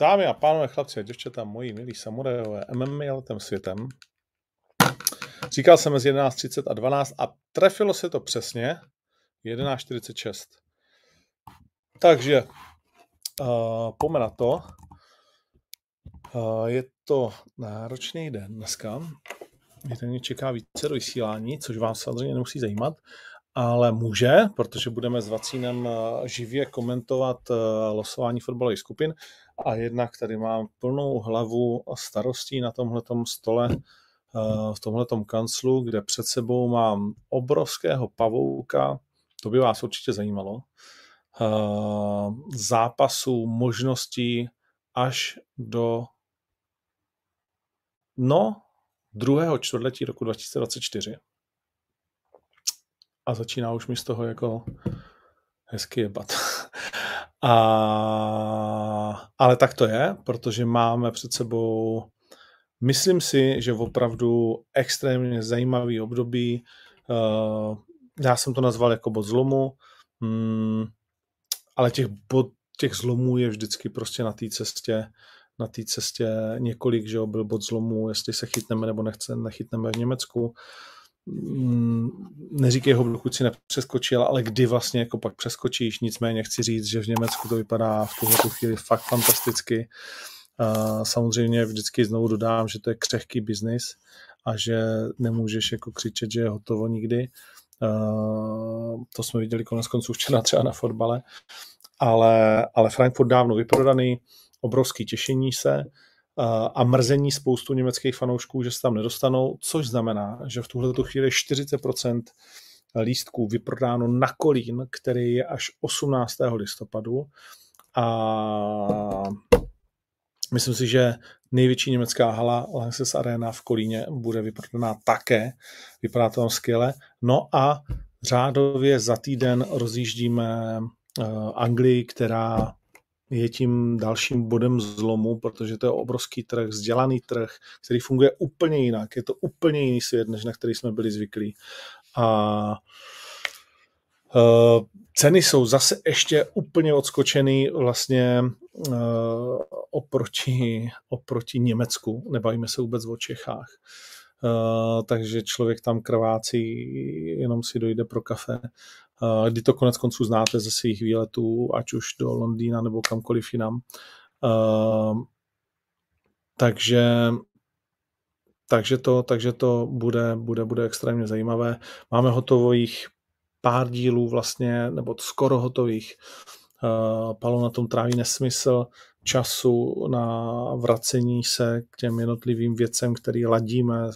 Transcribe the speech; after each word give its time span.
Dámy 0.00 0.26
a 0.26 0.32
pánové, 0.34 0.68
chlapci 0.68 1.00
a 1.00 1.02
děvčata, 1.02 1.44
moji 1.44 1.72
milí 1.72 1.94
samurajové 1.94 2.64
MMA 2.74 3.04
letem 3.14 3.40
světem. 3.40 3.76
Říkal 5.50 5.76
jsem 5.76 5.92
mezi 5.92 6.12
11.30 6.12 6.62
a 6.66 6.74
12 6.74 7.12
a 7.18 7.34
trefilo 7.52 7.94
se 7.94 8.10
to 8.10 8.20
přesně 8.20 8.76
11.46. 9.46 10.32
Takže 11.98 12.42
uh, 13.40 13.46
pome 13.98 14.20
na 14.20 14.30
to. 14.30 14.62
Uh, 16.34 16.66
je 16.66 16.84
to 17.04 17.32
náročný 17.58 18.30
den 18.30 18.54
dneska. 18.54 19.00
Víte, 19.84 20.06
mě 20.06 20.20
čeká 20.20 20.50
více 20.50 20.88
do 20.88 20.94
vysílání, 20.94 21.58
což 21.58 21.76
vám 21.76 21.94
samozřejmě 21.94 22.34
nemusí 22.34 22.60
zajímat, 22.60 22.94
ale 23.54 23.92
může, 23.92 24.38
protože 24.56 24.90
budeme 24.90 25.22
s 25.22 25.28
Vacínem 25.28 25.88
živě 26.24 26.66
komentovat 26.66 27.38
losování 27.92 28.40
fotbalových 28.40 28.78
skupin 28.78 29.14
a 29.64 29.74
jednak 29.74 30.18
tady 30.18 30.36
mám 30.36 30.66
plnou 30.78 31.18
hlavu 31.18 31.82
starostí 31.94 32.60
na 32.60 32.72
tomhletom 32.72 33.26
stole, 33.26 33.68
v 34.74 34.80
tomhletom 34.80 35.24
kanclu, 35.24 35.80
kde 35.80 36.02
před 36.02 36.26
sebou 36.26 36.68
mám 36.68 37.14
obrovského 37.28 38.08
pavouka, 38.08 39.00
to 39.42 39.50
by 39.50 39.58
vás 39.58 39.82
určitě 39.82 40.12
zajímalo, 40.12 40.62
zápasů, 42.54 43.46
možností 43.46 44.48
až 44.94 45.38
do 45.58 46.04
no, 48.16 48.62
druhého 49.12 49.58
čtvrtletí 49.58 50.04
roku 50.04 50.24
2024. 50.24 51.16
A 53.26 53.34
začíná 53.34 53.72
už 53.72 53.86
mi 53.86 53.96
z 53.96 54.04
toho 54.04 54.24
jako 54.24 54.64
hezky 55.64 56.00
jebat. 56.00 56.32
A, 57.42 59.28
ale 59.38 59.56
tak 59.56 59.74
to 59.74 59.86
je, 59.86 60.16
protože 60.24 60.64
máme 60.64 61.10
před 61.10 61.32
sebou, 61.32 62.04
myslím 62.80 63.20
si, 63.20 63.62
že 63.62 63.72
opravdu 63.72 64.54
extrémně 64.74 65.42
zajímavý 65.42 66.00
období. 66.00 66.64
Uh, 67.10 67.78
já 68.20 68.36
jsem 68.36 68.54
to 68.54 68.60
nazval 68.60 68.90
jako 68.90 69.10
bod 69.10 69.22
zlomu, 69.22 69.72
um, 70.20 70.86
ale 71.76 71.90
těch, 71.90 72.06
bod, 72.32 72.46
těch 72.78 72.94
zlomů 72.94 73.38
je 73.38 73.48
vždycky 73.48 73.88
prostě 73.88 74.22
na 74.22 74.32
té 74.32 74.48
cestě 74.48 75.08
na 75.58 75.66
té 75.66 75.84
cestě 75.84 76.28
několik, 76.58 77.08
že 77.08 77.16
jo, 77.16 77.26
byl 77.26 77.44
bod 77.44 77.62
zlomu, 77.62 78.08
jestli 78.08 78.32
se 78.32 78.46
chytneme 78.46 78.86
nebo 78.86 79.02
nechce, 79.02 79.36
nechytneme 79.36 79.90
v 79.92 79.96
Německu. 79.96 80.40
Mm, 80.40 80.52
neříkej 82.50 82.92
ho, 82.92 83.04
dokud 83.04 83.34
si 83.34 83.44
nepřeskočil, 83.44 84.22
ale 84.22 84.42
kdy 84.42 84.66
vlastně 84.66 85.00
jako 85.00 85.18
pak 85.18 85.36
přeskočíš, 85.36 86.00
nicméně 86.00 86.42
chci 86.42 86.62
říct, 86.62 86.84
že 86.84 87.00
v 87.00 87.06
Německu 87.06 87.48
to 87.48 87.56
vypadá 87.56 88.04
v 88.04 88.10
tuhle 88.20 88.36
chvíli 88.36 88.76
fakt 88.76 89.02
fantasticky. 89.02 89.88
Samozřejmě 91.02 91.64
vždycky 91.64 92.04
znovu 92.04 92.28
dodám, 92.28 92.68
že 92.68 92.78
to 92.80 92.90
je 92.90 92.96
křehký 92.96 93.40
biznis 93.40 93.82
a 94.46 94.56
že 94.56 94.82
nemůžeš 95.18 95.72
jako 95.72 95.92
křičet, 95.92 96.32
že 96.32 96.40
je 96.40 96.48
hotovo 96.48 96.88
nikdy. 96.88 97.28
To 99.16 99.22
jsme 99.22 99.40
viděli 99.40 99.64
konec 99.64 99.86
konců 99.86 100.12
včera 100.12 100.42
třeba 100.42 100.62
na 100.62 100.72
fotbale, 100.72 101.22
ale, 102.00 102.66
ale 102.74 102.90
Frankfurt 102.90 103.26
dávno 103.26 103.54
vyprodaný, 103.54 104.20
obrovský 104.60 105.04
těšení 105.04 105.52
se 105.52 105.84
a 106.74 106.84
mrzení 106.84 107.32
spoustu 107.32 107.74
německých 107.74 108.16
fanoušků, 108.16 108.62
že 108.62 108.70
se 108.70 108.80
tam 108.80 108.94
nedostanou, 108.94 109.56
což 109.60 109.88
znamená, 109.88 110.38
že 110.46 110.62
v 110.62 110.68
tuhle 110.68 110.92
chvíli 111.02 111.28
40% 111.28 112.22
lístků 113.02 113.48
vyprodáno 113.48 114.08
na 114.08 114.28
Kolín, 114.38 114.86
který 114.90 115.32
je 115.32 115.44
až 115.44 115.66
18. 115.80 116.34
listopadu 116.54 117.26
a 117.96 119.22
myslím 120.52 120.74
si, 120.74 120.86
že 120.86 121.14
největší 121.52 121.90
německá 121.90 122.30
hala 122.30 122.66
Lanxess 122.74 123.14
Arena 123.14 123.52
v 123.52 123.62
Kolíně 123.62 124.06
bude 124.10 124.42
vyprodaná 124.42 124.96
také. 125.04 125.52
Vypadá 126.02 126.30
to 126.30 126.50
skvěle. 126.50 126.94
No 127.22 127.48
a 127.52 127.80
řádově 128.22 129.00
za 129.00 129.16
týden 129.16 129.66
rozjíždíme 129.70 130.80
Anglii, 131.54 132.04
která 132.04 132.74
je 133.30 133.48
tím 133.48 133.96
dalším 133.96 134.48
bodem 134.48 134.80
zlomu, 134.80 135.38
protože 135.38 135.78
to 135.78 135.86
je 135.86 135.90
obrovský 135.90 136.42
trh, 136.42 136.68
vzdělaný 136.68 137.20
trh, 137.20 137.50
který 137.84 138.00
funguje 138.00 138.30
úplně 138.38 138.78
jinak. 138.78 139.16
Je 139.16 139.22
to 139.22 139.34
úplně 139.34 139.80
jiný 139.80 140.00
svět, 140.00 140.28
než 140.28 140.44
na 140.44 140.52
který 140.52 140.74
jsme 140.74 140.92
byli 140.92 141.10
zvyklí. 141.10 141.54
A 142.16 142.76
uh, 144.34 144.84
ceny 145.14 145.42
jsou 145.42 145.66
zase 145.66 146.00
ještě 146.06 146.44
úplně 146.54 146.94
odskočený 146.94 147.68
vlastně 147.68 148.42
uh, 148.72 149.58
oproti, 149.90 150.88
oproti 151.08 151.58
Německu. 151.58 152.30
Nebavíme 152.32 152.68
se 152.68 152.80
vůbec 152.80 153.06
o 153.06 153.16
Čechách. 153.16 153.68
Uh, 154.42 155.02
takže 155.02 155.42
člověk 155.42 155.80
tam 155.80 156.00
krvácí, 156.00 156.86
jenom 157.38 157.62
si 157.62 157.78
dojde 157.78 158.04
pro 158.04 158.22
kafe 158.22 158.58
kdy 159.48 159.62
to 159.62 159.74
konec 159.74 159.96
konců 159.96 160.24
znáte 160.24 160.60
ze 160.60 160.70
svých 160.70 161.00
výletů, 161.02 161.68
ať 161.74 161.92
už 161.92 162.04
do 162.20 162.32
Londýna 162.32 162.80
nebo 162.80 163.00
kamkoliv 163.00 163.52
jinam. 163.52 163.80
Eh, 164.44 165.14
takže 166.56 167.30
takže 168.70 168.98
to, 168.98 169.22
takže 169.22 169.52
to 169.52 169.86
bude, 169.90 170.36
bude, 170.36 170.64
bude 170.64 170.84
extrémně 170.84 171.26
zajímavé. 171.26 171.80
Máme 172.10 172.30
hotových 172.30 173.06
pár 173.60 173.90
dílů 173.90 174.28
vlastně, 174.28 174.90
nebo 174.90 175.14
skoro 175.18 175.58
hotových. 175.58 176.14
Uh, 176.82 177.34
Palo 177.34 177.62
na 177.62 177.70
tom 177.70 177.88
tráví 177.88 178.16
nesmysl 178.16 178.86
času 179.24 180.06
na 180.08 180.54
vracení 180.74 181.44
se 181.44 181.82
k 181.90 181.96
těm 181.96 182.18
jednotlivým 182.18 182.74
věcem, 182.74 183.14
který 183.14 183.46
ladíme. 183.46 184.10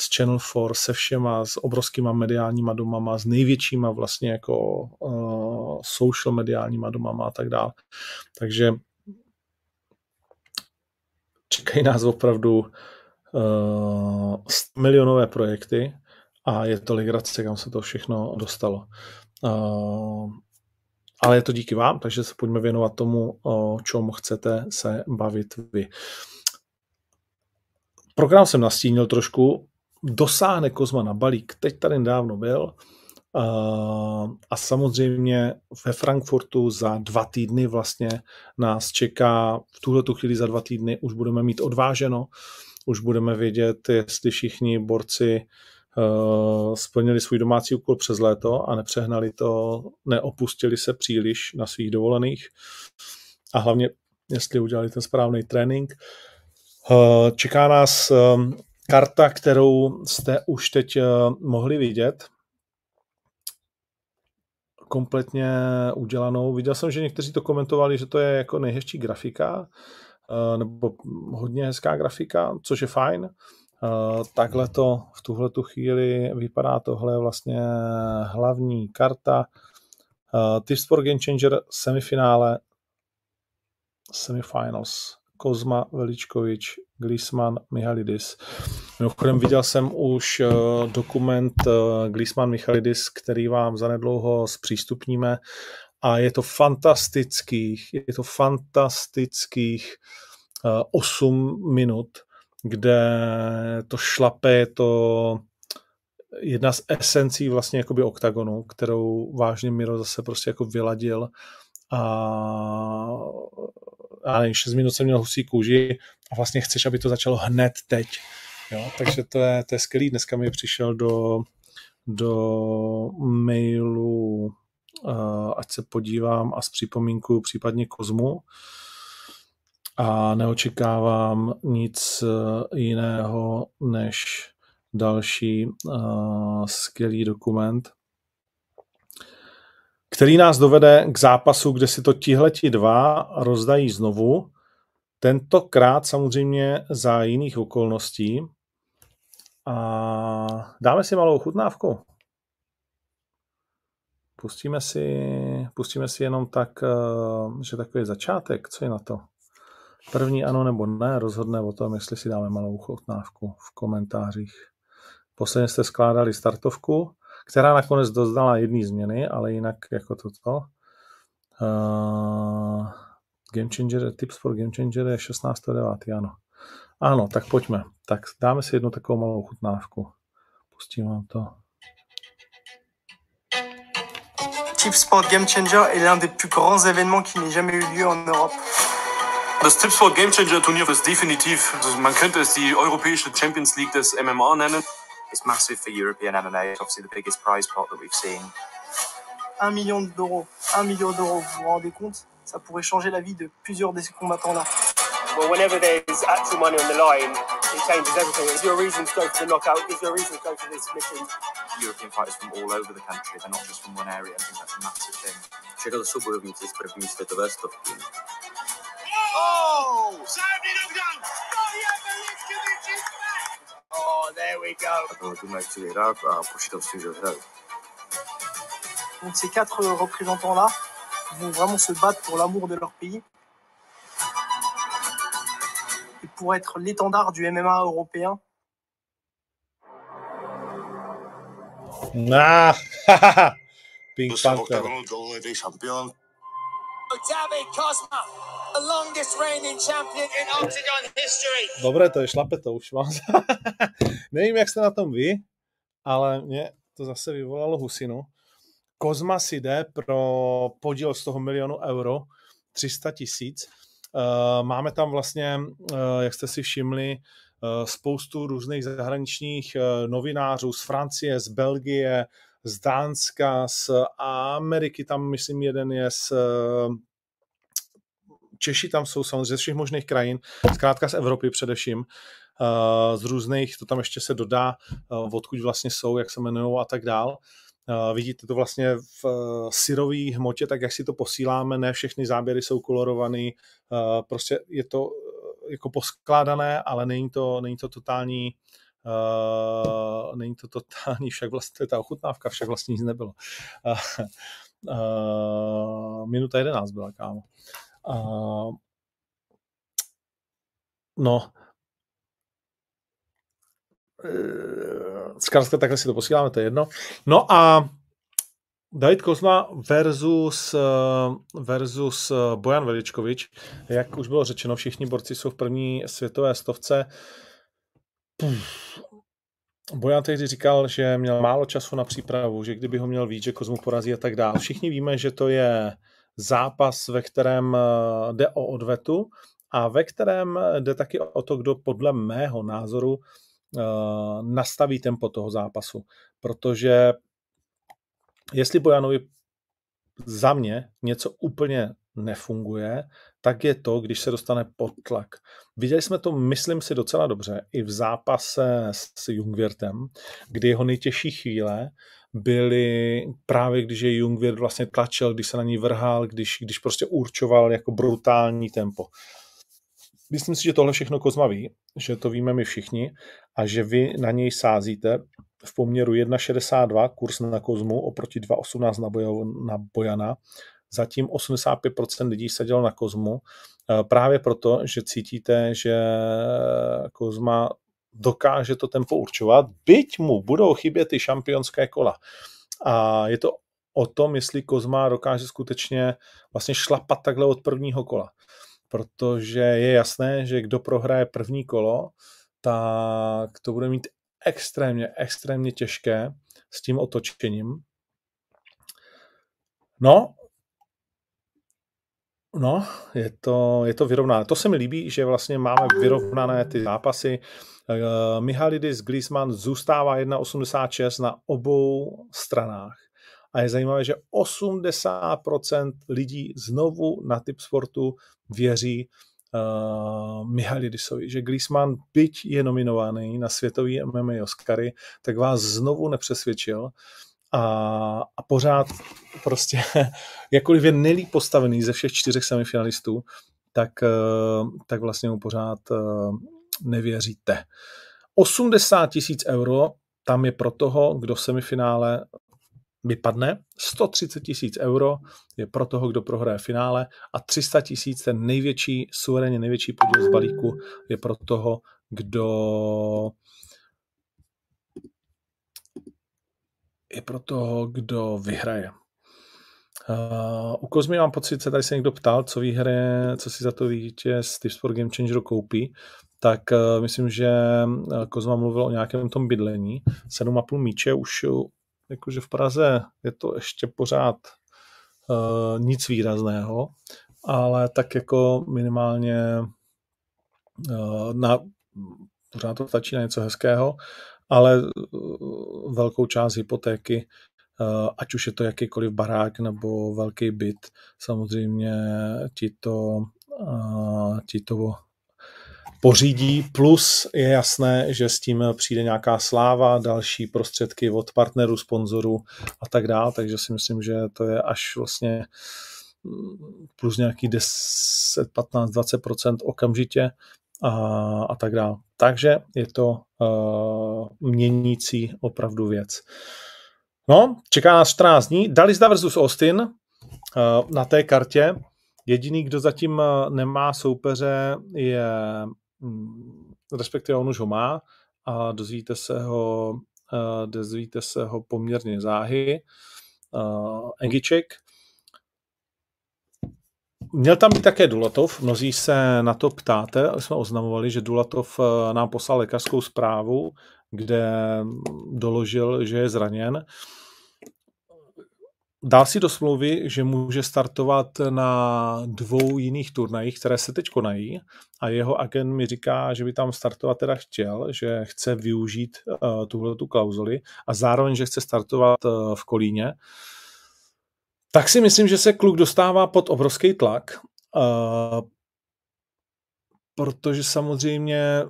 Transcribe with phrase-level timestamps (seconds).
[0.00, 6.34] S Channel 4, se všema, s obrovskýma mediálníma domama, s největšíma vlastně jako uh, social
[6.34, 7.72] mediálníma domama a tak dále.
[8.38, 8.72] Takže
[11.48, 12.64] čekají nás opravdu
[13.32, 14.42] uh,
[14.78, 15.94] milionové projekty
[16.44, 18.86] a je to legrace, kam se to všechno dostalo.
[19.42, 20.32] Uh,
[21.20, 25.54] ale je to díky vám, takže se pojďme věnovat tomu, o čem chcete se bavit
[25.72, 25.88] vy.
[28.14, 29.67] Program jsem nastínil trošku,
[30.02, 31.54] dosáhne Kozma na balík.
[31.60, 32.74] Teď tady nedávno byl
[34.50, 35.54] a samozřejmě
[35.86, 38.08] ve Frankfurtu za dva týdny vlastně
[38.58, 42.26] nás čeká, v tuhle chvíli za dva týdny už budeme mít odváženo,
[42.86, 45.40] už budeme vědět, jestli všichni borci
[45.96, 51.90] uh, splnili svůj domácí úkol přes léto a nepřehnali to, neopustili se příliš na svých
[51.90, 52.48] dovolených
[53.54, 53.90] a hlavně,
[54.30, 55.94] jestli udělali ten správný trénink.
[56.90, 58.56] Uh, čeká nás um,
[58.90, 61.02] karta, kterou jste už teď eh,
[61.40, 62.28] mohli vidět,
[64.88, 65.52] kompletně
[65.96, 66.54] udělanou.
[66.54, 69.68] Viděl jsem, že někteří to komentovali, že to je jako nejhezčí grafika,
[70.30, 70.94] eh, nebo
[71.32, 73.24] hodně hezká grafika, což je fajn.
[73.84, 76.80] Eh, takhle to v tuhle tu chvíli vypadá.
[76.80, 77.60] Tohle je vlastně
[78.24, 79.44] hlavní karta.
[80.64, 82.58] Tips for Game Changer semifinále
[84.12, 85.17] semifinals.
[85.38, 88.36] Kozma Veličkovič, Glisman, Mihalidis.
[88.98, 90.48] Mimochodem viděl jsem už eh,
[90.92, 95.38] dokument eh, Glisman Michalidis, který vám zanedlouho zpřístupníme
[96.02, 99.94] a je to fantastických, je to fantastických
[100.92, 102.08] 8 eh, minut,
[102.62, 103.00] kde
[103.88, 105.38] to šlape, je to
[106.42, 111.28] jedna z esencí vlastně jakoby oktagonu, kterou vážně Miro zase prostě jako vyladil
[111.92, 111.98] a,
[114.28, 115.98] a nevím, 6 minut jsem měl husí kůži
[116.32, 118.06] a vlastně chceš, aby to začalo hned teď.
[118.70, 118.90] Jo?
[118.98, 120.10] Takže to je, to je skvělý.
[120.10, 121.40] Dneska mi přišel do,
[122.06, 124.50] do mailu,
[125.56, 128.40] ať se podívám a s připomínku případně Kozmu
[129.98, 134.48] a neočekávám nic eh, jiného než
[134.94, 137.90] další uh, skvělý dokument,
[140.10, 144.50] který nás dovede k zápasu, kde si to tihleti dva rozdají znovu,
[145.20, 148.40] tentokrát samozřejmě za jiných okolností.
[149.66, 152.00] A dáme si malou chutnávku.
[154.36, 155.26] Pustíme si,
[155.74, 158.68] pustíme si jenom tak, eh, že takový začátek.
[158.68, 159.20] Co je na to?
[160.12, 164.52] První ano nebo ne, rozhodne o tom, jestli si dáme malou chutnávku v komentářích.
[165.34, 167.10] Posledně jste skládali startovku,
[167.48, 170.60] která nakonec doznala jedné změny, ale jinak jako toto.
[171.60, 172.86] Uh,
[173.54, 176.18] Game Changer, tips for Game Changer je 16.9.
[176.18, 176.34] Ano.
[177.00, 177.84] Ano, tak pojďme.
[178.06, 180.12] Tak dáme si jednu takovou malou chutnávku.
[180.70, 181.46] Pustím vám to.
[184.82, 188.06] Tip Sport Game Changer est l'un des plus grands événements qui n'ait jamais eu lieu
[188.06, 188.52] en Europe.
[189.62, 193.90] Das Tipsport Game Changer Turnier ist definitiv, also man könnte es die europäische Champions League
[193.92, 194.84] des MMA nennen.
[195.30, 196.72] It's massive for European MMA.
[196.72, 198.40] It's obviously the biggest prize pot that we've seen.
[199.60, 200.46] 1 million d'euros.
[200.74, 204.00] 1 million d'euros, vous vous rendez compte Ça pourrait changer la vie de plusieurs de
[204.00, 204.64] ces combattants-là.
[205.36, 207.32] Well, whenever there's actual money on the line,
[207.74, 208.48] it changes everything.
[208.54, 209.78] Is your reason to go for the knockout?
[209.90, 211.26] Is your reason to go for this submission?
[211.82, 213.38] European fighters from all over the country.
[213.38, 214.32] They're not just from one area.
[214.32, 215.36] I think that's a massive thing.
[215.82, 217.92] Čekal souborovníci z první světové stovky.
[219.36, 220.14] Oh!
[220.24, 220.74] Saturday
[224.48, 224.86] there we go.
[227.20, 227.38] Hraju.
[229.22, 230.68] Donc ces quatre représentants-là
[231.38, 233.22] vont vraiment se battre pour l'amour de leur pays
[236.24, 238.38] et pour être l'étendard du MMA européen.
[242.14, 242.74] Nah,
[244.16, 244.80] Pink Panther.
[247.18, 248.20] Cosma,
[248.74, 251.82] the longest reigning champion in Octagon history.
[251.82, 253.10] Dobré, to je šlape to už mám.
[254.32, 255.34] Nevím, jak jste na tom vy,
[256.04, 258.22] ale mě to zase vyvolalo husinu.
[258.98, 262.20] Kozma si jde pro podíl z toho milionu euro,
[262.72, 263.68] 300 tisíc.
[264.16, 265.60] Eh, Máme tam vlastně,
[265.92, 272.26] eh, jak jste si všimli, eh, spoustu různých zahraničních novinářů z Francie, z Belgie,
[272.68, 276.32] z Dánska, z Ameriky, tam myslím jeden je z
[278.58, 280.38] Češi tam jsou samozřejmě ze všech možných krajin,
[280.74, 282.04] zkrátka z Evropy především,
[282.60, 284.96] eh, z různých, to tam ještě se dodá, eh,
[285.32, 287.38] odkud vlastně jsou, jak se jmenují a tak dál.
[287.88, 289.24] Eh, Vidíte to vlastně v
[289.70, 294.84] syrový hmotě, tak jak si to posíláme, ne všechny záběry jsou kolorovaný, eh, prostě je
[294.84, 295.10] to
[295.70, 298.50] jako poskládané, ale není to, není to totální
[299.08, 303.32] Uh, není to totální, však vlastně ta ochutnávka, však vlastně nic nebylo.
[303.84, 304.26] Uh,
[304.82, 307.42] uh, minuta 11 byla, kámo.
[308.08, 308.74] Uh,
[311.16, 311.52] no,
[315.38, 316.88] zkrátka takhle si to posíláme, to je jedno.
[317.26, 317.90] No a
[318.92, 320.74] David Kozma versus,
[321.54, 323.50] versus Bojan Veličkovič.
[323.88, 327.06] Jak už bylo řečeno, všichni borci jsou v první světové stovce.
[329.94, 333.52] Bojan tehdy říkal, že měl málo času na přípravu, že kdyby ho měl víc, že
[333.52, 334.58] Kozmu porazí a tak dále.
[334.58, 335.96] Všichni víme, že to je
[336.36, 339.30] zápas, ve kterém eh, jde o odvetu
[339.70, 343.82] a ve kterém jde taky o to, kdo podle mého názoru eh,
[344.42, 346.04] nastaví tempo toho zápasu.
[346.40, 347.12] Protože
[348.52, 349.28] jestli Bojanovi
[350.26, 353.02] za mě něco úplně nefunguje,
[353.40, 355.28] tak je to, když se dostane pod tlak.
[355.76, 360.06] Viděli jsme to, myslím si, docela dobře i v zápase s Jungwirtem,
[360.48, 361.90] kdy jeho nejtěžší chvíle
[362.34, 367.06] byly právě, když je Jungwirth vlastně tlačil, když se na ní vrhal, když, když prostě
[367.06, 369.06] určoval jako brutální tempo.
[370.30, 373.10] Myslím si, že tohle všechno Kozma ví, že to víme my všichni
[373.56, 375.18] a že vy na něj sázíte
[375.64, 380.36] v poměru 1,62 kurz na Kozmu oproti 2,18 na, Bojo, na Bojana.
[380.90, 385.96] Zatím 85% lidí sedělo na Kozmu eh, právě proto, že cítíte, že
[387.12, 387.68] Kozma
[388.12, 392.18] dokáže to tempo určovat, byť mu budou chybět ty šampionské kola.
[392.84, 393.52] A je to
[393.94, 396.14] o tom, jestli Kozma dokáže skutečně
[396.52, 398.30] vlastně šlapat takhle od prvního kola.
[398.88, 402.10] Protože je jasné, že kdo prohraje první kolo,
[402.60, 404.06] tak to bude mít
[404.46, 406.32] extrémně, extrémně těžké
[406.70, 407.74] s tím otočením.
[410.00, 410.34] No,
[412.58, 414.44] No, je to, je to vyrovnané.
[414.44, 417.38] To se mi líbí, že vlastně máme vyrovnané ty zápasy.
[417.88, 422.96] Uh, Mihalidis Griezmann zůstává 1,86 na obou stranách.
[423.54, 428.14] A je zajímavé, že 80% lidí znovu na typ sportu
[428.50, 429.08] věří
[429.54, 436.90] uh, Mihalidisovi, že Griezmann, byť je nominovaný na světový MMA Oscary, tak vás znovu nepřesvědčil
[437.52, 438.86] a, a pořád
[439.44, 439.82] prostě,
[440.52, 443.24] jakkoliv je nejlíp postavený ze všech čtyřech semifinalistů,
[443.72, 446.36] tak, uh, tak vlastně mu pořád uh,
[446.84, 447.64] nevěříte.
[448.34, 449.92] 80 tisíc euro
[450.24, 452.24] tam je pro toho, kdo v semifinále
[453.04, 455.16] vypadne, 130 tisíc euro
[455.56, 460.32] je pro toho, kdo prohraje finále a 300 tisíc, ten největší, suverénně největší podíl z
[460.32, 460.78] balíku
[461.08, 463.30] je pro toho, kdo
[467.14, 468.90] je pro toho, kdo vyhraje.
[470.08, 473.72] Uh, u Kozmy mám pocit, se tady se někdo ptal, co vyhraje, co si za
[473.72, 475.92] to vítěz Steve Sport Game Changer koupí,
[476.40, 477.50] tak uh, myslím, že
[478.28, 480.02] Kozma mluvil o nějakém tom bydlení.
[480.28, 481.44] 7,5 míče už
[482.08, 484.36] jakože v Praze je to ještě pořád
[485.28, 486.88] uh, nic výrazného,
[487.44, 489.58] ale tak jako minimálně
[490.90, 491.58] uh, na,
[492.50, 493.96] pořád to stačí na něco hezkého,
[494.48, 497.26] ale uh, velkou část hypotéky,
[497.80, 500.86] uh, ať už je to jakýkoliv barák nebo velký byt,
[501.18, 501.92] samozřejmě
[502.54, 503.22] ti to,
[503.60, 504.94] uh, ti to
[506.00, 512.38] pořídí, plus je jasné, že s tím přijde nějaká sláva, další prostředky od partnerů, sponzorů
[512.80, 515.44] a tak dále, takže si myslím, že to je až vlastně
[516.24, 520.30] mm, plus nějaký 10, 15, 20% okamžitě
[520.82, 520.90] a,
[521.50, 521.96] a tak dále.
[522.16, 526.08] Takže je to uh, měnící opravdu věc.
[527.28, 528.74] No, čeká nás 14 dní.
[528.74, 531.74] Dalista versus Austin uh, na té kartě.
[532.26, 535.22] Jediný, kdo zatím nemá soupeře, je
[536.00, 538.00] Mm, respektive on už ho má
[538.44, 539.90] a dozvíte se ho,
[540.32, 542.82] uh, dozvíte se ho poměrně záhy.
[543.50, 544.64] Uh, Engiček.
[547.32, 552.14] Měl tam být také Dulatov, mnozí se na to ptáte, jsme oznamovali, že Dulatov eh,
[552.14, 553.70] nám poslal lékařskou zprávu,
[554.10, 554.50] kde
[555.32, 556.84] doložil, že je zraněn.
[559.02, 564.60] Dal si do smlouvy, že může startovat na dvou jiných turnajích, které se teď konají
[565.00, 569.66] a jeho agent mi říká, že by tam startovat teda chtěl, že chce využít uh,
[569.66, 573.12] tuhle tu klauzuli a zároveň, že chce startovat uh, v Kolíně.
[574.70, 577.40] Tak si myslím, že se kluk dostává pod obrovský tlak,
[577.76, 578.40] uh,
[580.14, 581.64] protože samozřejmě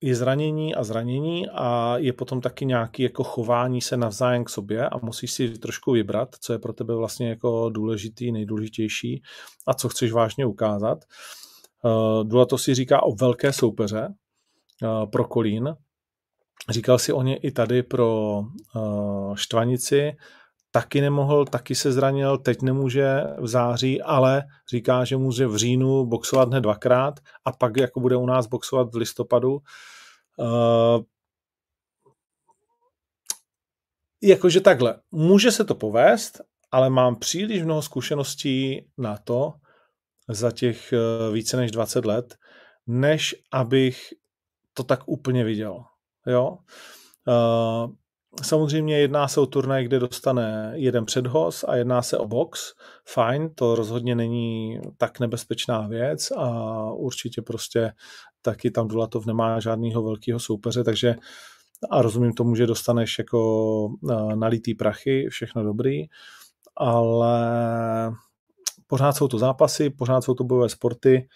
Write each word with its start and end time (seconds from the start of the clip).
je 0.00 0.14
zranění 0.14 0.74
a 0.74 0.84
zranění 0.84 1.48
a 1.48 1.94
je 1.96 2.12
potom 2.12 2.40
taky 2.40 2.66
nějaký 2.66 3.02
jako 3.02 3.24
chování 3.24 3.80
se 3.80 3.96
navzájem 3.96 4.44
k 4.44 4.48
sobě 4.48 4.88
a 4.88 4.98
musíš 5.02 5.32
si 5.32 5.58
trošku 5.58 5.92
vybrat, 5.92 6.28
co 6.40 6.52
je 6.52 6.58
pro 6.58 6.72
tebe 6.72 6.94
vlastně 6.94 7.28
jako 7.28 7.70
důležitý, 7.70 8.32
nejdůležitější 8.32 9.22
a 9.66 9.74
co 9.74 9.88
chceš 9.88 10.12
vážně 10.12 10.46
ukázat. 10.46 11.04
Uh, 11.84 12.24
Dula 12.24 12.46
to 12.46 12.58
si 12.58 12.74
říká 12.74 13.02
o 13.02 13.14
velké 13.14 13.52
soupeře 13.52 14.08
uh, 14.82 15.10
pro 15.10 15.24
Kolín. 15.24 15.76
Říkal 16.70 16.98
si 16.98 17.12
o 17.12 17.22
ně 17.22 17.36
i 17.36 17.50
tady 17.50 17.82
pro 17.82 18.40
uh, 18.76 19.36
Štvanici, 19.36 20.12
taky 20.70 21.00
nemohl, 21.00 21.44
taky 21.44 21.74
se 21.74 21.92
zranil, 21.92 22.38
teď 22.38 22.62
nemůže 22.62 23.20
v 23.38 23.46
září, 23.46 24.02
ale 24.02 24.44
říká, 24.70 25.04
že 25.04 25.16
může 25.16 25.46
v 25.46 25.56
říjnu 25.56 26.06
boxovat 26.06 26.48
hned 26.48 26.60
dvakrát 26.60 27.14
a 27.44 27.52
pak 27.52 27.76
jako 27.76 28.00
bude 28.00 28.16
u 28.16 28.26
nás 28.26 28.46
boxovat 28.46 28.92
v 28.92 28.96
listopadu. 28.96 29.52
Uh, 30.36 31.02
jakože 34.22 34.60
takhle, 34.60 35.00
může 35.10 35.52
se 35.52 35.64
to 35.64 35.74
povést, 35.74 36.40
ale 36.70 36.90
mám 36.90 37.16
příliš 37.16 37.62
mnoho 37.62 37.82
zkušeností 37.82 38.90
na 38.98 39.16
to 39.16 39.52
za 40.28 40.50
těch 40.50 40.92
uh, 40.92 41.34
více 41.34 41.56
než 41.56 41.70
20 41.70 42.04
let, 42.04 42.36
než 42.86 43.36
abych 43.52 44.08
to 44.72 44.84
tak 44.84 45.00
úplně 45.06 45.44
viděl. 45.44 45.84
Jo? 46.26 46.58
Uh, 47.28 47.94
Samozřejmě 48.42 48.98
jedná 48.98 49.28
se 49.28 49.40
o 49.40 49.46
turnaj, 49.46 49.84
kde 49.84 49.98
dostane 49.98 50.72
jeden 50.74 51.04
předhoz 51.04 51.64
a 51.68 51.76
jedná 51.76 52.02
se 52.02 52.18
o 52.18 52.26
box. 52.26 52.74
Fajn, 53.08 53.54
to 53.54 53.74
rozhodně 53.74 54.14
není 54.14 54.80
tak 54.96 55.20
nebezpečná 55.20 55.88
věc 55.88 56.30
a 56.30 56.48
určitě 56.92 57.42
prostě 57.42 57.92
taky 58.42 58.70
tam 58.70 58.88
Dulatov 58.88 59.26
nemá 59.26 59.60
žádného 59.60 60.02
velkého 60.02 60.40
soupeře, 60.40 60.84
takže 60.84 61.14
a 61.90 62.02
rozumím 62.02 62.32
tomu, 62.32 62.54
že 62.54 62.66
dostaneš 62.66 63.18
jako 63.18 63.88
nalitý 64.34 64.74
prachy, 64.74 65.28
všechno 65.30 65.64
dobrý, 65.64 66.04
ale 66.76 67.42
pořád 68.86 69.12
jsou 69.12 69.28
to 69.28 69.38
zápasy, 69.38 69.90
pořád 69.90 70.20
jsou 70.20 70.34
to 70.34 70.44
bojové 70.44 70.68
sporty, 70.68 71.28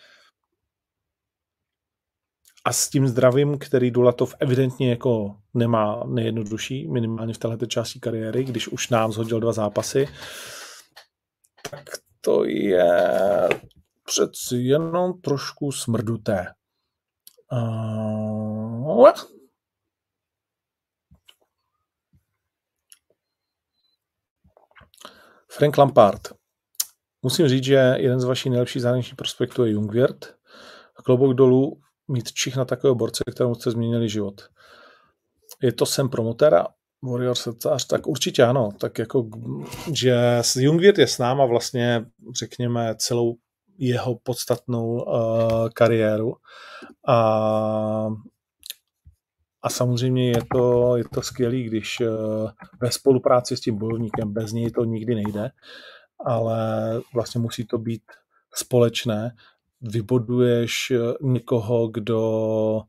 a 2.65 2.73
s 2.73 2.89
tím 2.89 3.09
zdravím, 3.09 3.59
který 3.59 3.91
Dulatov 3.91 4.35
evidentně 4.41 4.91
jako 4.91 5.37
nemá 5.55 6.05
nejjednodušší, 6.05 6.89
minimálně 6.89 7.35
v 7.35 7.39
této 7.39 7.67
části 7.67 8.01
kariéry, 8.01 8.45
když 8.45 8.69
už 8.69 8.89
nám 8.89 9.13
zhodil 9.13 9.41
dva 9.41 9.53
zápasy, 9.53 10.09
tak 11.71 11.85
to 12.21 12.45
je 12.45 13.49
přeci 14.05 14.57
jenom 14.57 15.21
trošku 15.21 15.73
smrduté. 15.73 16.47
Uh, 17.53 19.09
Frank 25.51 25.79
Lampard. 25.79 26.29
Musím 27.23 27.49
říct, 27.49 27.65
že 27.65 27.95
jeden 27.97 28.21
z 28.21 28.25
vašich 28.25 28.51
nejlepších 28.51 28.83
zahraničních 28.83 29.17
prospektů 29.17 29.65
je 29.65 29.73
Jungwirth. 29.73 30.35
Klobouk 31.05 31.35
dolů 31.35 31.81
mít 32.09 32.33
čich 32.33 32.57
na 32.57 32.65
takového 32.65 32.95
borce, 32.95 33.25
kterému 33.31 33.55
jste 33.55 33.71
změnili 33.71 34.09
život. 34.09 34.49
Je 35.63 35.73
to 35.73 35.87
sem 35.87 36.09
promotéra 36.09 36.67
Warrior 37.05 37.35
srdcář, 37.35 37.87
tak 37.87 38.07
určitě 38.07 38.43
ano. 38.43 38.69
Tak 38.81 38.99
jako, 38.99 39.29
že 39.93 40.43
Jungwirth 40.57 40.99
je 40.99 41.07
s 41.07 41.19
náma 41.19 41.47
vlastně, 41.47 42.05
řekněme, 42.39 42.95
celou 42.97 43.37
jeho 43.79 44.15
podstatnou 44.23 44.87
uh, 44.87 45.69
kariéru. 45.75 46.35
A, 47.09 47.17
a 49.63 49.69
samozřejmě 49.69 50.29
je 50.29 50.41
to, 50.55 50.97
je 50.97 51.05
to 51.15 51.23
skvělé, 51.23 51.57
když 51.57 52.01
uh, 52.01 52.51
ve 52.81 52.91
spolupráci 52.91 53.57
s 53.57 53.61
tím 53.61 53.79
bojovníkem, 53.79 54.33
bez 54.33 54.53
něj 54.53 54.71
to 54.71 54.85
nikdy 54.85 55.15
nejde, 55.15 55.51
ale 56.25 56.57
vlastně 57.15 57.41
musí 57.41 57.67
to 57.67 57.79
být 57.79 58.03
společné, 58.55 59.37
vyboduješ 59.83 60.93
někoho, 61.21 61.89
kdo 61.89 62.83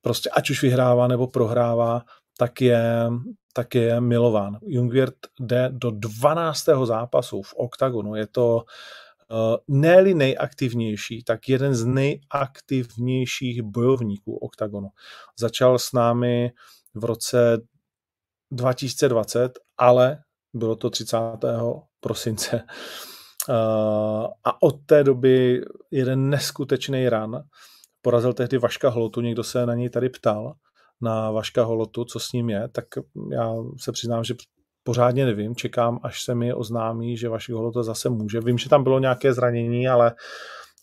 prostě 0.00 0.30
ať 0.30 0.50
už 0.50 0.62
vyhrává 0.62 1.08
nebo 1.08 1.26
prohrává, 1.26 2.02
tak 2.38 2.60
je, 2.60 3.10
tak 3.52 3.74
je 3.74 4.00
milován. 4.00 4.58
Jungwirth 4.62 5.18
jde 5.40 5.68
do 5.72 5.90
12. 5.90 6.64
zápasu 6.84 7.42
v 7.42 7.54
OKTAGONu. 7.54 8.14
Je 8.14 8.26
to 8.26 8.56
uh, 8.56 9.56
ne 9.68 10.02
nejaktivnější, 10.02 11.24
tak 11.24 11.48
jeden 11.48 11.74
z 11.74 11.84
nejaktivnějších 11.84 13.62
bojovníků 13.62 14.36
OKTAGONu. 14.36 14.88
Začal 15.38 15.78
s 15.78 15.92
námi 15.92 16.50
v 16.94 17.04
roce 17.04 17.58
2020, 18.50 19.58
ale 19.78 20.18
bylo 20.54 20.76
to 20.76 20.90
30. 20.90 21.16
prosince. 22.00 22.62
Uh, 23.48 24.26
a 24.44 24.62
od 24.62 24.76
té 24.86 25.04
doby 25.04 25.60
jeden 25.90 26.30
neskutečný 26.30 27.08
ran. 27.08 27.42
Porazil 28.02 28.32
tehdy 28.32 28.58
Vaška 28.58 28.88
Holotu, 28.88 29.20
někdo 29.20 29.44
se 29.44 29.66
na 29.66 29.74
něj 29.74 29.90
tady 29.90 30.08
ptal 30.08 30.54
na 31.00 31.30
Vaška 31.30 31.64
Holotu, 31.64 32.04
co 32.04 32.20
s 32.20 32.32
ním 32.32 32.50
je, 32.50 32.68
tak 32.68 32.84
já 33.32 33.54
se 33.80 33.92
přiznám, 33.92 34.24
že 34.24 34.34
pořádně 34.82 35.26
nevím, 35.26 35.56
čekám, 35.56 36.00
až 36.02 36.22
se 36.22 36.34
mi 36.34 36.54
oznámí, 36.54 37.16
že 37.16 37.28
Vašek 37.28 37.54
Holota 37.54 37.82
zase 37.82 38.08
může. 38.08 38.40
Vím, 38.40 38.58
že 38.58 38.68
tam 38.68 38.82
bylo 38.82 38.98
nějaké 38.98 39.32
zranění, 39.32 39.88
ale, 39.88 40.14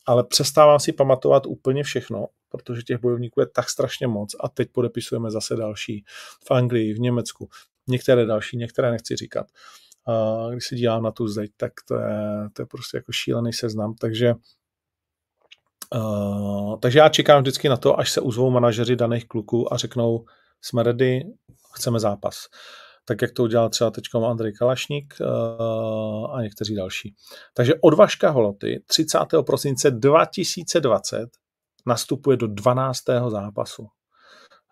ale 0.05 0.23
přestávám 0.23 0.79
si 0.79 0.93
pamatovat 0.93 1.45
úplně 1.45 1.83
všechno, 1.83 2.27
protože 2.49 2.81
těch 2.81 2.99
bojovníků 2.99 3.39
je 3.39 3.47
tak 3.47 3.69
strašně 3.69 4.07
moc 4.07 4.35
a 4.43 4.49
teď 4.49 4.69
podepisujeme 4.71 5.31
zase 5.31 5.55
další 5.55 6.03
v 6.47 6.51
Anglii, 6.51 6.93
v 6.93 6.99
Německu, 6.99 7.49
některé 7.87 8.25
další, 8.25 8.57
některé 8.57 8.91
nechci 8.91 9.15
říkat. 9.15 9.47
Když 10.51 10.67
se 10.67 10.75
dívám 10.75 11.03
na 11.03 11.11
tu 11.11 11.27
zeď, 11.27 11.51
tak 11.57 11.71
to 11.87 11.95
je, 11.95 12.49
to 12.53 12.61
je 12.61 12.65
prostě 12.65 12.97
jako 12.97 13.11
šílený 13.11 13.53
seznam, 13.53 13.93
takže 13.93 14.33
Uh, 15.95 16.79
takže 16.79 16.99
já 16.99 17.09
čekám 17.09 17.41
vždycky 17.41 17.69
na 17.69 17.77
to, 17.77 17.99
až 17.99 18.11
se 18.11 18.21
uzvou 18.21 18.49
manažeři 18.49 18.95
daných 18.95 19.27
kluků 19.27 19.73
a 19.73 19.77
řeknou, 19.77 20.25
jsme 20.61 20.83
ready, 20.83 21.23
chceme 21.73 21.99
zápas. 21.99 22.35
Tak 23.05 23.21
jak 23.21 23.31
to 23.31 23.43
udělal 23.43 23.69
třeba 23.69 23.91
teď 23.91 24.03
Andrej 24.25 24.53
Kalašník 24.53 25.15
uh, 25.21 26.35
a 26.35 26.41
někteří 26.41 26.75
další. 26.75 27.15
Takže 27.53 27.73
od 27.81 27.93
Vaška 27.93 28.29
Holoty 28.29 28.83
30. 28.85 29.19
prosince 29.45 29.91
2020 29.91 31.29
nastupuje 31.85 32.37
do 32.37 32.47
12. 32.47 33.03
zápasu 33.29 33.87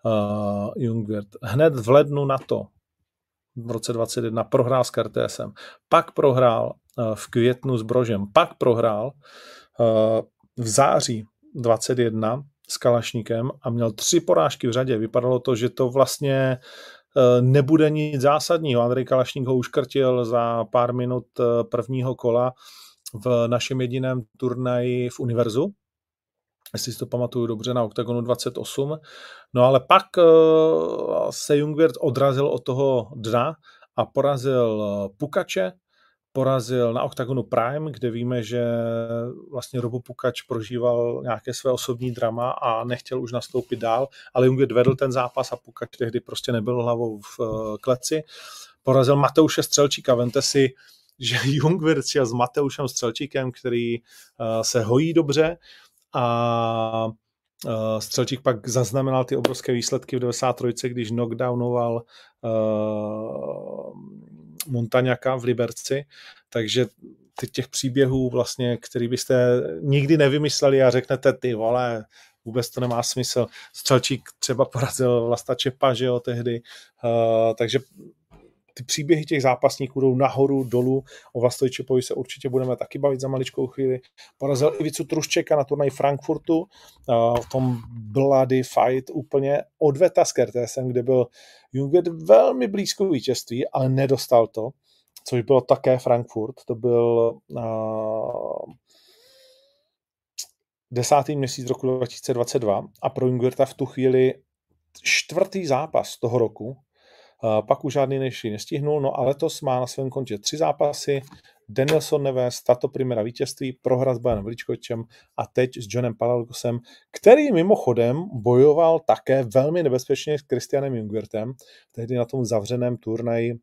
uh, 0.05 0.71
Jungwirth. 0.75 1.37
Hned 1.43 1.75
v 1.75 1.89
lednu 1.89 2.25
na 2.25 2.37
to, 2.37 2.67
v 3.65 3.71
roce 3.71 3.93
2021, 3.93 4.43
prohrál 4.43 4.83
s 4.83 4.89
KRTSem. 4.89 5.51
Pak 5.89 6.11
prohrál 6.11 6.73
uh, 6.97 7.15
v 7.15 7.27
květnu 7.27 7.77
s 7.77 7.81
Brožem. 7.81 8.25
Pak 8.33 8.53
prohrál 8.57 9.11
uh, 9.79 9.85
v 10.57 10.67
září 10.67 11.25
21 11.55 12.43
s 12.69 12.77
Kalašníkem 12.77 13.51
a 13.61 13.69
měl 13.69 13.91
tři 13.91 14.19
porážky 14.19 14.67
v 14.67 14.71
řadě. 14.71 14.97
Vypadalo 14.97 15.39
to, 15.39 15.55
že 15.55 15.69
to 15.69 15.89
vlastně 15.89 16.37
e, 16.37 16.57
nebude 17.41 17.89
nic 17.89 18.21
zásadního. 18.21 18.81
Andrej 18.81 19.05
Kalašník 19.05 19.47
ho 19.47 19.55
uškrtil 19.55 20.25
za 20.25 20.65
pár 20.65 20.93
minut 20.93 21.25
prvního 21.71 22.15
kola 22.15 22.53
v 23.25 23.47
našem 23.47 23.81
jediném 23.81 24.21
turnaji 24.37 25.09
v 25.09 25.19
Univerzu, 25.19 25.67
jestli 26.73 26.93
si 26.93 26.99
to 26.99 27.05
pamatuju 27.05 27.47
dobře, 27.47 27.73
na 27.73 27.83
OKTAGONu 27.83 28.21
28. 28.21 28.97
No 29.53 29.63
ale 29.63 29.79
pak 29.79 30.05
e, 30.17 30.21
se 31.29 31.57
Jungwirth 31.57 31.97
odrazil 32.01 32.47
od 32.47 32.63
toho 32.63 33.11
dna 33.15 33.55
a 33.95 34.05
porazil 34.05 34.83
Pukače, 35.17 35.71
porazil 36.37 36.93
na 36.93 37.03
OKTAGONu 37.03 37.43
Prime, 37.43 37.91
kde 37.91 38.11
víme, 38.11 38.43
že 38.43 38.65
vlastně 39.51 39.81
Robo 39.81 39.99
Pukač 39.99 40.41
prožíval 40.41 41.21
nějaké 41.23 41.53
své 41.53 41.71
osobní 41.71 42.11
drama 42.11 42.51
a 42.51 42.83
nechtěl 42.83 43.21
už 43.21 43.31
nastoupit 43.31 43.79
dál, 43.79 44.07
ale 44.33 44.45
Jungwirth 44.45 44.71
vedl 44.71 44.95
ten 44.95 45.11
zápas 45.11 45.51
a 45.51 45.55
Pukač 45.55 45.97
tehdy 45.97 46.19
prostě 46.19 46.51
nebyl 46.51 46.83
hlavou 46.83 47.19
v 47.19 47.39
eh, 47.41 47.77
kleci. 47.81 48.23
Porazil 48.83 49.15
Mateuše 49.15 49.63
Střelčíka, 49.63 50.15
vente 50.15 50.41
si, 50.41 50.69
že 51.19 51.37
Jungwirth 51.45 52.15
s 52.15 52.33
Mateušem 52.33 52.87
Střelčíkem, 52.87 53.51
který 53.51 53.95
eh, 53.95 54.03
se 54.61 54.83
hojí 54.83 55.13
dobře 55.13 55.57
a 56.17 57.11
eh, 57.67 58.01
Střelčík 58.01 58.41
pak 58.41 58.67
zaznamenal 58.67 59.25
ty 59.25 59.35
obrovské 59.35 59.73
výsledky 59.73 60.15
v 60.15 60.19
93, 60.19 60.89
když 60.89 61.09
knockdownoval 61.09 62.03
Montaňaka 64.67 65.35
v 65.35 65.43
Liberci, 65.43 66.05
takže 66.49 66.85
ty 67.39 67.47
těch 67.47 67.67
příběhů 67.67 68.29
vlastně, 68.29 68.77
který 68.77 69.07
byste 69.07 69.61
nikdy 69.81 70.17
nevymysleli 70.17 70.83
a 70.83 70.89
řeknete 70.89 71.33
ty 71.33 71.53
vole, 71.53 72.05
vůbec 72.45 72.69
to 72.69 72.81
nemá 72.81 73.03
smysl. 73.03 73.47
Střelčík 73.73 74.29
třeba 74.39 74.65
porazil 74.65 75.25
Vlasta 75.25 75.55
Čepa, 75.55 75.93
že 75.93 76.05
jo, 76.05 76.19
tehdy, 76.19 76.61
uh, 77.03 77.53
takže 77.57 77.79
ty 78.77 78.83
příběhy 78.83 79.25
těch 79.25 79.41
zápasníků 79.41 80.01
jdou 80.01 80.15
nahoru, 80.15 80.63
dolů. 80.63 81.03
O 81.33 81.41
Vlastovi 81.41 81.71
Čepovi 81.71 82.01
se 82.01 82.13
určitě 82.13 82.49
budeme 82.49 82.75
taky 82.75 82.99
bavit 82.99 83.21
za 83.21 83.27
maličkou 83.27 83.67
chvíli. 83.67 83.99
Porazil 84.37 84.75
Ivicu 84.79 85.03
Truščeka 85.03 85.55
na 85.55 85.63
turnaj 85.63 85.89
Frankfurtu 85.89 86.57
uh, 86.59 87.37
v 87.37 87.49
tom 87.51 87.77
Bloody 87.89 88.63
Fight 88.63 89.09
úplně 89.13 89.63
odveta 89.79 90.25
s 90.25 90.31
Kertesem, 90.31 90.87
kde 90.87 91.03
byl 91.03 91.27
Jungwirth 91.73 92.07
velmi 92.07 92.67
blízko 92.67 93.09
vítězství, 93.09 93.67
ale 93.67 93.89
nedostal 93.89 94.47
to, 94.47 94.69
což 95.23 95.41
bylo 95.41 95.61
také 95.61 95.97
Frankfurt. 95.99 96.55
To 96.65 96.75
byl 96.75 97.37
uh, 97.49 98.73
desátý 100.91 101.35
měsíc 101.35 101.67
roku 101.67 101.87
2022 101.87 102.87
a 103.01 103.09
pro 103.09 103.27
Jungwirta 103.27 103.65
v 103.65 103.73
tu 103.73 103.85
chvíli 103.85 104.33
čtvrtý 105.01 105.65
zápas 105.65 106.17
toho 106.17 106.37
roku, 106.37 106.77
pak 107.67 107.85
už 107.85 107.93
žádný 107.93 108.19
nejší 108.19 108.49
nestihnul, 108.49 109.01
no 109.01 109.19
a 109.19 109.23
letos 109.23 109.61
má 109.61 109.79
na 109.79 109.87
svém 109.87 110.09
kontě 110.09 110.37
tři 110.37 110.57
zápasy, 110.57 111.21
Danielson 111.69 112.23
Neves, 112.23 112.63
tato 112.63 112.87
primera 112.87 113.23
vítězství, 113.23 113.73
prohra 113.81 114.15
s 114.15 114.17
Bajanem 114.17 114.43
Veličkovičem 114.43 115.03
a 115.37 115.47
teď 115.47 115.77
s 115.77 115.87
Johnem 115.89 116.15
Palalgosem, 116.15 116.79
který 117.11 117.51
mimochodem 117.51 118.23
bojoval 118.33 118.99
také 118.99 119.43
velmi 119.43 119.83
nebezpečně 119.83 120.39
s 120.39 120.41
Christianem 120.49 120.95
Jungwirtem, 120.95 121.53
tehdy 121.91 122.15
na 122.15 122.25
tom 122.25 122.45
zavřeném 122.45 122.97
turnaji 122.97 123.53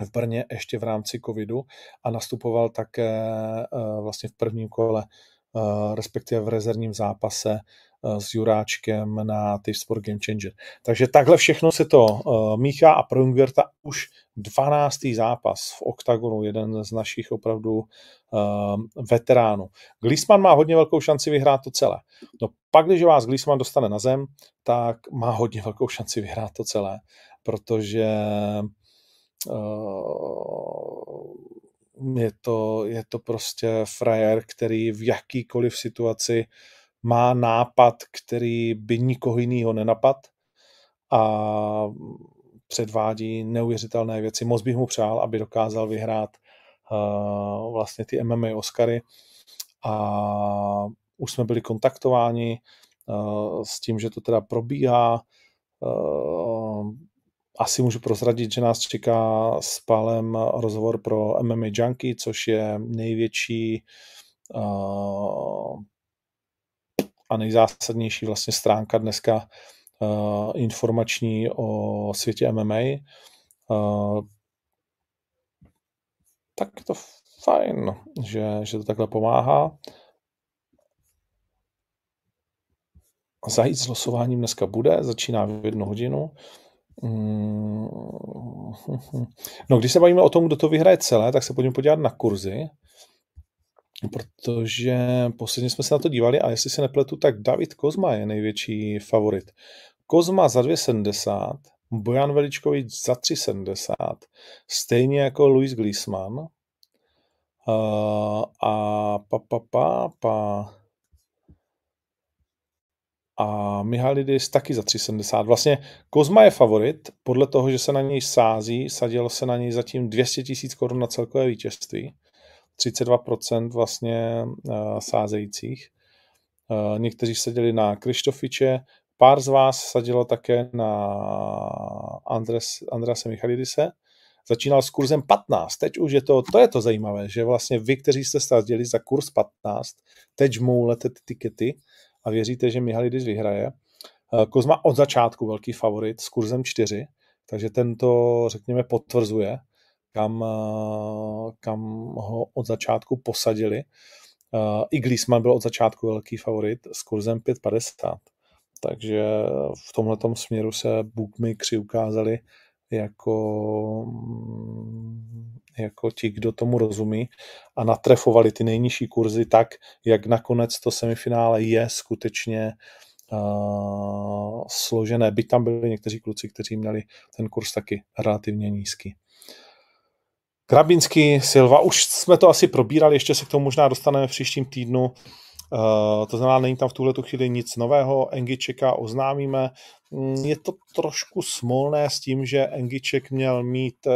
v 0.00 0.10
Brně 0.12 0.44
ještě 0.52 0.78
v 0.78 0.82
rámci 0.82 1.20
covidu 1.26 1.62
a 2.04 2.10
nastupoval 2.10 2.68
také 2.68 3.24
eh, 3.62 3.66
vlastně 4.02 4.28
v 4.28 4.32
prvním 4.32 4.68
kole, 4.68 5.04
eh, 5.04 5.94
respektive 5.94 6.40
v 6.40 6.48
rezervním 6.48 6.94
zápase 6.94 7.50
Eh, 7.52 7.89
s 8.18 8.34
Juráčkem 8.34 9.26
na 9.26 9.58
ty 9.58 9.74
Sport 9.74 10.04
Game 10.04 10.18
Changer. 10.26 10.52
Takže 10.82 11.08
takhle 11.08 11.36
všechno 11.36 11.72
se 11.72 11.84
to 11.84 12.06
uh, 12.06 12.56
míchá 12.56 12.92
a 12.92 13.02
pro 13.02 13.20
Jungwirta 13.20 13.62
už 13.82 14.06
12. 14.36 14.98
zápas 15.14 15.60
v 15.78 15.82
OKTAGONu, 15.82 16.42
jeden 16.42 16.84
z 16.84 16.92
našich 16.92 17.32
opravdu 17.32 17.72
uh, 17.72 17.84
veteránů. 19.10 19.66
Glisman 20.02 20.40
má 20.40 20.52
hodně 20.52 20.74
velkou 20.76 21.00
šanci 21.00 21.30
vyhrát 21.30 21.60
to 21.64 21.70
celé. 21.70 21.96
No 22.42 22.48
pak, 22.70 22.86
když 22.86 23.02
vás 23.02 23.26
Glisman 23.26 23.58
dostane 23.58 23.88
na 23.88 23.98
zem, 23.98 24.24
tak 24.62 24.96
má 25.12 25.30
hodně 25.30 25.62
velkou 25.62 25.88
šanci 25.88 26.20
vyhrát 26.20 26.50
to 26.56 26.64
celé, 26.64 26.98
protože 27.42 28.06
je 32.16 32.30
to, 32.40 32.86
je 32.86 33.04
to 33.08 33.18
prostě 33.18 33.84
frajer, 33.98 34.42
který 34.46 34.92
v 34.92 35.06
jakýkoliv 35.06 35.76
situaci 35.76 36.44
má 37.02 37.34
nápad, 37.34 37.94
který 38.12 38.74
by 38.74 38.98
nikoho 38.98 39.38
jiného 39.38 39.72
nenapad 39.72 40.16
a 41.12 41.86
předvádí 42.68 43.44
neuvěřitelné 43.44 44.20
věci. 44.20 44.44
Moc 44.44 44.62
bych 44.62 44.76
mu 44.76 44.86
přál, 44.86 45.20
aby 45.20 45.38
dokázal 45.38 45.88
vyhrát 45.88 46.30
uh, 46.90 47.72
vlastně 47.72 48.04
ty 48.04 48.22
MMA 48.22 48.48
Oscary 48.56 49.02
a 49.84 50.86
už 51.18 51.32
jsme 51.32 51.44
byli 51.44 51.60
kontaktováni 51.60 52.60
uh, 53.06 53.62
s 53.62 53.80
tím, 53.80 53.98
že 53.98 54.10
to 54.10 54.20
teda 54.20 54.40
probíhá. 54.40 55.22
Uh, 55.80 56.92
asi 57.58 57.82
můžu 57.82 58.00
prozradit, 58.00 58.52
že 58.52 58.60
nás 58.60 58.78
čeká 58.78 59.50
s 59.60 59.80
Pálem 59.80 60.34
rozhovor 60.34 61.00
pro 61.00 61.42
MMA 61.42 61.66
Junkie, 61.72 62.14
což 62.14 62.48
je 62.48 62.78
největší 62.78 63.82
uh, 64.54 65.80
a 67.30 67.36
nejzásadnější 67.36 68.26
vlastně 68.26 68.52
stránka 68.52 68.98
dneska 68.98 69.48
uh, 69.98 70.52
informační 70.54 71.50
o 71.50 72.14
světě 72.14 72.52
MMA. 72.52 72.80
Uh, 73.70 74.20
tak 76.54 76.68
je 76.78 76.84
to 76.84 76.94
fajn, 77.44 77.94
že, 78.22 78.44
že 78.62 78.78
to 78.78 78.84
takhle 78.84 79.06
pomáhá. 79.06 79.78
Zajít 83.48 83.78
s 83.78 83.88
losováním 83.88 84.38
dneska 84.38 84.66
bude, 84.66 84.98
začíná 85.00 85.44
v 85.44 85.64
jednu 85.64 85.86
hodinu. 85.86 86.30
Mm, 87.02 87.88
no, 89.70 89.78
když 89.78 89.92
se 89.92 90.00
bavíme 90.00 90.22
o 90.22 90.28
tom, 90.28 90.46
kdo 90.46 90.56
to 90.56 90.68
vyhraje 90.68 90.98
celé, 90.98 91.32
tak 91.32 91.42
se 91.42 91.54
pojďme 91.54 91.72
podívat 91.72 91.98
na 91.98 92.10
kurzy. 92.10 92.68
Protože 94.12 94.96
posledně 95.38 95.70
jsme 95.70 95.84
se 95.84 95.94
na 95.94 95.98
to 95.98 96.08
dívali 96.08 96.40
a 96.40 96.50
jestli 96.50 96.70
se 96.70 96.82
nepletu, 96.82 97.16
tak 97.16 97.42
David 97.42 97.74
Kozma 97.74 98.14
je 98.14 98.26
největší 98.26 98.98
favorit. 98.98 99.50
Kozma 100.06 100.48
za 100.48 100.62
2,70, 100.62 101.58
Bojan 101.90 102.32
Veličkovič 102.32 103.04
za 103.04 103.12
3,70, 103.12 103.94
stejně 104.68 105.20
jako 105.20 105.48
Luis 105.48 105.74
Glisman. 105.74 106.38
Uh, 107.68 108.44
a 108.62 109.18
pa, 109.18 109.38
pa, 109.48 109.58
pa, 109.70 110.08
pa, 110.20 110.74
a 113.40 113.82
Mihalidis 113.82 114.48
taky 114.48 114.74
za 114.74 114.82
3,70. 114.82 115.44
Vlastně 115.44 115.78
Kozma 116.10 116.42
je 116.42 116.50
favorit, 116.50 117.10
podle 117.22 117.46
toho, 117.46 117.70
že 117.70 117.78
se 117.78 117.92
na 117.92 118.00
něj 118.00 118.20
sází, 118.20 118.90
sadilo 118.90 119.28
se 119.28 119.46
na 119.46 119.56
něj 119.56 119.72
zatím 119.72 120.10
200 120.10 120.42
tisíc 120.42 120.74
korun 120.74 120.98
na 120.98 121.06
celkové 121.06 121.46
vítězství. 121.46 122.14
32% 122.86 123.72
vlastně 123.72 124.44
uh, 124.44 124.98
sázejících. 124.98 125.88
Uh, 126.68 126.98
někteří 126.98 127.34
seděli 127.34 127.72
na 127.72 127.96
Krištofiče, 127.96 128.78
pár 129.16 129.40
z 129.40 129.48
vás 129.48 129.84
sadilo 129.84 130.24
také 130.24 130.70
na 130.72 131.16
Andres, 132.26 132.66
Andrase 132.92 133.28
Michalidise. 133.28 133.90
Začínal 134.48 134.82
s 134.82 134.90
kurzem 134.90 135.22
15, 135.22 135.76
teď 135.76 135.98
už 135.98 136.12
je 136.12 136.22
to, 136.22 136.42
to 136.52 136.58
je 136.58 136.68
to 136.68 136.80
zajímavé, 136.80 137.28
že 137.28 137.44
vlastně 137.44 137.78
vy, 137.78 137.96
kteří 137.96 138.24
jste 138.24 138.40
sázeli 138.40 138.84
za 138.84 138.98
kurz 138.98 139.30
15, 139.30 139.90
teď 140.34 140.52
žmoulete 140.52 141.08
ty 141.08 141.20
tikety 141.24 141.76
a 142.24 142.30
věříte, 142.30 142.70
že 142.70 142.80
Mihalidis 142.80 143.24
vyhraje. 143.24 143.70
Uh, 144.32 144.44
Kozma 144.44 144.84
od 144.84 144.96
začátku 144.96 145.46
velký 145.46 145.72
favorit 145.72 146.20
s 146.20 146.28
kurzem 146.28 146.64
4, 146.64 147.06
takže 147.50 147.70
tento, 147.70 148.44
řekněme, 148.48 148.84
potvrzuje 148.84 149.58
kam, 150.12 150.44
eh, 150.44 151.52
kam 151.60 151.80
ho 152.04 152.46
od 152.54 152.66
začátku 152.66 153.16
posadili. 153.16 153.78
Eh, 153.78 154.84
I 154.90 155.00
Glisman 155.00 155.42
byl 155.42 155.52
od 155.52 155.62
začátku 155.62 156.06
velký 156.06 156.36
favorit 156.36 156.78
s 156.92 157.02
kurzem 157.02 157.40
5,50. 157.40 158.18
Takže 158.80 159.24
v 159.88 159.92
tomhle 159.92 160.16
směru 160.34 160.72
se 160.72 160.88
bookmakers 161.02 161.72
ukázali 161.72 162.38
jako, 162.90 164.04
mm, 164.06 165.58
jako 165.78 166.10
ti, 166.10 166.30
kdo 166.30 166.52
tomu 166.52 166.78
rozumí 166.78 167.28
a 167.76 167.84
natrefovali 167.84 168.52
ty 168.52 168.64
nejnižší 168.64 169.08
kurzy 169.08 169.46
tak, 169.46 169.68
jak 170.04 170.26
nakonec 170.26 170.80
to 170.80 170.90
semifinále 170.90 171.62
je 171.62 171.88
skutečně 171.88 172.72
uh, 173.32 174.64
složené. 174.68 175.30
Byť 175.30 175.48
tam 175.48 175.64
byli 175.64 175.90
někteří 175.90 176.20
kluci, 176.20 176.48
kteří 176.48 176.76
měli 176.76 177.02
ten 177.36 177.48
kurz 177.48 177.72
taky 177.72 178.02
relativně 178.18 178.70
nízký. 178.70 179.14
Krabinský, 180.70 181.40
Silva, 181.40 181.80
už 181.80 182.04
jsme 182.04 182.36
to 182.36 182.48
asi 182.48 182.68
probírali, 182.68 183.16
ještě 183.16 183.34
se 183.34 183.44
k 183.44 183.48
tomu 183.48 183.64
možná 183.64 183.88
dostaneme 183.88 184.26
v 184.26 184.30
příštím 184.30 184.64
týdnu. 184.64 185.02
Uh, 185.04 186.26
to 186.26 186.36
znamená, 186.36 186.58
není 186.58 186.76
tam 186.76 186.88
v 186.88 186.92
tuhle 186.92 187.14
chvíli 187.22 187.50
nic 187.50 187.76
nového. 187.76 188.34
Engičeka 188.34 188.92
oznámíme. 188.92 189.70
Mm, 190.10 190.34
je 190.34 190.56
to 190.56 190.72
trošku 190.94 191.42
smolné 191.42 192.10
s 192.10 192.20
tím, 192.20 192.44
že 192.44 192.66
Engiček 192.66 193.30
měl 193.30 193.62
mít 193.62 194.06
uh, 194.06 194.12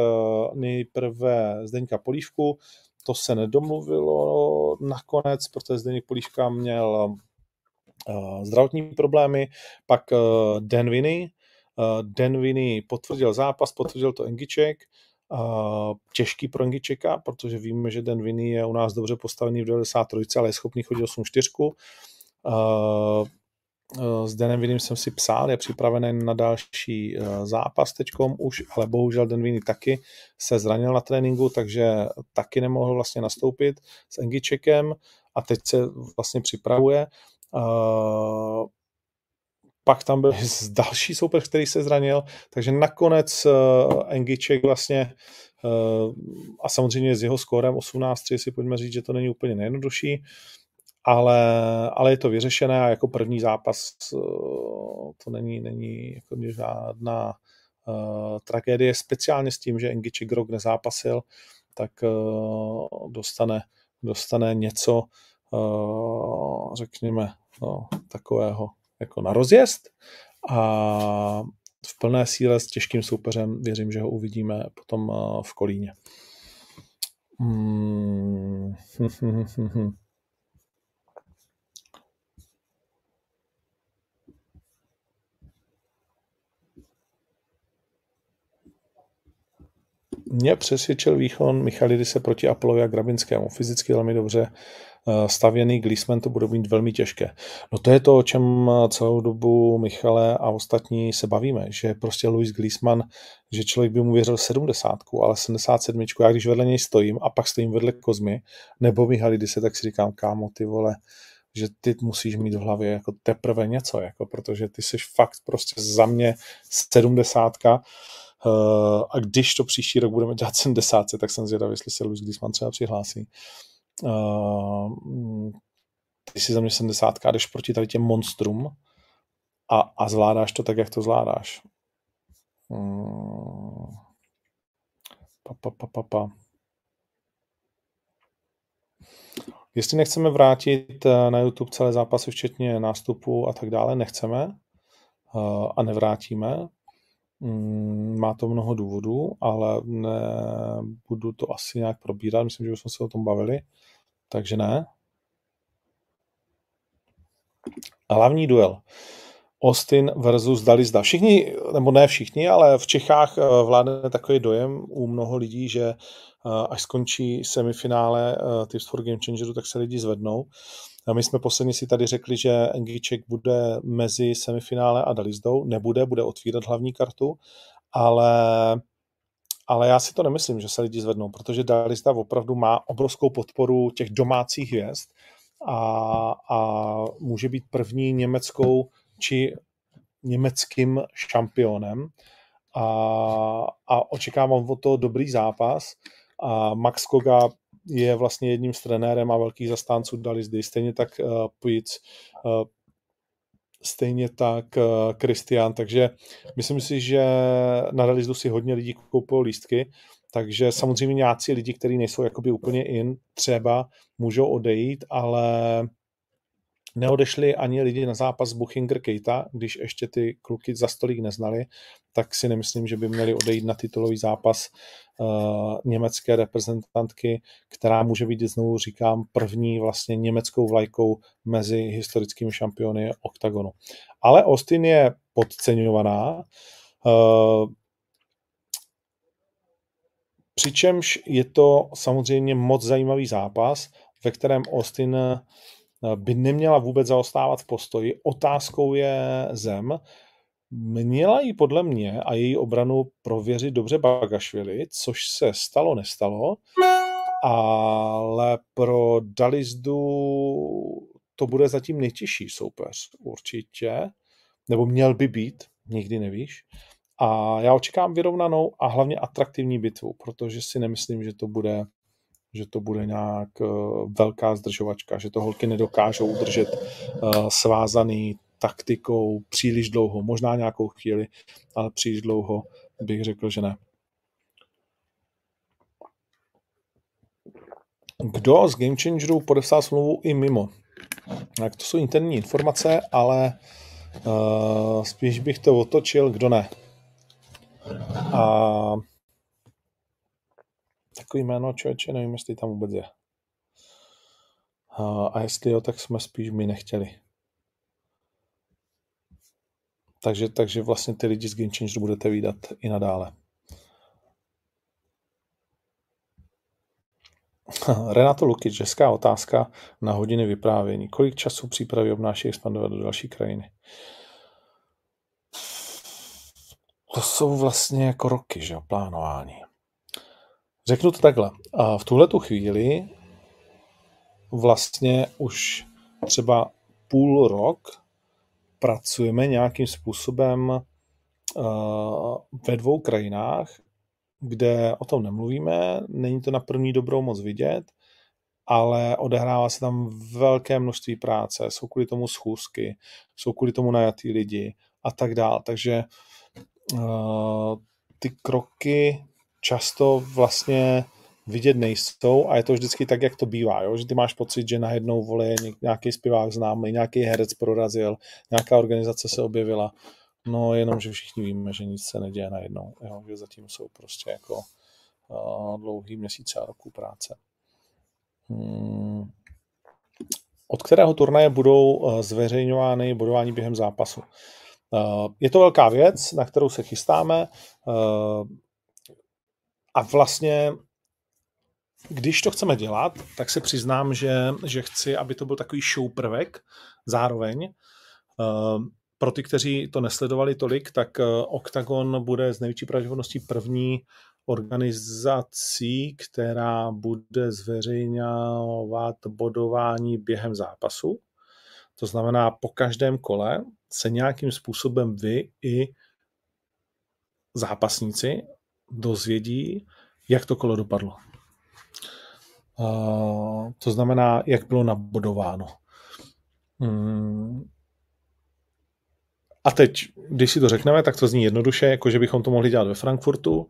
nejprve 0.54 1.60
Zdeňka 1.64 1.98
Polívku. 1.98 2.58
To 3.06 3.14
se 3.14 3.34
nedomluvilo 3.34 4.76
nakonec, 4.80 5.48
protože 5.48 5.78
Zdeněk 5.78 6.04
Polívka 6.06 6.48
měl 6.48 7.16
uh, 8.08 8.44
zdravotní 8.44 8.82
problémy. 8.82 9.48
Pak 9.86 10.02
Dan 12.02 12.40
Vinny 12.40 12.82
potvrdil 12.88 13.32
zápas, 13.32 13.72
potvrdil 13.72 14.12
to 14.12 14.24
Engiček 14.24 14.76
těžký 16.12 16.48
pro 16.48 16.66
Ngičeka, 16.66 17.18
protože 17.18 17.58
víme, 17.58 17.90
že 17.90 18.02
Den 18.02 18.22
Vinny 18.22 18.50
je 18.50 18.66
u 18.66 18.72
nás 18.72 18.92
dobře 18.92 19.16
postavený 19.16 19.62
v 19.62 19.66
93, 19.66 20.38
ale 20.38 20.48
je 20.48 20.52
schopný 20.52 20.82
chodit 20.82 21.02
8 21.02 21.24
4 21.24 21.50
s 24.24 24.34
Denem 24.34 24.60
Vinným 24.60 24.80
jsem 24.80 24.96
si 24.96 25.10
psal, 25.10 25.50
je 25.50 25.56
připravený 25.56 26.24
na 26.24 26.34
další 26.34 27.18
e, 27.18 27.46
zápas 27.46 27.92
teďkom 27.92 28.36
už, 28.38 28.62
ale 28.76 28.86
bohužel 28.86 29.26
Den 29.26 29.42
Vinny 29.42 29.60
taky 29.60 30.02
se 30.38 30.58
zranil 30.58 30.92
na 30.92 31.00
tréninku, 31.00 31.48
takže 31.48 31.94
taky 32.32 32.60
nemohl 32.60 32.94
vlastně 32.94 33.22
nastoupit 33.22 33.80
s 34.08 34.18
Engičekem 34.18 34.94
a 35.34 35.42
teď 35.42 35.58
se 35.64 35.78
vlastně 36.16 36.40
připravuje. 36.40 37.06
Pak 39.84 40.04
tam 40.04 40.20
byl 40.20 40.32
další 40.70 41.14
soupeř, 41.14 41.48
který 41.48 41.66
se 41.66 41.82
zranil, 41.82 42.22
takže 42.50 42.72
nakonec 42.72 43.46
uh, 43.46 44.02
Engiček 44.08 44.62
vlastně 44.62 45.14
uh, 45.64 46.12
a 46.64 46.68
samozřejmě 46.68 47.16
s 47.16 47.22
jeho 47.22 47.38
skórem 47.38 47.74
18-3 47.74 48.36
si 48.36 48.50
pojďme 48.50 48.76
říct, 48.76 48.92
že 48.92 49.02
to 49.02 49.12
není 49.12 49.28
úplně 49.28 49.54
nejjednodušší, 49.54 50.22
ale, 51.04 51.40
ale 51.90 52.10
je 52.10 52.16
to 52.16 52.30
vyřešené 52.30 52.80
a 52.80 52.88
jako 52.88 53.08
první 53.08 53.40
zápas 53.40 53.90
uh, 54.12 55.12
to 55.24 55.30
není, 55.30 55.60
není 55.60 56.14
jako 56.14 56.36
žádná 56.48 57.34
uh, 57.88 58.38
tragédie, 58.44 58.94
speciálně 58.94 59.50
s 59.52 59.58
tím, 59.58 59.78
že 59.78 59.90
Engiček 59.90 60.32
rok 60.32 60.50
nezápasil, 60.50 61.20
tak 61.74 61.90
uh, 62.02 63.12
dostane, 63.12 63.60
dostane 64.02 64.54
něco, 64.54 65.02
uh, 65.50 66.74
řekněme, 66.74 67.32
no, 67.62 67.86
takového 68.08 68.68
jako 69.04 69.22
na 69.22 69.32
rozjezd 69.32 69.88
a 70.50 71.42
v 71.86 71.98
plné 71.98 72.26
síle 72.26 72.60
s 72.60 72.66
těžkým 72.66 73.02
soupeřem 73.02 73.62
věřím, 73.62 73.92
že 73.92 74.00
ho 74.00 74.10
uvidíme 74.10 74.64
potom 74.74 75.10
eh, 75.10 75.42
v 75.46 75.54
Kolíně. 75.54 75.92
Hmm. 77.40 78.74
Mě 90.30 90.56
přesvědčil 90.56 91.16
výchon 91.16 91.62
Michalidise 91.62 92.20
proti 92.20 92.48
Apolovi 92.48 92.82
a 92.82 92.86
Grabinskému. 92.86 93.48
Fyzicky 93.48 93.92
velmi 93.92 94.14
dobře 94.14 94.52
stavěný 95.26 95.80
Glisman 95.80 96.20
to 96.20 96.30
bude 96.30 96.46
mít 96.46 96.66
velmi 96.66 96.92
těžké. 96.92 97.30
No 97.72 97.78
to 97.78 97.90
je 97.90 98.00
to, 98.00 98.16
o 98.16 98.22
čem 98.22 98.70
celou 98.88 99.20
dobu 99.20 99.78
Michale 99.78 100.38
a 100.38 100.50
ostatní 100.50 101.12
se 101.12 101.26
bavíme, 101.26 101.66
že 101.68 101.94
prostě 101.94 102.28
Louis 102.28 102.52
Glisman, 102.52 103.02
že 103.52 103.64
člověk 103.64 103.92
by 103.92 104.02
mu 104.02 104.12
věřil 104.12 104.36
70, 104.36 104.98
ale 105.22 105.36
77, 105.36 106.04
já 106.20 106.30
když 106.30 106.46
vedle 106.46 106.64
něj 106.64 106.78
stojím 106.78 107.18
a 107.22 107.30
pak 107.30 107.48
stojím 107.48 107.72
vedle 107.72 107.92
Kozmy, 107.92 108.40
nebo 108.80 109.06
Michalidise, 109.06 109.60
tak 109.60 109.76
si 109.76 109.86
říkám, 109.86 110.12
kámo, 110.12 110.48
ty 110.54 110.64
vole, 110.64 110.94
že 111.56 111.66
ty 111.80 111.94
musíš 112.02 112.36
mít 112.36 112.54
v 112.54 112.60
hlavě 112.60 112.90
jako 112.90 113.12
teprve 113.22 113.66
něco, 113.66 114.00
jako, 114.00 114.26
protože 114.26 114.68
ty 114.68 114.82
jsi 114.82 114.96
fakt 115.14 115.36
prostě 115.44 115.82
za 115.82 116.06
mě 116.06 116.34
sedmdesátka 116.70 117.74
uh, 118.46 119.02
a 119.10 119.18
když 119.20 119.54
to 119.54 119.64
příští 119.64 120.00
rok 120.00 120.12
budeme 120.12 120.34
dělat 120.34 120.56
70, 120.56 121.06
tak 121.20 121.30
jsem 121.30 121.46
zvědavý, 121.46 121.72
jestli 121.72 121.90
se 121.90 122.04
Luis 122.04 122.20
Glisman 122.20 122.52
třeba 122.52 122.70
přihlásí. 122.70 123.28
Uh, 124.02 125.50
ty 126.32 126.40
si 126.40 126.52
za 126.52 126.60
mě 126.60 126.70
70 126.70 127.14
jdeš 127.32 127.46
proti 127.46 127.74
tady 127.74 127.86
těm 127.86 128.02
monstrum 128.02 128.68
a, 129.70 129.80
a 129.80 130.08
zvládáš 130.08 130.52
to 130.52 130.62
tak, 130.62 130.76
jak 130.76 130.90
to 130.90 131.02
zvládáš. 131.02 131.62
Uh, 132.68 133.94
pa, 135.42 135.54
pa, 135.60 135.70
pa, 135.70 135.86
pa, 135.86 136.02
pa. 136.02 136.28
Jestli 139.74 139.96
nechceme 139.96 140.30
vrátit 140.30 141.06
eh, 141.06 141.30
na 141.30 141.38
YouTube 141.38 141.70
celé 141.70 141.92
zápasy, 141.92 142.30
včetně 142.30 142.80
nástupu 142.80 143.48
a 143.48 143.52
tak 143.52 143.70
dále, 143.70 143.96
nechceme 143.96 144.46
uh, 144.46 145.72
a 145.76 145.82
nevrátíme. 145.82 146.68
Um, 147.44 148.18
má 148.18 148.34
to 148.34 148.48
mnoho 148.48 148.74
důvodů, 148.74 149.32
ale 149.40 149.80
nebudu 149.84 151.32
to 151.36 151.52
asi 151.52 151.78
nějak 151.78 152.00
probírat. 152.02 152.44
Myslím, 152.44 152.66
že 152.66 152.72
už 152.72 152.80
jsme 152.80 152.90
se 152.90 153.04
o 153.04 153.08
tom 153.08 153.24
bavili 153.24 153.60
takže 154.34 154.56
ne. 154.56 154.86
Hlavní 158.10 158.46
duel. 158.46 158.80
Austin 159.64 160.10
versus 160.16 160.62
Dalizda. 160.62 161.02
Všichni, 161.02 161.56
nebo 161.72 161.90
ne 161.90 162.06
všichni, 162.06 162.48
ale 162.48 162.78
v 162.78 162.86
Čechách 162.86 163.38
eh, 163.38 163.42
vládne 163.66 164.10
takový 164.10 164.40
dojem 164.40 164.84
u 164.88 165.06
mnoho 165.06 165.36
lidí, 165.36 165.68
že 165.68 165.84
eh, 165.84 165.96
až 166.70 166.82
skončí 166.82 167.44
semifinále 167.44 168.36
eh, 168.36 168.66
Tips 168.66 168.88
for 168.88 169.04
Game 169.04 169.18
Changeru, 169.26 169.54
tak 169.54 169.66
se 169.66 169.78
lidi 169.78 169.98
zvednou. 169.98 170.44
A 171.06 171.12
my 171.12 171.22
jsme 171.22 171.38
posledně 171.38 171.74
si 171.74 171.86
tady 171.86 172.06
řekli, 172.06 172.36
že 172.36 172.68
Engiček 172.68 173.24
bude 173.28 173.80
mezi 173.82 174.34
semifinále 174.34 175.04
a 175.04 175.12
Dalizdou. 175.12 175.64
Nebude, 175.64 176.06
bude 176.06 176.22
otvírat 176.22 176.66
hlavní 176.66 176.92
kartu, 176.92 177.38
ale 177.92 178.80
ale 179.66 179.88
já 179.88 180.00
si 180.00 180.14
to 180.14 180.22
nemyslím, 180.22 180.60
že 180.60 180.68
se 180.68 180.82
lidi 180.82 181.00
zvednou, 181.00 181.28
protože 181.28 181.64
Dalista 181.64 182.10
opravdu 182.10 182.54
má 182.54 182.88
obrovskou 182.88 183.30
podporu 183.30 183.90
těch 183.90 184.10
domácích 184.10 184.72
hvězd 184.72 185.08
a, 185.66 186.34
a 186.50 186.58
může 187.20 187.48
být 187.48 187.64
první 187.70 188.12
německou 188.12 188.88
či 189.18 189.54
německým 190.22 191.02
šampionem 191.14 192.08
a, 192.76 192.82
a 193.86 194.12
očekávám 194.12 194.70
od 194.70 194.80
toho 194.80 194.96
dobrý 194.96 195.30
zápas 195.30 195.92
a 196.42 196.74
Max 196.74 197.06
Koga 197.06 197.48
je 197.86 198.14
vlastně 198.14 198.50
jedním 198.50 198.72
z 198.72 198.82
trenérem 198.82 199.30
a 199.30 199.38
velkých 199.38 199.68
zastánců 199.68 200.16
Dalisdy. 200.16 200.62
Stejně 200.62 200.92
tak 200.92 201.08
uh, 201.20 201.46
Pujic, 201.58 201.98
uh, 202.44 202.64
stejně 203.82 204.28
tak 204.28 204.64
Kristián, 205.16 205.70
uh, 205.70 205.74
takže 205.74 206.10
myslím 206.56 206.80
si, 206.80 207.00
že 207.00 207.24
na 207.92 208.06
Dalisdu 208.06 208.34
si 208.34 208.48
hodně 208.48 208.74
lidí 208.74 208.94
koupilo 209.10 209.40
lístky, 209.40 209.90
takže 210.32 210.72
samozřejmě 210.72 211.14
nějací 211.14 211.52
lidi, 211.52 211.74
kteří 211.74 211.98
nejsou 211.98 212.22
jakoby 212.22 212.50
úplně 212.50 212.84
in, 212.84 213.16
třeba 213.34 213.88
můžou 214.18 214.46
odejít, 214.46 215.04
ale 215.10 215.42
neodešli 216.94 217.56
ani 217.56 217.82
lidi 217.82 218.06
na 218.06 218.14
zápas 218.14 218.52
Buchinger 218.52 219.00
Keita, 219.00 219.48
když 219.52 219.76
ještě 219.76 220.08
ty 220.08 220.36
kluky 220.42 220.76
za 220.76 220.88
stolík 220.88 221.20
neznali, 221.20 221.66
tak 222.12 222.34
si 222.34 222.48
nemyslím, 222.48 222.86
že 222.86 222.96
by 222.96 223.08
měli 223.08 223.34
odejít 223.34 223.64
na 223.64 223.74
titulový 223.74 224.16
zápas 224.16 224.68
uh, 225.18 225.78
německé 225.84 226.36
reprezentantky, 226.36 227.42
která 227.68 228.02
může 228.02 228.26
být, 228.26 228.40
znovu 228.40 228.78
říkám, 228.78 229.24
první 229.32 229.80
vlastně 229.80 230.16
německou 230.16 230.68
vlajkou 230.68 231.20
mezi 231.44 231.76
historickými 231.76 232.52
šampiony 232.52 233.10
OKTAGONu. 233.22 233.70
Ale 234.22 234.44
Austin 234.44 234.84
je 234.84 235.14
podceňovaná, 235.32 236.42
uh, 237.06 237.68
přičemž 240.54 241.18
je 241.26 241.44
to 241.44 241.90
samozřejmě 241.94 242.54
moc 242.54 242.82
zajímavý 242.82 243.26
zápas, 243.26 243.88
ve 244.24 244.30
kterém 244.30 244.62
Austin 244.72 245.16
by 246.14 246.34
neměla 246.34 246.78
vůbec 246.78 247.06
zaostávat 247.06 247.60
v 247.60 247.66
postoji. 247.66 248.20
Otázkou 248.22 248.94
je 248.94 249.48
zem. 249.50 249.98
Měla 250.70 251.40
jí 251.40 251.52
podle 251.52 251.82
mě 251.82 252.20
a 252.20 252.34
její 252.34 252.56
obranu 252.56 253.04
prověřit 253.22 253.74
dobře 253.74 253.98
Bagašvili, 253.98 254.86
což 254.90 255.18
se 255.28 255.52
stalo, 255.54 255.94
nestalo, 255.94 256.56
ale 257.42 258.58
pro 258.74 259.20
Dalizdu 259.20 259.98
to 261.36 261.46
bude 261.46 261.68
zatím 261.68 262.00
nejtěžší 262.00 262.48
soupeř 262.48 263.10
určitě, 263.18 264.10
nebo 264.68 264.86
měl 264.86 265.14
by 265.14 265.28
být, 265.28 265.64
nikdy 265.86 266.18
nevíš. 266.18 266.62
A 267.20 267.60
já 267.60 267.74
očekám 267.74 268.14
vyrovnanou 268.14 268.72
a 268.78 268.86
hlavně 268.86 269.16
atraktivní 269.16 269.78
bitvu, 269.78 270.12
protože 270.24 270.62
si 270.62 270.78
nemyslím, 270.78 271.22
že 271.22 271.34
to 271.34 271.48
bude 271.48 271.84
že 272.54 272.66
to 272.66 272.80
bude 272.80 273.06
nějak 273.06 273.48
eh, 273.60 273.66
velká 274.18 274.56
zdržovačka, 274.56 275.18
že 275.18 275.30
to 275.30 275.40
holky 275.40 275.66
nedokážou 275.66 276.26
udržet 276.26 276.68
eh, 276.68 277.20
svázaný 277.48 278.36
taktikou 278.58 279.40
příliš 279.48 279.90
dlouho, 279.90 280.22
možná 280.22 280.56
nějakou 280.56 280.88
chvíli, 280.88 281.26
ale 281.76 281.90
příliš 281.90 282.22
dlouho 282.22 282.62
bych 283.02 283.24
řekl, 283.24 283.50
že 283.50 283.60
ne. 283.60 283.76
Kdo 288.32 288.68
z 288.68 288.76
Game 288.76 288.96
Changerů 289.02 289.40
podepsal 289.40 289.82
smlouvu 289.82 290.20
i 290.22 290.34
mimo? 290.34 290.68
Tak 291.56 291.76
to 291.76 291.84
jsou 291.84 291.98
interní 291.98 292.36
informace, 292.36 293.00
ale 293.12 293.58
uh, 294.26 295.02
spíš 295.02 295.40
bych 295.40 295.58
to 295.58 295.78
otočil, 295.78 296.30
kdo 296.30 296.48
ne. 296.48 296.68
A 298.32 298.94
Takový 301.16 301.44
jméno 301.44 301.72
člověče, 301.72 302.12
nevím, 302.12 302.32
jestli 302.32 302.56
tam 302.56 302.68
vůbec 302.68 302.92
je. 302.92 303.04
A 305.32 305.40
jestli 305.40 305.70
jo, 305.70 305.80
tak 305.80 306.00
jsme 306.00 306.20
spíš 306.20 306.50
my 306.50 306.66
nechtěli. 306.66 307.18
Takže, 310.22 310.48
takže 310.48 310.82
vlastně 310.82 311.14
ty 311.14 311.26
lidi 311.26 311.48
z 311.48 311.54
Game 311.54 311.70
Changer 311.78 311.98
budete 311.98 312.30
výdat 312.30 312.56
i 312.80 312.88
nadále. 312.88 313.32
Renato 318.12 318.44
Lukic, 318.44 318.74
česká 318.74 319.10
otázka 319.10 319.70
na 320.02 320.12
hodiny 320.12 320.46
vyprávění. 320.46 321.08
Kolik 321.08 321.34
času 321.34 321.68
přípravy 321.68 322.12
obnáší 322.12 322.48
expandovat 322.48 322.90
do 322.90 323.02
další 323.02 323.28
krajiny? 323.28 323.70
To 327.14 327.20
jsou 327.20 327.56
vlastně 327.56 328.06
jako 328.06 328.28
roky, 328.28 328.60
že 328.60 328.74
jo, 328.74 328.80
plánování. 328.80 329.54
Řeknu 330.86 331.10
to 331.10 331.18
takhle. 331.18 331.50
A 331.74 331.98
v 331.98 332.04
tuhle 332.04 332.28
tu 332.28 332.38
chvíli 332.38 333.08
vlastně 334.52 335.26
už 335.38 335.86
třeba 336.26 336.70
půl 337.08 337.48
rok 337.48 338.02
pracujeme 338.78 339.46
nějakým 339.46 339.86
způsobem 339.86 340.70
uh, 340.70 342.36
ve 342.68 342.76
dvou 342.76 343.00
krajinách, 343.00 343.80
kde 344.40 344.96
o 344.98 345.04
tom 345.04 345.22
nemluvíme, 345.22 346.00
není 346.08 346.40
to 346.40 346.50
na 346.50 346.60
první 346.60 346.92
dobrou 346.92 347.22
moc 347.22 347.40
vidět, 347.40 347.84
ale 348.66 349.16
odehrává 349.16 349.68
se 349.68 349.80
tam 349.80 350.20
velké 350.32 350.78
množství 350.78 351.16
práce, 351.16 351.70
jsou 351.70 351.86
kvůli 351.86 352.06
tomu 352.06 352.28
schůzky, 352.28 352.96
jsou 353.36 353.52
kvůli 353.52 353.72
tomu 353.72 353.90
najatý 353.90 354.32
lidi 354.32 354.74
a 355.04 355.12
tak 355.12 355.34
dále. 355.34 355.60
Takže 355.64 356.04
uh, 356.92 357.76
ty 358.18 358.30
kroky 358.42 359.24
často 359.64 360.22
vlastně 360.34 361.04
vidět 361.46 361.76
nejsou 361.76 362.48
a 362.48 362.56
je 362.56 362.62
to 362.62 362.72
vždycky 362.72 363.06
tak, 363.06 363.22
jak 363.22 363.36
to 363.36 363.46
bývá, 363.46 363.82
jo? 363.82 363.96
že 363.96 364.06
ty 364.06 364.14
máš 364.14 364.34
pocit, 364.34 364.68
že 364.68 364.78
najednou 364.78 365.24
vole 365.24 365.54
nějaký 365.82 366.12
zpěvák 366.12 366.52
známý, 366.52 366.92
nějaký 366.92 367.20
herec 367.20 367.54
prorazil, 367.54 368.16
nějaká 368.50 368.78
organizace 368.78 369.28
se 369.28 369.42
objevila, 369.42 369.92
no 370.46 370.74
jenom, 370.74 371.00
že 371.00 371.12
všichni 371.12 371.44
víme, 371.44 371.72
že 371.72 371.84
nic 371.84 372.02
se 372.10 372.20
neděje 372.20 372.50
najednou, 372.50 372.94
jo? 373.00 373.22
že 373.28 373.36
zatím 373.36 373.68
jsou 373.68 373.88
prostě 373.92 374.30
jako 374.30 374.60
uh, 375.28 375.80
dlouhý 375.80 376.16
měsíce 376.16 376.60
a 376.60 376.66
roku 376.66 376.90
práce. 376.90 377.36
Hmm. 378.48 379.24
Od 380.68 380.82
kterého 380.82 381.14
turnaje 381.14 381.50
budou 381.50 381.94
uh, 381.94 382.22
zveřejňovány 382.22 383.14
bodování 383.14 383.52
během 383.52 383.74
zápasu? 383.74 384.20
Uh, 384.90 385.32
je 385.40 385.50
to 385.50 385.58
velká 385.58 385.88
věc, 385.88 386.32
na 386.32 386.44
kterou 386.44 386.68
se 386.68 386.82
chystáme. 386.82 387.48
A 389.94 390.02
vlastně, 390.02 390.72
když 392.08 392.40
to 392.40 392.50
chceme 392.50 392.76
dělat, 392.76 393.18
tak 393.36 393.50
se 393.50 393.60
přiznám, 393.60 394.14
že, 394.14 394.34
že 394.66 394.82
chci, 394.82 395.16
aby 395.16 395.34
to 395.34 395.46
byl 395.46 395.56
takový 395.56 395.82
show 395.94 396.12
prvek 396.12 396.60
zároveň. 397.06 397.68
Uh, 398.38 398.84
pro 399.18 399.32
ty, 399.32 399.42
kteří 399.42 399.90
to 399.90 400.00
nesledovali 400.00 400.54
tolik, 400.54 400.92
tak 400.92 401.18
uh, 401.18 401.24
Octagon 401.48 402.24
bude 402.24 402.54
z 402.54 402.60
největší 402.60 402.86
pravděpodobností 402.86 403.40
první 403.40 403.98
organizací, 404.46 406.16
která 406.16 406.90
bude 406.90 407.52
zveřejňovat 407.52 409.16
bodování 409.26 410.18
během 410.18 410.54
zápasu. 410.54 411.20
To 411.98 412.06
znamená, 412.06 412.50
po 412.50 412.68
každém 412.68 413.18
kole 413.18 413.64
se 413.92 414.10
nějakým 414.10 414.52
způsobem 414.52 415.16
vy 415.16 415.50
i 415.62 415.86
zápasníci 417.54 418.42
dozvědí, 418.90 419.86
jak 420.28 420.46
to 420.46 420.56
kolo 420.56 420.76
dopadlo. 420.76 421.16
Uh, 422.78 423.72
to 423.78 423.90
znamená, 423.90 424.42
jak 424.46 424.68
bylo 424.68 424.84
nabodováno. 424.84 425.66
Hmm. 426.80 427.64
A 429.64 429.70
teď, 429.70 430.04
když 430.28 430.50
si 430.50 430.60
to 430.60 430.68
řekneme, 430.68 431.02
tak 431.02 431.16
to 431.16 431.28
zní 431.28 431.44
jednoduše, 431.44 431.86
jako 431.86 432.10
že 432.10 432.18
bychom 432.18 432.42
to 432.42 432.50
mohli 432.50 432.70
dělat 432.70 432.88
ve 432.88 432.94
Frankfurtu, 432.94 433.66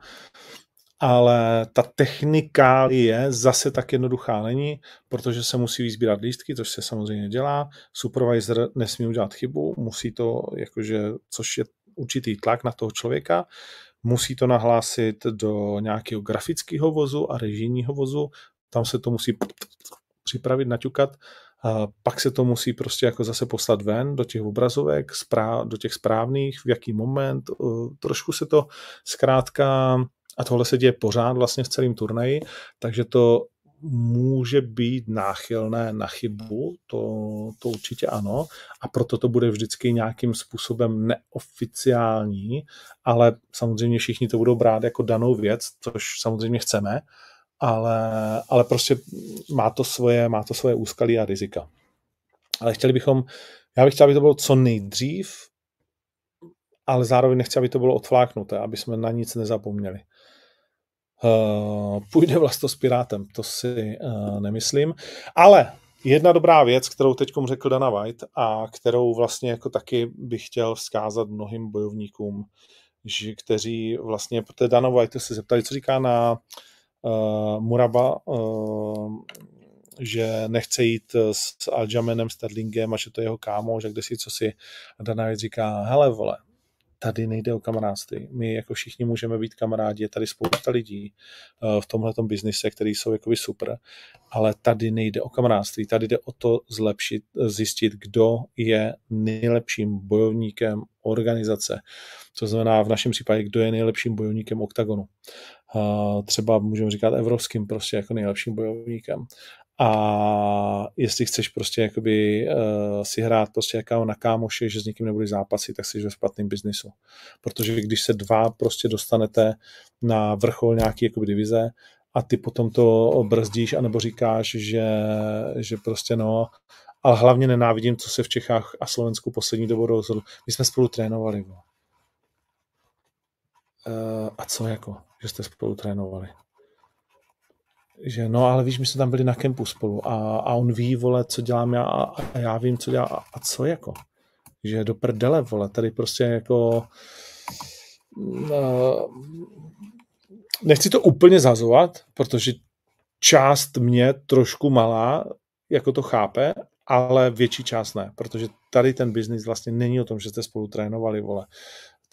ale 1.01 1.67
ta 1.73 1.83
technika 1.83 2.89
je 2.91 3.33
zase 3.33 3.71
tak 3.71 3.93
jednoduchá 3.93 4.43
není, 4.43 4.81
protože 5.09 5.45
se 5.45 5.57
musí 5.57 5.83
vyzbírat 5.83 6.21
lístky, 6.21 6.55
což 6.55 6.69
se 6.69 6.83
samozřejmě 6.83 7.29
dělá. 7.29 7.69
Supervisor 7.93 8.71
nesmí 8.75 9.07
udělat 9.07 9.35
chybu, 9.35 9.75
musí 9.79 10.13
to, 10.13 10.43
jakože, 10.57 11.03
což 11.31 11.59
je 11.59 11.65
určitý 11.95 12.37
tlak 12.37 12.65
na 12.65 12.73
toho 12.73 12.91
člověka, 12.91 13.47
musí 14.05 14.37
to 14.37 14.47
nahlásit 14.47 15.25
do 15.27 15.79
nějakého 15.81 16.21
grafického 16.21 16.91
vozu 16.91 17.33
a 17.33 17.39
režijního 17.39 17.95
vozu, 17.95 18.31
tam 18.71 18.85
se 18.85 18.99
to 18.99 19.11
musí 19.11 19.39
připravit, 20.25 20.69
naťukat, 20.69 21.17
a 21.65 21.87
pak 22.03 22.21
se 22.21 22.31
to 22.31 22.45
musí 22.45 22.73
prostě 22.73 23.07
jako 23.07 23.25
zase 23.25 23.47
poslat 23.47 23.83
ven 23.83 24.17
do 24.17 24.25
těch 24.25 24.43
obrazovek, 24.43 25.13
do 25.65 25.77
těch 25.77 25.93
správných, 25.93 26.61
v 26.61 26.69
jaký 26.69 26.93
moment, 26.93 27.51
trošku 27.99 28.33
se 28.33 28.47
to 28.47 28.67
zkrátka, 29.05 29.97
a 30.39 30.45
tohle 30.45 30.65
se 30.65 30.79
děje 30.79 30.93
pořád 30.93 31.33
vlastně 31.33 31.65
v 31.65 31.69
celém 31.69 31.95
turnaji, 31.95 32.41
takže 32.79 33.05
to 33.05 33.47
může 33.83 34.61
být 34.61 35.09
náchylné 35.09 35.93
na 35.93 36.07
chybu, 36.07 36.77
to, 36.87 36.99
to 37.59 37.69
určitě 37.69 38.07
ano, 38.07 38.47
a 38.81 38.89
proto 38.89 39.19
to 39.19 39.29
bude 39.29 39.51
vždycky 39.51 39.93
nějakým 39.93 40.35
způsobem 40.35 41.07
neoficiální, 41.07 42.63
ale 43.05 43.37
samozřejmě 43.53 43.99
všichni 43.99 44.29
to 44.29 44.39
budou 44.39 44.55
brát 44.55 44.83
jako 44.83 45.03
danou 45.03 45.35
věc, 45.35 45.69
což 45.81 46.05
samozřejmě 46.21 46.59
chceme, 46.59 47.01
ale, 47.61 47.99
ale 48.49 48.65
prostě 48.65 48.97
má 49.55 49.71
to, 49.71 49.85
svoje, 49.85 50.29
má 50.29 50.43
to 50.43 50.55
svoje 50.55 50.75
úskalí 50.75 51.19
a 51.19 51.25
rizika. 51.25 51.69
Ale 52.61 52.75
chtěli 52.75 52.93
bychom, 52.93 53.25
já 53.77 53.85
bych 53.85 53.95
chtěl, 53.95 54.05
aby 54.05 54.15
to 54.15 54.21
bylo 54.21 54.35
co 54.35 54.55
nejdřív, 54.55 55.35
ale 56.87 57.05
zároveň 57.05 57.39
nechci, 57.39 57.59
aby 57.59 57.69
to 57.69 57.79
bylo 57.79 57.95
odfláknuté, 57.95 58.59
aby 58.59 58.77
jsme 58.77 58.97
na 58.97 59.11
nic 59.11 59.35
nezapomněli. 59.35 60.01
Uh, 61.23 62.01
půjde 62.13 62.39
vlasto 62.39 62.69
s 62.69 62.77
Pirátem, 62.77 63.27
to 63.35 63.43
si 63.43 63.99
uh, 64.03 64.41
nemyslím. 64.41 64.95
Ale 65.37 65.73
jedna 66.05 66.33
dobrá 66.33 66.65
věc, 66.65 66.89
kterou 66.89 67.15
teď 67.15 67.33
řekl 67.45 67.69
Dana 67.69 67.91
White 67.91 68.25
a 68.37 68.67
kterou 68.73 69.15
vlastně 69.15 69.51
jako 69.51 69.71
taky 69.71 70.11
bych 70.15 70.47
chtěl 70.47 70.75
vzkázat 70.75 71.29
mnohým 71.29 71.71
bojovníkům, 71.71 72.45
že, 73.05 73.35
kteří 73.35 73.97
vlastně, 73.97 74.43
protože 74.43 74.69
Dana 74.69 74.89
White 74.89 75.17
se 75.19 75.35
zeptali, 75.35 75.63
co 75.63 75.75
říká 75.75 75.99
na 75.99 76.39
uh, 77.03 77.61
Muraba, 77.61 78.27
uh, 78.27 79.17
že 80.01 80.45
nechce 80.47 80.85
jít 80.85 81.17
s 81.33 81.69
Aljamenem 81.73 82.31
Sterlingem 82.31 82.95
a 82.95 82.97
že 82.97 83.11
to 83.11 83.21
je 83.21 83.25
jeho 83.25 83.39
kámo, 83.39 83.81
že 83.81 83.91
kde 83.91 84.03
si 84.03 84.17
co 84.17 84.31
si. 84.31 84.53
Dana 85.01 85.25
White 85.25 85.41
říká, 85.41 85.83
hele 85.83 86.11
vole, 86.11 86.37
tady 87.05 87.27
nejde 87.27 87.55
o 87.55 87.61
kamarádství. 87.61 88.29
My 88.31 88.55
jako 88.55 88.75
všichni 88.75 89.05
můžeme 89.05 89.39
být 89.39 89.55
kamarádi, 89.55 90.05
je 90.05 90.09
tady 90.09 90.27
spousta 90.27 90.71
lidí 90.71 91.13
uh, 91.63 91.81
v 91.81 91.87
tomhle 91.87 92.13
biznise, 92.23 92.71
který 92.71 92.95
jsou 92.95 93.13
jakoby 93.13 93.37
super, 93.37 93.79
ale 94.31 94.55
tady 94.63 94.91
nejde 94.91 95.23
o 95.23 95.29
kamarádství, 95.29 95.87
tady 95.87 96.09
jde 96.09 96.19
o 96.19 96.33
to 96.33 96.61
zlepšit, 96.71 97.23
zjistit, 97.47 97.93
kdo 97.93 98.39
je 98.57 98.95
nejlepším 99.11 99.99
bojovníkem 100.03 100.83
organizace. 101.03 101.81
To 102.39 102.47
znamená 102.47 102.83
v 102.83 102.89
našem 102.89 103.13
případě, 103.13 103.43
kdo 103.43 103.61
je 103.61 103.71
nejlepším 103.71 104.15
bojovníkem 104.15 104.63
oktagonu. 104.63 105.05
Uh, 105.75 106.25
třeba 106.25 106.59
můžeme 106.59 106.91
říkat 106.91 107.15
evropským 107.15 107.67
prostě 107.67 107.97
jako 107.97 108.15
nejlepším 108.15 108.55
bojovníkem 108.55 109.27
a 109.79 110.87
jestli 110.97 111.27
chceš 111.27 111.49
prostě 111.49 111.83
jakoby 111.83 112.47
uh, 112.49 113.03
si 113.03 113.23
hrát 113.23 113.53
prostě 113.53 113.77
jaká 113.77 114.05
na 114.05 114.15
kámoše, 114.15 114.69
že 114.69 114.81
s 114.81 114.85
někým 114.85 115.07
nebudeš 115.07 115.31
zápasit, 115.31 115.77
tak 115.77 115.87
jsi 115.87 116.03
ve 116.03 116.11
špatném 116.11 116.49
biznisu. 116.49 116.91
Protože 117.41 117.81
když 117.81 118.03
se 118.03 118.13
dva 118.13 118.51
prostě 118.51 118.89
dostanete 118.89 119.55
na 120.03 120.35
vrchol 120.35 120.77
nějaký 120.77 121.05
jakoby 121.05 121.27
divize 121.27 121.71
a 122.15 122.23
ty 122.23 122.37
potom 122.37 122.71
to 122.71 123.23
brzdíš 123.29 123.73
anebo 123.73 124.01
říkáš, 124.01 124.51
že, 124.59 124.85
že 125.57 125.77
prostě 125.77 126.17
no, 126.17 126.47
ale 127.03 127.17
hlavně 127.17 127.47
nenávidím, 127.47 127.97
co 127.97 128.09
se 128.09 128.23
v 128.23 128.29
Čechách 128.29 128.77
a 128.81 128.87
Slovensku 128.87 129.31
poslední 129.31 129.67
dobou 129.67 129.87
rozhodl. 129.87 130.23
My 130.47 130.53
jsme 130.53 130.65
spolu 130.65 130.89
trénovali. 130.89 131.45
Uh, 131.45 131.53
a 134.39 134.45
co 134.45 134.67
jako, 134.67 134.97
že 135.23 135.29
jste 135.29 135.43
spolu 135.43 135.75
trénovali? 135.75 136.29
Že 138.03 138.29
no, 138.29 138.47
ale 138.47 138.65
víš, 138.65 138.79
my 138.79 138.87
jsme 138.87 138.99
tam 138.99 139.11
byli 139.11 139.25
na 139.25 139.35
kempu 139.35 139.65
spolu 139.65 140.09
a, 140.09 140.39
a 140.39 140.55
on 140.55 140.73
ví, 140.73 140.97
vole, 140.97 141.25
co 141.25 141.43
dělám 141.43 141.73
já 141.73 141.83
a, 141.83 142.03
a 142.35 142.39
já 142.39 142.59
vím, 142.59 142.79
co 142.79 142.91
dělá 142.91 143.05
a, 143.05 143.25
a 143.35 143.41
co 143.41 143.65
jako. 143.65 143.95
Že 144.65 144.85
do 144.85 144.95
prdele, 144.95 145.43
vole, 145.43 145.69
tady 145.69 145.91
prostě 145.91 146.25
jako 146.25 146.87
uh, 148.17 149.11
nechci 150.63 150.91
to 150.91 151.01
úplně 151.01 151.41
zazovat, 151.41 152.01
protože 152.15 152.53
část 153.21 153.77
mě 153.77 154.15
trošku 154.27 154.71
malá, 154.71 155.25
jako 155.71 155.93
to 155.93 156.03
chápe, 156.03 156.55
ale 156.87 157.31
větší 157.31 157.65
část 157.65 157.95
ne, 157.95 158.13
protože 158.15 158.47
tady 158.71 158.95
ten 158.95 159.13
biznis 159.13 159.47
vlastně 159.47 159.73
není 159.73 160.01
o 160.01 160.05
tom, 160.05 160.21
že 160.21 160.29
jste 160.29 160.43
spolu 160.43 160.69
trénovali, 160.69 161.21
vole. 161.21 161.47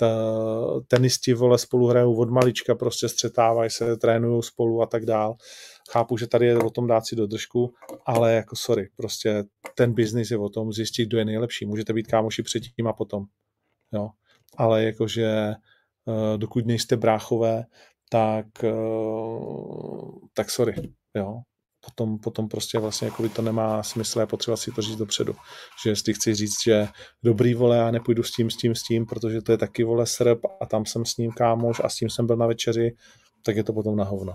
Ta, 0.01 0.07
tenisti, 0.87 1.33
vole, 1.33 1.57
spolu 1.57 1.87
hrajou 1.87 2.15
od 2.15 2.29
malička, 2.29 2.75
prostě 2.75 3.09
střetávají 3.09 3.69
se, 3.69 3.97
trénují 3.97 4.43
spolu 4.43 4.81
a 4.81 4.85
tak 4.85 5.05
dál 5.05 5.35
chápu, 5.91 6.17
že 6.17 6.27
tady 6.27 6.45
je 6.45 6.57
o 6.57 6.69
tom 6.69 6.87
dát 6.87 7.05
si 7.05 7.15
do 7.15 7.27
držku, 7.27 7.73
ale 8.05 8.33
jako 8.33 8.55
sorry, 8.55 8.89
prostě 8.95 9.43
ten 9.75 9.93
biznis 9.93 10.31
je 10.31 10.37
o 10.37 10.49
tom 10.49 10.73
zjistit, 10.73 11.05
kdo 11.05 11.17
je 11.17 11.25
nejlepší. 11.25 11.65
Můžete 11.65 11.93
být 11.93 12.07
kámoši 12.07 12.43
předtím 12.43 12.87
a 12.87 12.93
potom, 12.93 13.23
jo. 13.93 14.09
Ale 14.57 14.83
jakože 14.83 15.53
uh, 16.05 16.37
dokud 16.37 16.65
nejste 16.65 16.97
bráchové, 16.97 17.65
tak, 18.09 18.45
uh, 18.63 20.11
tak 20.33 20.49
sorry, 20.49 20.75
jo. 21.15 21.41
Potom, 21.85 22.19
potom 22.19 22.49
prostě 22.49 22.79
vlastně 22.79 23.07
jako 23.07 23.23
by 23.23 23.29
to 23.29 23.41
nemá 23.41 23.83
smysl, 23.83 24.19
je 24.19 24.25
potřeba 24.25 24.57
si 24.57 24.71
to 24.71 24.81
říct 24.81 24.97
dopředu. 24.97 25.35
Že 25.83 25.89
jestli 25.89 26.13
chci 26.13 26.35
říct, 26.35 26.63
že 26.63 26.87
dobrý 27.23 27.53
vole, 27.53 27.77
já 27.77 27.91
nepůjdu 27.91 28.23
s 28.23 28.31
tím, 28.31 28.49
s 28.49 28.57
tím, 28.57 28.75
s 28.75 28.83
tím, 28.83 29.05
protože 29.05 29.41
to 29.41 29.51
je 29.51 29.57
taky 29.57 29.83
vole 29.83 30.05
Srb 30.05 30.39
a 30.61 30.65
tam 30.65 30.85
jsem 30.85 31.05
s 31.05 31.17
ním 31.17 31.31
kámoš 31.31 31.81
a 31.83 31.89
s 31.89 31.95
tím 31.95 32.09
jsem 32.09 32.27
byl 32.27 32.37
na 32.37 32.47
večeři, 32.47 32.95
tak 33.45 33.55
je 33.55 33.63
to 33.63 33.73
potom 33.73 33.95
na 33.95 34.03
hovno. 34.03 34.33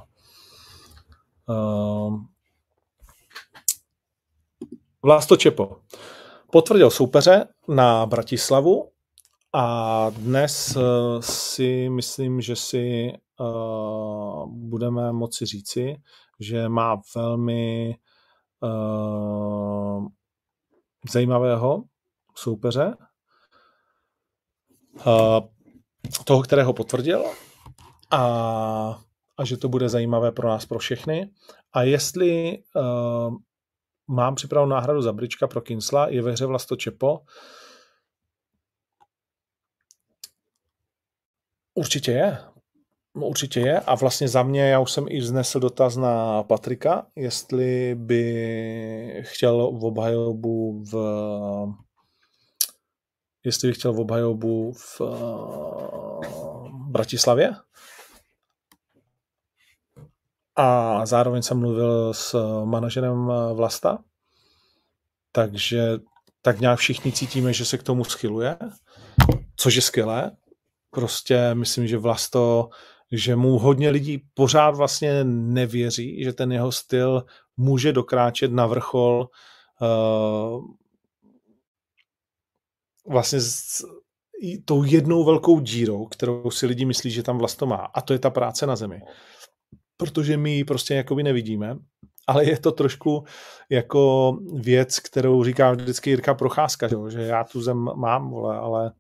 Uh, 1.49 2.21
Vlasto 5.03 5.37
Čepo 5.37 5.77
potvrdil 6.53 6.91
soupeře 6.91 7.47
na 7.69 8.07
Bratislavu 8.07 8.91
a 9.53 10.11
dnes 10.11 10.77
uh, 10.77 10.83
si 11.21 11.89
myslím, 11.89 12.41
že 12.41 12.57
si 12.57 13.13
uh, 13.41 14.51
budeme 14.51 15.13
moci 15.13 15.47
říci, 15.47 15.97
že 16.41 16.69
má 16.69 17.01
velmi 17.17 17.97
uh, 18.61 20.07
zajímavého 21.11 21.85
soupeře, 22.35 22.95
uh, 25.07 25.41
toho, 26.25 26.43
kterého 26.43 26.73
potvrdil. 26.73 27.25
A 28.11 29.03
a 29.39 29.45
že 29.45 29.57
to 29.57 29.69
bude 29.69 29.89
zajímavé 29.89 30.33
pro 30.33 30.49
nás, 30.49 30.67
pro 30.67 30.79
všechny. 30.79 31.31
A 31.73 31.83
jestli 31.83 32.59
uh, 32.75 33.37
mám 34.09 34.35
připravenou 34.35 34.71
náhradu 34.71 35.03
za 35.03 35.13
Brička 35.13 35.47
pro 35.47 35.61
Kinsla, 35.61 36.09
je 36.09 36.23
ve 36.23 36.33
hře 36.33 36.47
Vlasto 36.47 36.77
Čepo, 36.77 37.21
Určitě 41.77 42.11
je. 42.13 42.39
No, 43.17 43.27
určitě 43.27 43.61
je. 43.61 43.81
A 43.81 43.95
vlastně 43.95 44.29
za 44.29 44.43
mě, 44.43 44.69
já 44.69 44.81
už 44.81 44.93
jsem 44.93 45.05
i 45.09 45.19
vznesl 45.19 45.61
dotaz 45.61 45.97
na 45.97 46.43
Patrika, 46.43 47.07
jestli 47.17 47.95
by 47.95 49.23
chtěl 49.27 49.73
v 49.73 49.85
obhajobu 49.85 50.85
v 50.93 50.97
jestli 53.45 53.69
by 53.69 53.75
chtěl 53.75 53.93
v 53.93 54.01
obhajobu 54.01 54.73
v 54.73 55.01
Bratislavě, 56.91 57.55
a 60.57 61.07
zároveň 61.07 61.43
jsem 61.43 61.59
mluvil 61.59 62.15
s 62.15 62.35
manažerem 62.65 63.31
Vlasta, 63.55 63.99
takže 65.33 65.99
tak 66.43 66.61
nějak 66.61 66.79
všichni 66.79 67.13
cítíme, 67.13 67.53
že 67.53 67.65
se 67.65 67.79
k 67.79 67.83
tomu 67.83 68.05
schyluje, 68.05 68.59
což 69.57 69.75
je 69.75 69.83
skvělé. 69.83 70.31
Prostě 70.91 71.55
myslím, 71.55 71.87
že 71.87 71.99
Vlasto, 71.99 72.69
že 73.13 73.37
mu 73.37 73.59
hodně 73.59 73.91
lidí 73.91 74.23
pořád 74.35 74.71
vlastně 74.71 75.25
nevěří, 75.25 76.25
že 76.25 76.33
ten 76.33 76.53
jeho 76.53 76.73
styl 76.73 77.25
může 77.57 77.93
dokráčet 77.93 78.53
na 78.53 78.67
vrchol 78.67 79.29
uh, 79.81 80.65
vlastně 83.09 83.41
s 83.41 83.85
tou 84.65 84.85
jednou 84.85 85.25
velkou 85.25 85.61
dírou, 85.61 86.07
kterou 86.07 86.51
si 86.51 86.67
lidi 86.67 86.85
myslí, 86.85 87.11
že 87.11 87.23
tam 87.23 87.39
Vlasto 87.39 87.67
má. 87.67 87.77
A 87.95 88.01
to 88.01 88.13
je 88.13 88.19
ta 88.19 88.31
práce 88.31 88.67
na 88.67 88.77
zemi 88.77 89.03
protože 89.97 90.37
my 90.37 90.51
ji 90.51 90.65
prostě 90.65 90.95
jakoby 90.95 91.23
nevidíme, 91.23 91.79
ale 92.27 92.45
je 92.45 92.59
to 92.59 92.73
trošku 92.73 93.25
jako 93.71 94.33
věc, 94.55 95.01
kterou 95.01 95.45
říká 95.45 95.73
vždycky 95.73 96.11
Jirka 96.11 96.35
Procházka, 96.35 96.89
že 97.09 97.23
já 97.23 97.45
tu 97.45 97.63
zem 97.63 97.77
mám, 97.77 98.31
vole, 98.31 98.57
ale 98.57 98.93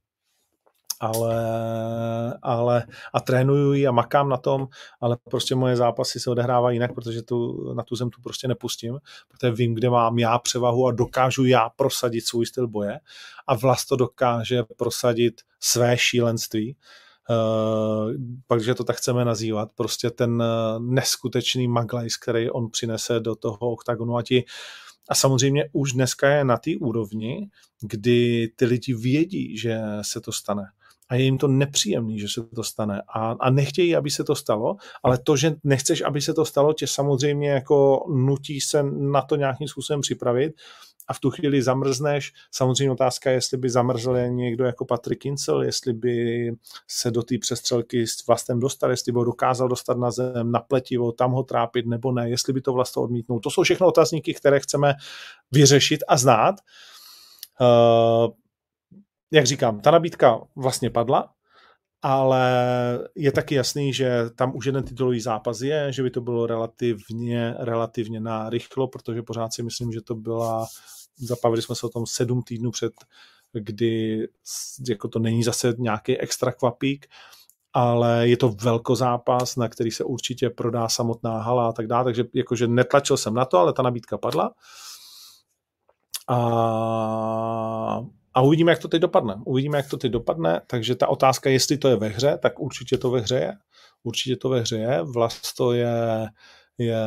ale, 1.00 2.38
ale 2.42 2.86
a 3.14 3.20
trénuju 3.20 3.88
a 3.88 3.92
makám 3.92 4.28
na 4.28 4.36
tom, 4.36 4.68
ale 5.00 5.16
prostě 5.30 5.54
moje 5.54 5.76
zápasy 5.76 6.20
se 6.20 6.30
odehrávají 6.30 6.76
jinak, 6.76 6.94
protože 6.94 7.22
tu, 7.22 7.72
na 7.74 7.82
tu 7.82 7.96
zem 7.96 8.10
tu 8.10 8.20
prostě 8.22 8.48
nepustím, 8.48 8.98
protože 9.28 9.52
vím, 9.52 9.74
kde 9.74 9.90
mám 9.90 10.18
já 10.18 10.38
převahu 10.38 10.86
a 10.86 10.92
dokážu 10.92 11.44
já 11.44 11.68
prosadit 11.68 12.26
svůj 12.26 12.46
styl 12.46 12.68
boje. 12.68 13.00
A 13.46 13.54
vlast 13.54 13.88
to 13.88 13.96
dokáže 13.96 14.62
prosadit 14.76 15.40
své 15.60 15.98
šílenství. 15.98 16.76
Uh, 17.30 18.12
pak, 18.46 18.60
že 18.60 18.74
to 18.74 18.84
tak 18.84 18.96
chceme 18.96 19.24
nazývat, 19.24 19.68
prostě 19.74 20.10
ten 20.10 20.42
uh, 20.42 20.82
neskutečný 20.82 21.68
maglajs, 21.68 22.16
který 22.16 22.50
on 22.50 22.70
přinese 22.70 23.20
do 23.20 23.36
toho 23.36 23.58
oktagonu. 23.58 24.16
A 24.16 24.22
ti 24.22 24.44
a 25.08 25.14
samozřejmě 25.14 25.68
už 25.72 25.92
dneska 25.92 26.28
je 26.28 26.44
na 26.44 26.56
té 26.56 26.70
úrovni, 26.80 27.50
kdy 27.82 28.48
ty 28.56 28.64
lidi 28.64 28.94
vědí, 28.94 29.58
že 29.58 29.80
se 30.02 30.20
to 30.20 30.32
stane. 30.32 30.62
A 31.08 31.14
je 31.14 31.22
jim 31.22 31.38
to 31.38 31.48
nepříjemný, 31.48 32.18
že 32.18 32.28
se 32.28 32.42
to 32.42 32.62
stane. 32.62 33.02
A, 33.08 33.36
a 33.40 33.50
nechtějí, 33.50 33.96
aby 33.96 34.10
se 34.10 34.24
to 34.24 34.34
stalo, 34.34 34.76
ale 35.02 35.18
to, 35.18 35.36
že 35.36 35.54
nechceš, 35.64 36.02
aby 36.02 36.20
se 36.20 36.34
to 36.34 36.44
stalo, 36.44 36.72
tě 36.72 36.86
samozřejmě 36.86 37.50
jako 37.50 38.06
nutí 38.08 38.60
se 38.60 38.82
na 38.82 39.22
to 39.22 39.36
nějakým 39.36 39.68
způsobem 39.68 40.00
připravit 40.00 40.54
a 41.08 41.14
v 41.14 41.20
tu 41.20 41.30
chvíli 41.30 41.62
zamrzneš. 41.62 42.32
Samozřejmě 42.50 42.90
otázka 42.90 43.30
je, 43.30 43.36
jestli 43.36 43.56
by 43.56 43.70
zamrzl 43.70 44.16
někdo 44.28 44.64
jako 44.64 44.84
Patrick 44.84 45.22
Kincel, 45.22 45.62
jestli 45.62 45.92
by 45.92 46.50
se 46.88 47.10
do 47.10 47.22
té 47.22 47.38
přestřelky 47.38 48.06
s 48.06 48.26
vlastem 48.26 48.60
dostal, 48.60 48.90
jestli 48.90 49.12
by 49.12 49.16
ho 49.16 49.24
dokázal 49.24 49.68
dostat 49.68 49.98
na 49.98 50.10
zem, 50.10 50.52
na 50.52 50.60
pletivo, 50.60 51.12
tam 51.12 51.32
ho 51.32 51.42
trápit 51.42 51.86
nebo 51.86 52.12
ne, 52.12 52.30
jestli 52.30 52.52
by 52.52 52.60
to 52.60 52.72
vlastně 52.72 53.02
odmítnul. 53.02 53.40
To 53.40 53.50
jsou 53.50 53.62
všechno 53.62 53.86
otázníky, 53.86 54.34
které 54.34 54.60
chceme 54.60 54.94
vyřešit 55.52 56.00
a 56.08 56.16
znát. 56.16 56.54
Uh, 57.60 58.32
jak 59.30 59.46
říkám, 59.46 59.80
ta 59.80 59.90
nabídka 59.90 60.40
vlastně 60.56 60.90
padla 60.90 61.36
ale 62.08 62.48
je 63.14 63.32
taky 63.32 63.54
jasný, 63.54 63.92
že 63.92 64.30
tam 64.36 64.56
už 64.56 64.66
jeden 64.66 64.84
titulový 64.84 65.20
zápas 65.20 65.60
je, 65.60 65.92
že 65.92 66.02
by 66.02 66.10
to 66.10 66.20
bylo 66.20 66.46
relativně, 66.46 67.54
relativně 67.58 68.20
na 68.20 68.50
rychlo, 68.50 68.88
protože 68.88 69.22
pořád 69.22 69.52
si 69.52 69.62
myslím, 69.62 69.92
že 69.92 70.00
to 70.00 70.14
byla, 70.14 70.66
zapavili 71.16 71.62
jsme 71.62 71.74
se 71.74 71.86
o 71.86 71.88
tom 71.88 72.06
sedm 72.06 72.42
týdnů 72.42 72.70
před, 72.70 72.92
kdy 73.52 74.28
jako 74.88 75.08
to 75.08 75.18
není 75.18 75.42
zase 75.42 75.74
nějaký 75.78 76.18
extra 76.18 76.52
kvapík, 76.52 77.06
ale 77.72 78.28
je 78.28 78.36
to 78.36 78.48
velkozápas, 78.48 79.56
na 79.56 79.68
který 79.68 79.90
se 79.90 80.04
určitě 80.04 80.50
prodá 80.50 80.88
samotná 80.88 81.42
hala 81.42 81.68
a 81.68 81.72
tak 81.72 81.86
dále, 81.86 82.04
takže 82.04 82.24
jakože 82.34 82.66
netlačil 82.68 83.16
jsem 83.16 83.34
na 83.34 83.44
to, 83.44 83.58
ale 83.58 83.72
ta 83.72 83.82
nabídka 83.82 84.18
padla. 84.18 84.54
A 86.28 88.00
a 88.36 88.42
uvidíme, 88.42 88.72
jak 88.72 88.78
to 88.78 88.88
teď 88.88 89.00
dopadne. 89.00 89.36
Uvidíme, 89.44 89.76
jak 89.76 89.90
to 89.90 89.96
teď 89.96 90.12
dopadne. 90.12 90.60
Takže 90.66 90.94
ta 90.94 91.08
otázka, 91.08 91.50
jestli 91.50 91.78
to 91.78 91.88
je 91.88 91.96
ve 91.96 92.08
hře, 92.08 92.38
tak 92.42 92.60
určitě 92.60 92.98
to 92.98 93.10
ve 93.10 93.20
hře 93.20 93.36
je. 93.36 93.52
Určitě 94.02 94.36
to 94.36 94.48
ve 94.48 94.60
hře 94.60 94.76
je. 94.76 95.02
Vlasto 95.02 95.72
je, 95.72 96.28
je 96.78 96.98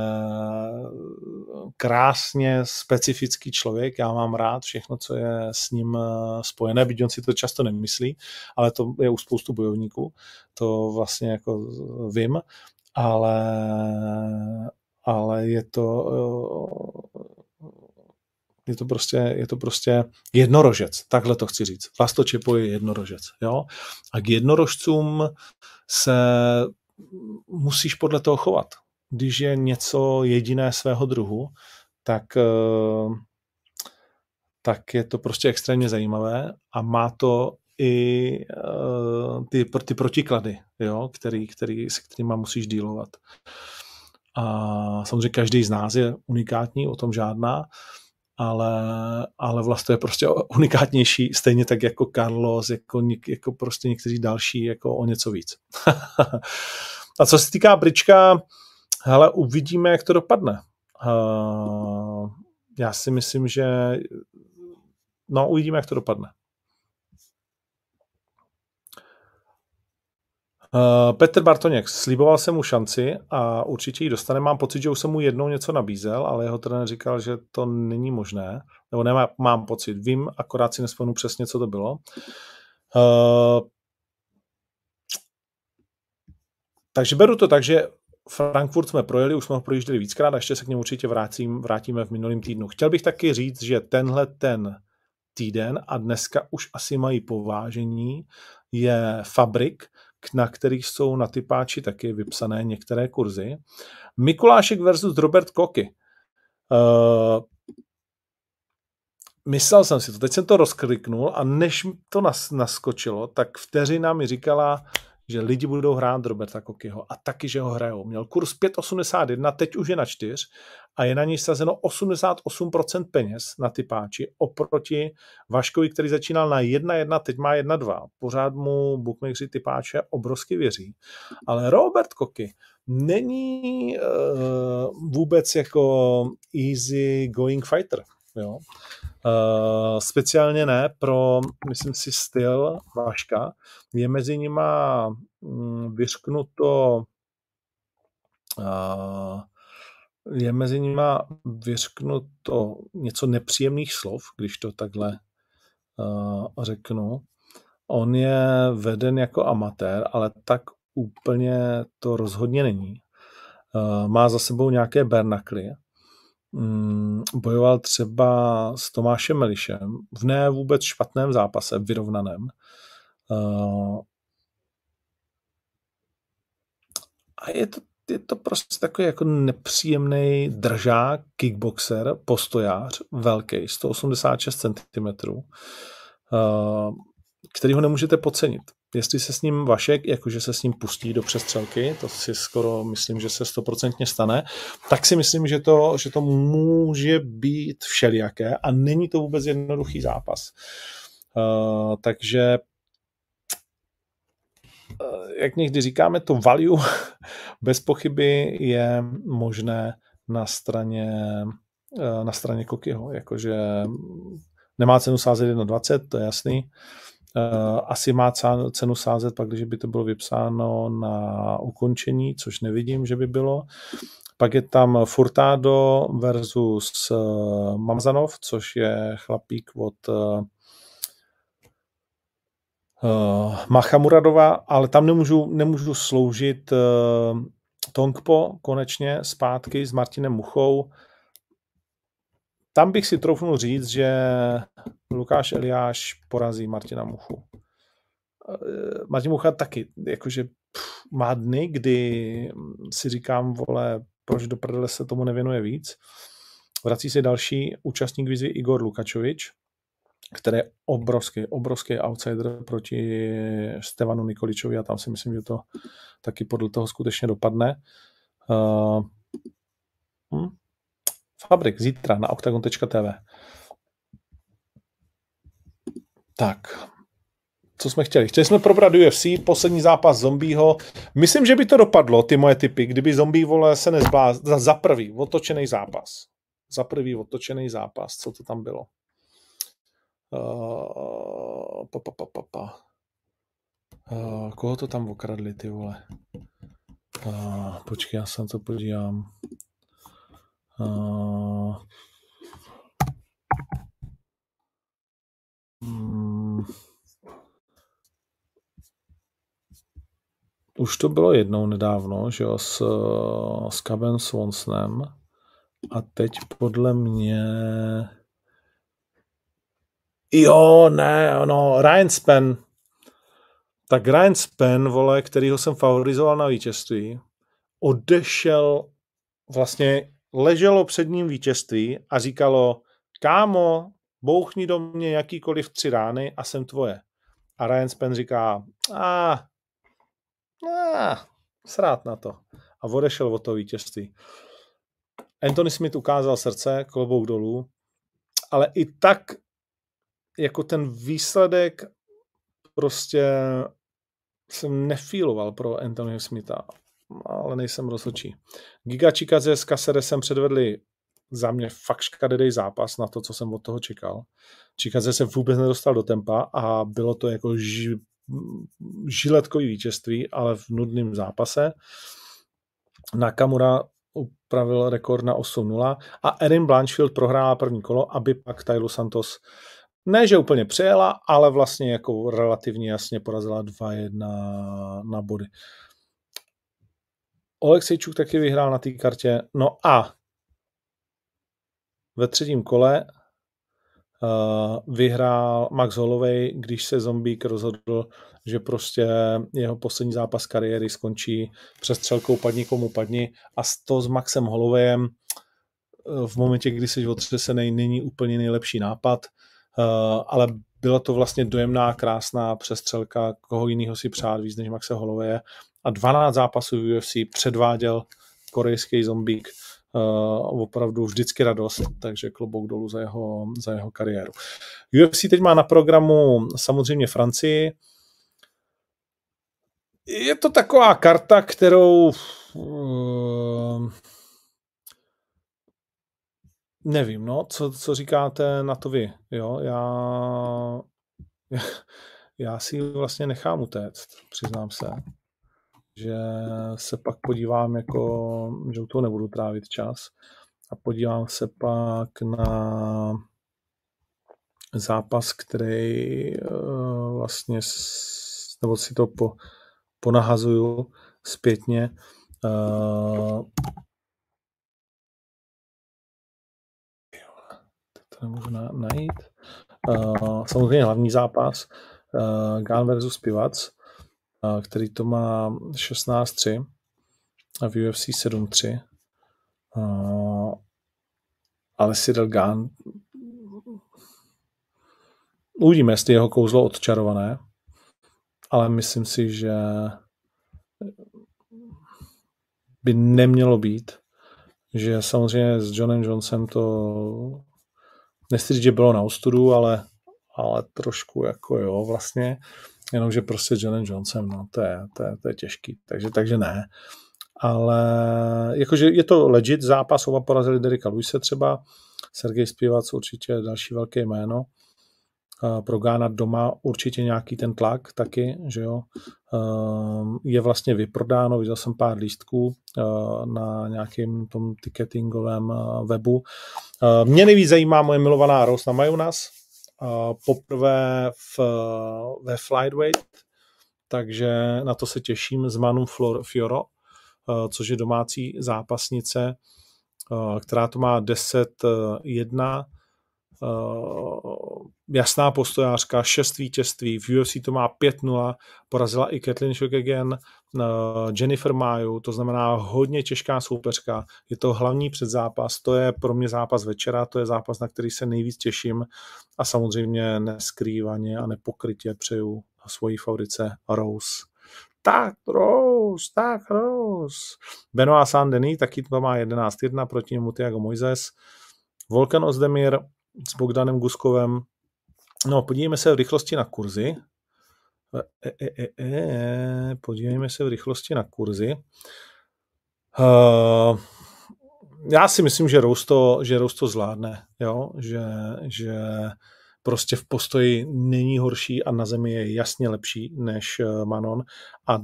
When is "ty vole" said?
295.53-296.03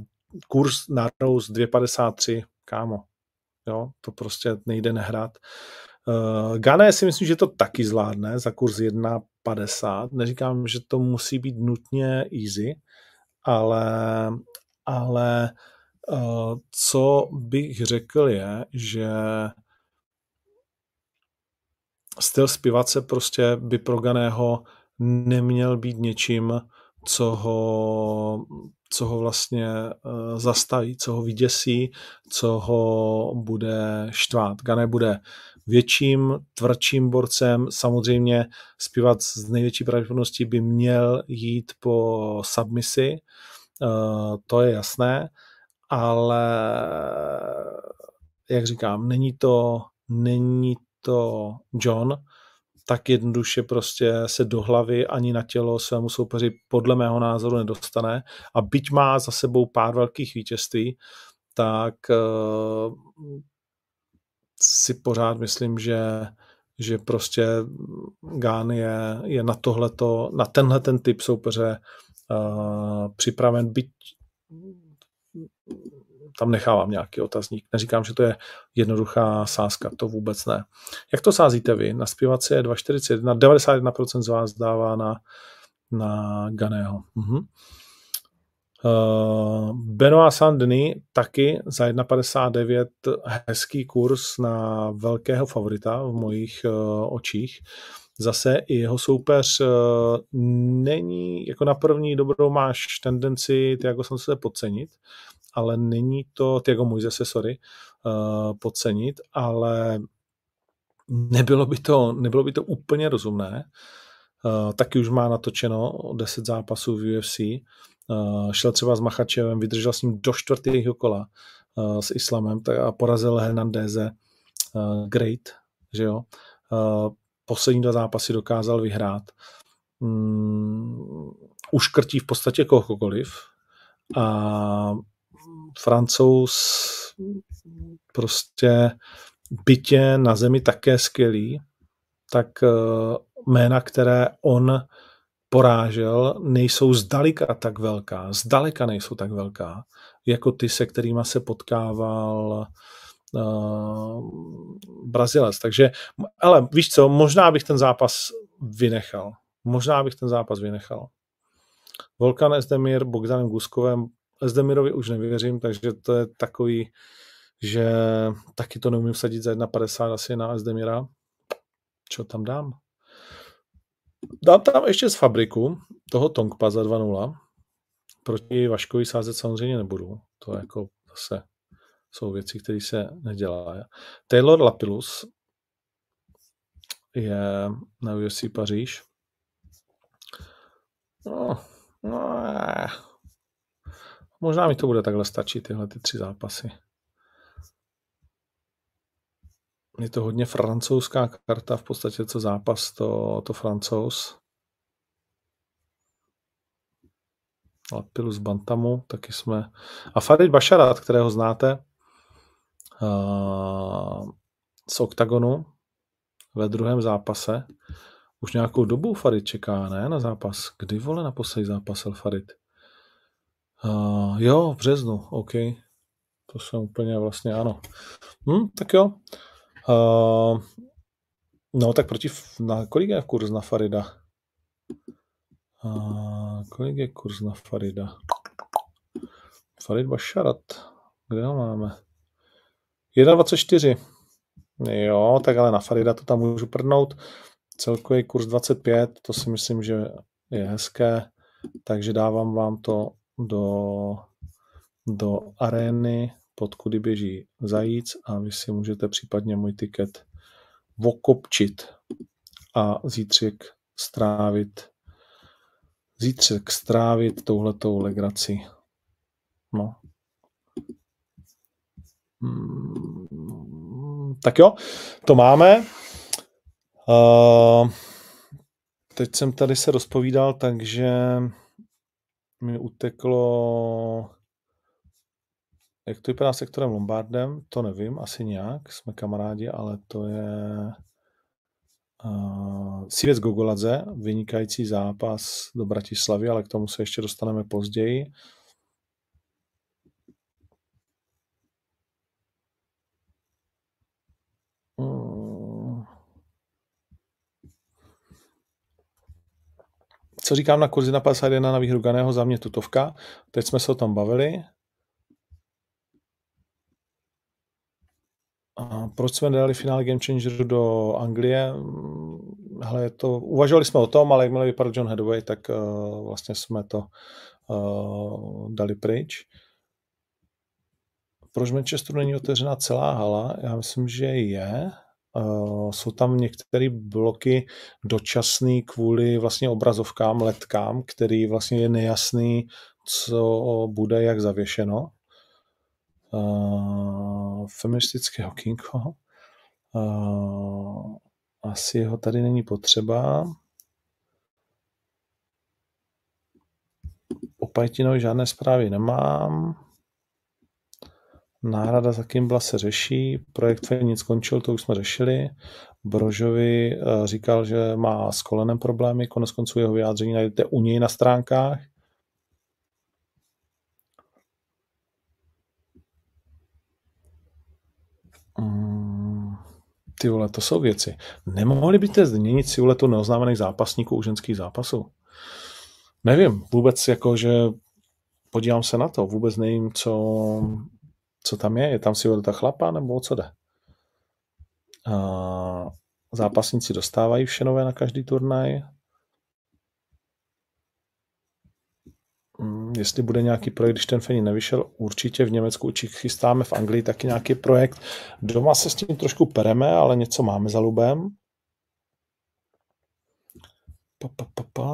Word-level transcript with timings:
kurz 0.48 0.88
na 0.88 1.08
Rose 1.20 1.52
2,53, 1.52 2.44
kámo, 2.64 3.04
jo, 3.68 3.90
to 4.00 4.12
prostě 4.12 4.56
nejde 4.66 4.92
nehrát. 4.92 5.38
Uh, 6.08 6.58
Gané 6.58 6.92
si 6.92 7.06
myslím, 7.06 7.28
že 7.28 7.36
to 7.36 7.46
taky 7.46 7.84
zvládne 7.84 8.38
za 8.38 8.50
kurz 8.50 8.78
1,50. 8.78 10.08
Neříkám, 10.12 10.66
že 10.66 10.78
to 10.88 10.98
musí 10.98 11.38
být 11.38 11.56
nutně 11.58 12.24
easy, 12.32 12.80
ale, 13.42 14.30
ale 14.86 15.50
uh, 16.08 16.58
co 16.70 17.28
bych 17.32 17.84
řekl 17.84 18.28
je, 18.28 18.66
že 18.72 19.08
styl 22.20 22.48
zpěvace 22.48 23.02
prostě 23.02 23.56
by 23.56 23.78
pro 23.78 24.00
Ganého 24.00 24.62
neměl 24.98 25.76
být 25.76 25.96
něčím, 25.98 26.60
co 27.04 27.24
ho, 27.24 28.46
co 28.90 29.06
ho 29.06 29.18
vlastně 29.18 29.68
uh, 29.68 30.38
zastaví, 30.38 30.96
co 30.96 31.12
ho 31.12 31.22
vyděsí, 31.22 31.90
co 32.30 32.48
ho 32.58 33.32
bude 33.34 34.06
štvát. 34.10 34.62
Gané 34.62 34.86
bude 34.86 35.20
větším, 35.66 36.38
tvrdším 36.54 37.10
borcem. 37.10 37.66
Samozřejmě 37.70 38.46
zpívat 38.78 39.22
z 39.22 39.48
největší 39.48 39.84
pravděpodobností 39.84 40.44
by 40.44 40.60
měl 40.60 41.22
jít 41.28 41.72
po 41.80 42.42
submisi, 42.44 43.16
uh, 43.82 44.36
to 44.46 44.60
je 44.60 44.72
jasné, 44.72 45.28
ale 45.90 46.42
jak 48.50 48.66
říkám, 48.66 49.08
není 49.08 49.32
to, 49.32 49.82
není 50.08 50.74
to 51.00 51.52
John, 51.80 52.16
tak 52.88 53.08
jednoduše 53.08 53.62
prostě 53.62 54.12
se 54.26 54.44
do 54.44 54.62
hlavy 54.62 55.06
ani 55.06 55.32
na 55.32 55.42
tělo 55.42 55.78
svému 55.78 56.08
soupeři 56.08 56.50
podle 56.68 56.96
mého 56.96 57.20
názoru 57.20 57.56
nedostane. 57.56 58.22
A 58.54 58.62
byť 58.62 58.90
má 58.90 59.18
za 59.18 59.32
sebou 59.32 59.66
pár 59.66 59.94
velkých 59.94 60.34
vítězství, 60.34 60.96
tak 61.54 61.94
uh, 62.10 62.94
si 64.60 64.94
pořád 64.94 65.38
myslím, 65.38 65.78
že, 65.78 65.98
že 66.78 66.98
prostě 66.98 67.46
Gán 68.38 68.70
je, 68.70 68.98
je 69.24 69.42
na 69.42 69.54
tohleto, 69.54 70.30
na 70.34 70.44
tenhle 70.44 70.80
ten 70.80 70.98
typ 70.98 71.20
soupeře 71.20 71.80
uh, 72.30 73.14
připraven, 73.16 73.72
byť 73.72 73.90
tam 76.38 76.50
nechávám 76.50 76.90
nějaký 76.90 77.20
otazník. 77.20 77.64
Neříkám, 77.72 78.04
že 78.04 78.14
to 78.14 78.22
je 78.22 78.36
jednoduchá 78.74 79.46
sázka, 79.46 79.90
to 79.96 80.08
vůbec 80.08 80.46
ne. 80.46 80.64
Jak 81.12 81.20
to 81.20 81.32
sázíte 81.32 81.74
vy? 81.74 81.94
Na 81.94 82.06
zpěvaci 82.06 82.54
je 82.54 82.62
2,41, 82.62 83.38
91% 83.38 84.22
z 84.22 84.28
vás 84.28 84.52
dává 84.54 84.96
na, 84.96 85.14
na 85.92 86.46
Ganého. 86.50 87.02
Mhm. 87.14 87.38
Uh, 88.84 89.72
Benoit 89.74 90.32
Saint-Denis 90.32 90.94
taky 91.12 91.60
za 91.66 91.88
1,59 91.88 92.86
hezký 93.48 93.84
kurz 93.84 94.38
na 94.38 94.90
velkého 94.90 95.46
favorita 95.46 96.02
v 96.02 96.12
mojich 96.12 96.60
uh, 96.64 97.14
očích. 97.14 97.60
Zase 98.18 98.56
i 98.66 98.74
jeho 98.74 98.98
soupeř 98.98 99.60
uh, 99.60 99.66
není, 100.84 101.46
jako 101.46 101.64
na 101.64 101.74
první 101.74 102.16
dobrou 102.16 102.50
máš 102.50 102.86
tendenci 103.02 103.76
ty 103.80 103.86
jako 103.86 104.04
jsem 104.04 104.18
se 104.18 104.36
podcenit, 104.36 104.90
ale 105.54 105.76
není 105.76 106.26
to, 106.34 106.60
ty 106.60 106.70
jako 106.70 106.96
zase, 107.00 107.24
sorry, 107.24 107.58
uh, 108.06 108.52
podcenit, 108.58 109.20
ale 109.32 110.00
nebylo 111.08 111.66
by 111.66 111.76
to, 111.76 112.12
nebylo 112.12 112.44
by 112.44 112.52
to 112.52 112.62
úplně 112.62 113.08
rozumné. 113.08 113.64
Uh, 114.44 114.72
taky 114.72 114.98
už 114.98 115.08
má 115.08 115.28
natočeno 115.28 115.92
10 116.14 116.46
zápasů 116.46 116.96
v 116.96 117.18
UFC, 117.18 117.40
šel 118.52 118.72
třeba 118.72 118.96
s 118.96 119.00
Machačevem, 119.00 119.60
vydržel 119.60 119.92
s 119.92 120.02
ním 120.02 120.20
do 120.20 120.32
čtvrtého 120.32 120.94
kola 120.94 121.26
uh, 121.74 122.00
s 122.00 122.10
Islamem 122.10 122.60
a 122.86 122.92
porazil 122.92 123.36
Hernandéze 123.36 124.10
uh, 124.74 125.08
Great, 125.08 125.40
že 125.92 126.04
jo. 126.04 126.22
Poslední 127.44 127.82
dva 127.82 127.92
zápasy 127.92 128.32
dokázal 128.32 128.80
vyhrát. 128.80 129.22
Um, 129.98 131.34
uškrtí 131.72 132.18
v 132.18 132.26
podstatě 132.26 132.64
kohokoliv 132.64 133.28
a 134.16 134.92
francouz 135.78 136.54
prostě 138.12 138.90
bytě 139.64 140.18
na 140.18 140.36
zemi 140.36 140.60
také 140.60 140.98
skvělý, 140.98 141.60
tak 142.32 142.48
jména, 143.46 143.80
které 143.80 144.28
on 144.42 144.80
porážel, 145.56 146.34
nejsou 146.42 146.94
zdaleka 146.94 147.54
tak 147.54 147.78
velká, 147.78 148.32
zdaleka 148.32 148.86
nejsou 148.86 149.14
tak 149.14 149.32
velká, 149.32 149.84
jako 150.26 150.52
ty, 150.52 150.68
se 150.68 150.86
kterými 150.86 151.20
se 151.22 151.40
potkával 151.40 152.66
uh, 153.32 154.30
Brazilec. 155.04 155.58
Takže, 155.58 155.90
ale 156.38 156.68
víš 156.72 156.88
co, 156.88 157.08
možná 157.08 157.50
bych 157.50 157.64
ten 157.64 157.78
zápas 157.78 158.28
vynechal. 158.60 159.32
Možná 159.64 160.04
bych 160.04 160.14
ten 160.14 160.28
zápas 160.28 160.60
vynechal. 160.60 161.06
Volkan 162.18 162.54
Esdemir, 162.54 163.04
Bogdanem 163.04 163.48
Guskovem, 163.48 164.06
Esdemirovi 164.42 164.92
už 164.92 165.08
nevěřím, 165.08 165.60
takže 165.60 165.92
to 165.92 166.14
je 166.14 166.26
takový, 166.26 166.90
že 167.62 167.92
taky 168.54 168.78
to 168.78 168.90
neumím 168.90 169.14
sadit 169.14 169.42
za 169.42 169.52
1,50 169.52 170.12
asi 170.12 170.36
na 170.36 170.52
Esdemira. 170.52 171.06
Co 172.08 172.24
tam 172.24 172.44
dám? 172.44 172.72
Dám 174.44 174.60
tam 174.60 174.84
ještě 174.86 175.10
z 175.10 175.14
fabriku 175.14 175.78
toho 176.10 176.28
Tongpa 176.28 176.70
za 176.70 176.82
2-0. 176.82 177.34
Proti 178.24 178.68
Vaškovi 178.68 179.06
sázet 179.06 179.34
samozřejmě 179.34 179.76
nebudu. 179.76 180.20
To 180.38 180.56
jako 180.56 180.88
zase 181.08 181.42
jsou 182.10 182.32
věci, 182.32 182.58
které 182.58 182.80
se 182.80 183.08
nedělá. 183.22 183.84
Taylor 184.28 184.60
Lapilus 184.60 185.24
je 187.14 187.70
na 188.02 188.14
UFC 188.14 188.44
Paříž. 188.54 189.02
No, 191.26 191.64
no, 192.02 192.44
eh. 192.46 192.86
možná 194.40 194.68
mi 194.68 194.74
to 194.74 194.86
bude 194.86 195.02
takhle 195.02 195.24
stačit, 195.24 195.60
tyhle 195.60 195.86
ty 195.86 196.00
tři 196.00 196.18
zápasy. 196.18 196.70
Je 199.98 200.10
to 200.10 200.22
hodně 200.22 200.46
francouzská 200.46 201.28
karta, 201.46 201.76
v 201.76 201.82
podstatě 201.82 202.24
co 202.26 202.40
zápas, 202.40 202.92
to, 202.92 203.40
to 203.46 203.52
francouz. 203.52 204.38
Lapilus 207.92 208.38
Bantamu, 208.38 209.04
taky 209.06 209.32
jsme. 209.32 209.70
A 210.14 210.20
Farid 210.20 210.50
Basharat, 210.50 211.00
kterého 211.00 211.30
znáte 211.30 211.84
uh, 213.02 214.30
z 214.90 215.00
OKTAGONu 215.00 215.66
ve 216.54 216.68
druhém 216.68 217.02
zápase. 217.02 217.66
Už 218.40 218.52
nějakou 218.52 218.84
dobu 218.84 219.14
Farid 219.14 219.44
čeká, 219.44 219.88
ne, 219.88 220.08
na 220.08 220.20
zápas. 220.20 220.70
Kdy 220.78 220.98
vole 220.98 221.24
na 221.24 221.32
poslední 221.32 221.66
zápasel 221.66 222.12
Farid? 222.12 222.52
Uh, 223.84 224.42
jo, 224.42 224.72
v 224.72 224.76
březnu, 224.76 225.26
OK. 225.30 225.52
To 226.52 226.58
jsem 226.58 226.80
úplně 226.80 227.18
vlastně, 227.18 227.54
ano. 227.54 227.80
Hm, 228.50 228.68
tak 228.78 228.92
jo. 228.92 229.12
Uh, 229.88 230.62
no 231.74 231.92
tak 231.92 232.08
proti, 232.08 232.28
na, 232.60 232.86
kolik 232.86 233.10
je 233.10 233.22
kurz 233.22 233.50
na 233.50 233.60
Farida? 233.60 234.04
Uh, 235.84 236.62
kolik 236.68 236.96
je 236.96 237.08
kurz 237.12 237.40
na 237.40 237.54
Farida? 237.54 238.16
Farid 239.86 240.06
Basharat. 240.06 240.82
Kde 241.28 241.46
ho 241.46 241.54
máme? 241.54 241.96
1,24. 243.16 243.96
Jo, 244.90 245.40
tak 245.44 245.56
ale 245.56 245.70
na 245.70 245.80
Farida 245.80 246.14
to 246.14 246.24
tam 246.24 246.38
můžu 246.38 246.66
prdnout. 246.66 247.14
celkový 247.76 248.24
kurz 248.24 248.46
25, 248.46 249.10
to 249.22 249.32
si 249.32 249.50
myslím, 249.50 249.82
že 249.82 250.04
je 250.50 250.64
hezké, 250.64 251.22
takže 251.84 252.12
dávám 252.12 252.54
vám 252.54 252.76
to 252.76 253.10
do, 253.38 254.16
do 255.08 255.40
arény, 255.58 256.32
pod 256.58 256.74
kudy 256.74 257.00
běží 257.00 257.46
zajíc 257.60 258.16
a 258.24 258.38
vy 258.38 258.52
si 258.52 258.72
můžete 258.72 259.08
případně 259.08 259.56
můj 259.56 259.72
tiket 259.72 260.26
vokopčit 260.98 261.88
a 262.74 263.00
zítřek 263.04 263.64
strávit 264.00 264.88
zítřek 266.18 266.70
strávit 266.70 267.44
touhletou 267.44 267.98
legrací. 267.98 268.66
No. 269.72 269.94
Hmm, 272.42 274.34
tak 274.42 274.58
jo, 274.58 274.74
to 275.24 275.34
máme. 275.34 275.86
Uh, 277.08 277.90
teď 279.14 279.36
jsem 279.36 279.52
tady 279.52 279.76
se 279.76 279.90
rozpovídal, 279.90 280.54
takže 280.54 281.10
mi 282.60 282.78
uteklo 282.78 284.30
jak 286.06 286.20
to 286.20 286.32
vypadá 286.32 286.52
s 286.52 286.58
sektorem 286.58 286.90
Lombardem, 286.90 287.60
to 287.68 287.82
nevím, 287.82 288.18
asi 288.18 288.44
nějak, 288.44 288.92
jsme 288.92 289.12
kamarádi, 289.12 289.68
ale 289.68 289.98
to 290.06 290.26
je 290.26 290.92
uh, 292.24 293.08
Sivec 293.08 293.38
Gogoladze, 293.38 294.04
vynikající 294.16 294.86
zápas 294.86 295.70
do 295.74 295.86
Bratislavy, 295.86 296.48
ale 296.48 296.62
k 296.62 296.68
tomu 296.68 296.88
se 296.88 297.02
ještě 297.02 297.22
dostaneme 297.22 297.64
později. 297.64 298.26
Co 310.46 310.54
říkám 310.54 310.80
na 310.80 310.88
kurzi 310.88 311.12
na 311.12 311.20
51 311.20 311.72
na 311.72 311.78
výhru 311.78 312.00
Ganého, 312.00 312.32
za 312.32 312.44
mě 312.44 312.58
tutovka. 312.58 313.14
Teď 313.50 313.66
jsme 313.66 313.80
se 313.80 313.92
o 313.92 313.94
tom 313.94 314.14
bavili. 314.14 314.64
A 318.76 319.05
proč 319.16 319.34
jsme 319.34 319.50
nedali 319.50 319.74
finále 319.74 320.04
Game 320.04 320.20
Changeru 320.26 320.64
do 320.64 321.12
Anglie? 321.16 321.72
Hele, 322.82 323.10
to, 323.10 323.38
uvažovali 323.38 323.84
jsme 323.84 324.00
o 324.00 324.06
tom, 324.06 324.32
ale 324.32 324.44
jakmile 324.44 324.66
vypadl 324.66 324.92
John 324.94 325.08
Hathaway, 325.08 325.42
tak 325.42 325.58
uh, 325.68 326.26
vlastně 326.26 326.54
jsme 326.54 326.84
to 326.84 327.02
uh, 327.68 328.74
dali 328.74 328.94
pryč. 328.94 329.34
Proč 331.52 331.72
Manchesteru 331.72 332.18
není 332.18 332.34
otevřená 332.34 332.76
celá 332.76 333.12
hala? 333.12 333.56
Já 333.62 333.76
myslím, 333.76 334.08
že 334.08 334.26
je. 334.26 334.90
Uh, 335.36 335.90
jsou 335.90 336.10
tam 336.10 336.36
některé 336.36 336.88
bloky 336.90 337.66
dočasný 338.04 338.82
kvůli 338.82 339.38
vlastně 339.38 339.68
obrazovkám, 339.68 340.42
letkám, 340.42 341.02
který 341.06 341.46
vlastně 341.46 341.78
je 341.78 341.88
nejasný, 341.88 342.66
co 343.06 343.88
bude 343.90 344.22
jak 344.22 344.40
zavěšeno. 344.40 345.08
Uh, 346.36 347.66
feministické 347.80 348.46
okýnko. 348.46 348.98
Uh, 349.92 351.16
asi 351.62 352.04
ho 352.04 352.16
tady 352.16 352.42
není 352.42 352.62
potřeba. 352.62 353.44
O 357.58 357.66
Pajtinovi 357.66 358.20
žádné 358.20 358.46
zprávy 358.46 358.90
nemám. 358.90 359.74
Náhrada 361.62 362.12
za 362.12 362.24
Kimbla 362.24 362.60
se 362.60 362.78
řeší, 362.78 363.38
projekt 363.52 363.90
nic 364.02 364.20
skončil, 364.20 364.60
to 364.60 364.74
už 364.74 364.82
jsme 364.82 364.94
řešili. 364.94 365.48
Brožovi 366.04 366.92
eh, 366.92 367.26
říkal, 367.26 367.64
že 367.64 367.96
má 367.96 368.32
s 368.32 368.42
kolenem 368.42 368.78
problémy, 368.78 369.26
konec 369.26 369.50
konců 369.50 369.78
jeho 369.78 369.92
vyjádření 369.92 370.32
najdete 370.32 370.64
u 370.64 370.80
něj 370.80 371.00
na 371.00 371.08
stránkách. 371.08 371.80
Ty 380.20 380.28
vole, 380.28 380.48
to 380.48 380.60
jsou 380.60 380.80
věci. 380.80 381.16
Nemohli 381.46 381.98
byste 381.98 382.26
změnit 382.26 382.68
si 382.68 382.82
tu 382.98 383.06
neoznámených 383.06 383.58
zápasníků 383.58 384.16
u 384.16 384.22
ženských 384.22 384.56
zápasů? 384.56 385.10
Nevím, 386.24 386.64
vůbec 386.72 387.08
jako, 387.08 387.36
že 387.36 387.50
podívám 388.50 388.82
se 388.82 388.98
na 388.98 389.08
to, 389.08 389.26
vůbec 389.26 389.56
nevím, 389.56 389.92
co, 389.92 390.12
co 391.42 391.56
tam 391.56 391.76
je? 391.76 391.88
Je 391.88 391.98
tam 391.98 392.14
si 392.14 392.28
ta 392.44 392.52
chlapa, 392.52 392.90
nebo 392.90 393.14
o 393.14 393.20
co 393.20 393.34
jde? 393.34 393.50
A 395.06 395.86
zápasníci 396.32 396.92
dostávají 396.92 397.46
vše 397.46 397.64
nové 397.64 397.84
na 397.84 397.92
každý 397.92 398.24
turnaj. 398.24 398.82
Hmm, 402.58 402.85
jestli 402.96 403.22
bude 403.22 403.42
nějaký 403.42 403.70
projekt, 403.70 403.94
když 403.94 404.06
ten 404.06 404.20
Feni 404.20 404.42
nevyšel, 404.42 404.90
určitě 404.96 405.44
v 405.44 405.52
Německu 405.52 405.90
či 405.90 406.06
chystáme, 406.08 406.64
v 406.64 406.72
Anglii 406.72 407.02
taky 407.02 407.26
nějaký 407.26 407.54
projekt. 407.54 408.00
Doma 408.42 408.74
se 408.74 408.90
s 408.90 408.94
tím 408.94 409.16
trošku 409.16 409.46
pereme, 409.46 409.90
ale 409.92 410.16
něco 410.16 410.42
máme 410.42 410.68
za 410.68 410.78
lubem. 410.78 411.28
Pa, 414.18 414.28
pa, 414.36 414.46
pa, 414.54 414.64
pa. 414.72 414.86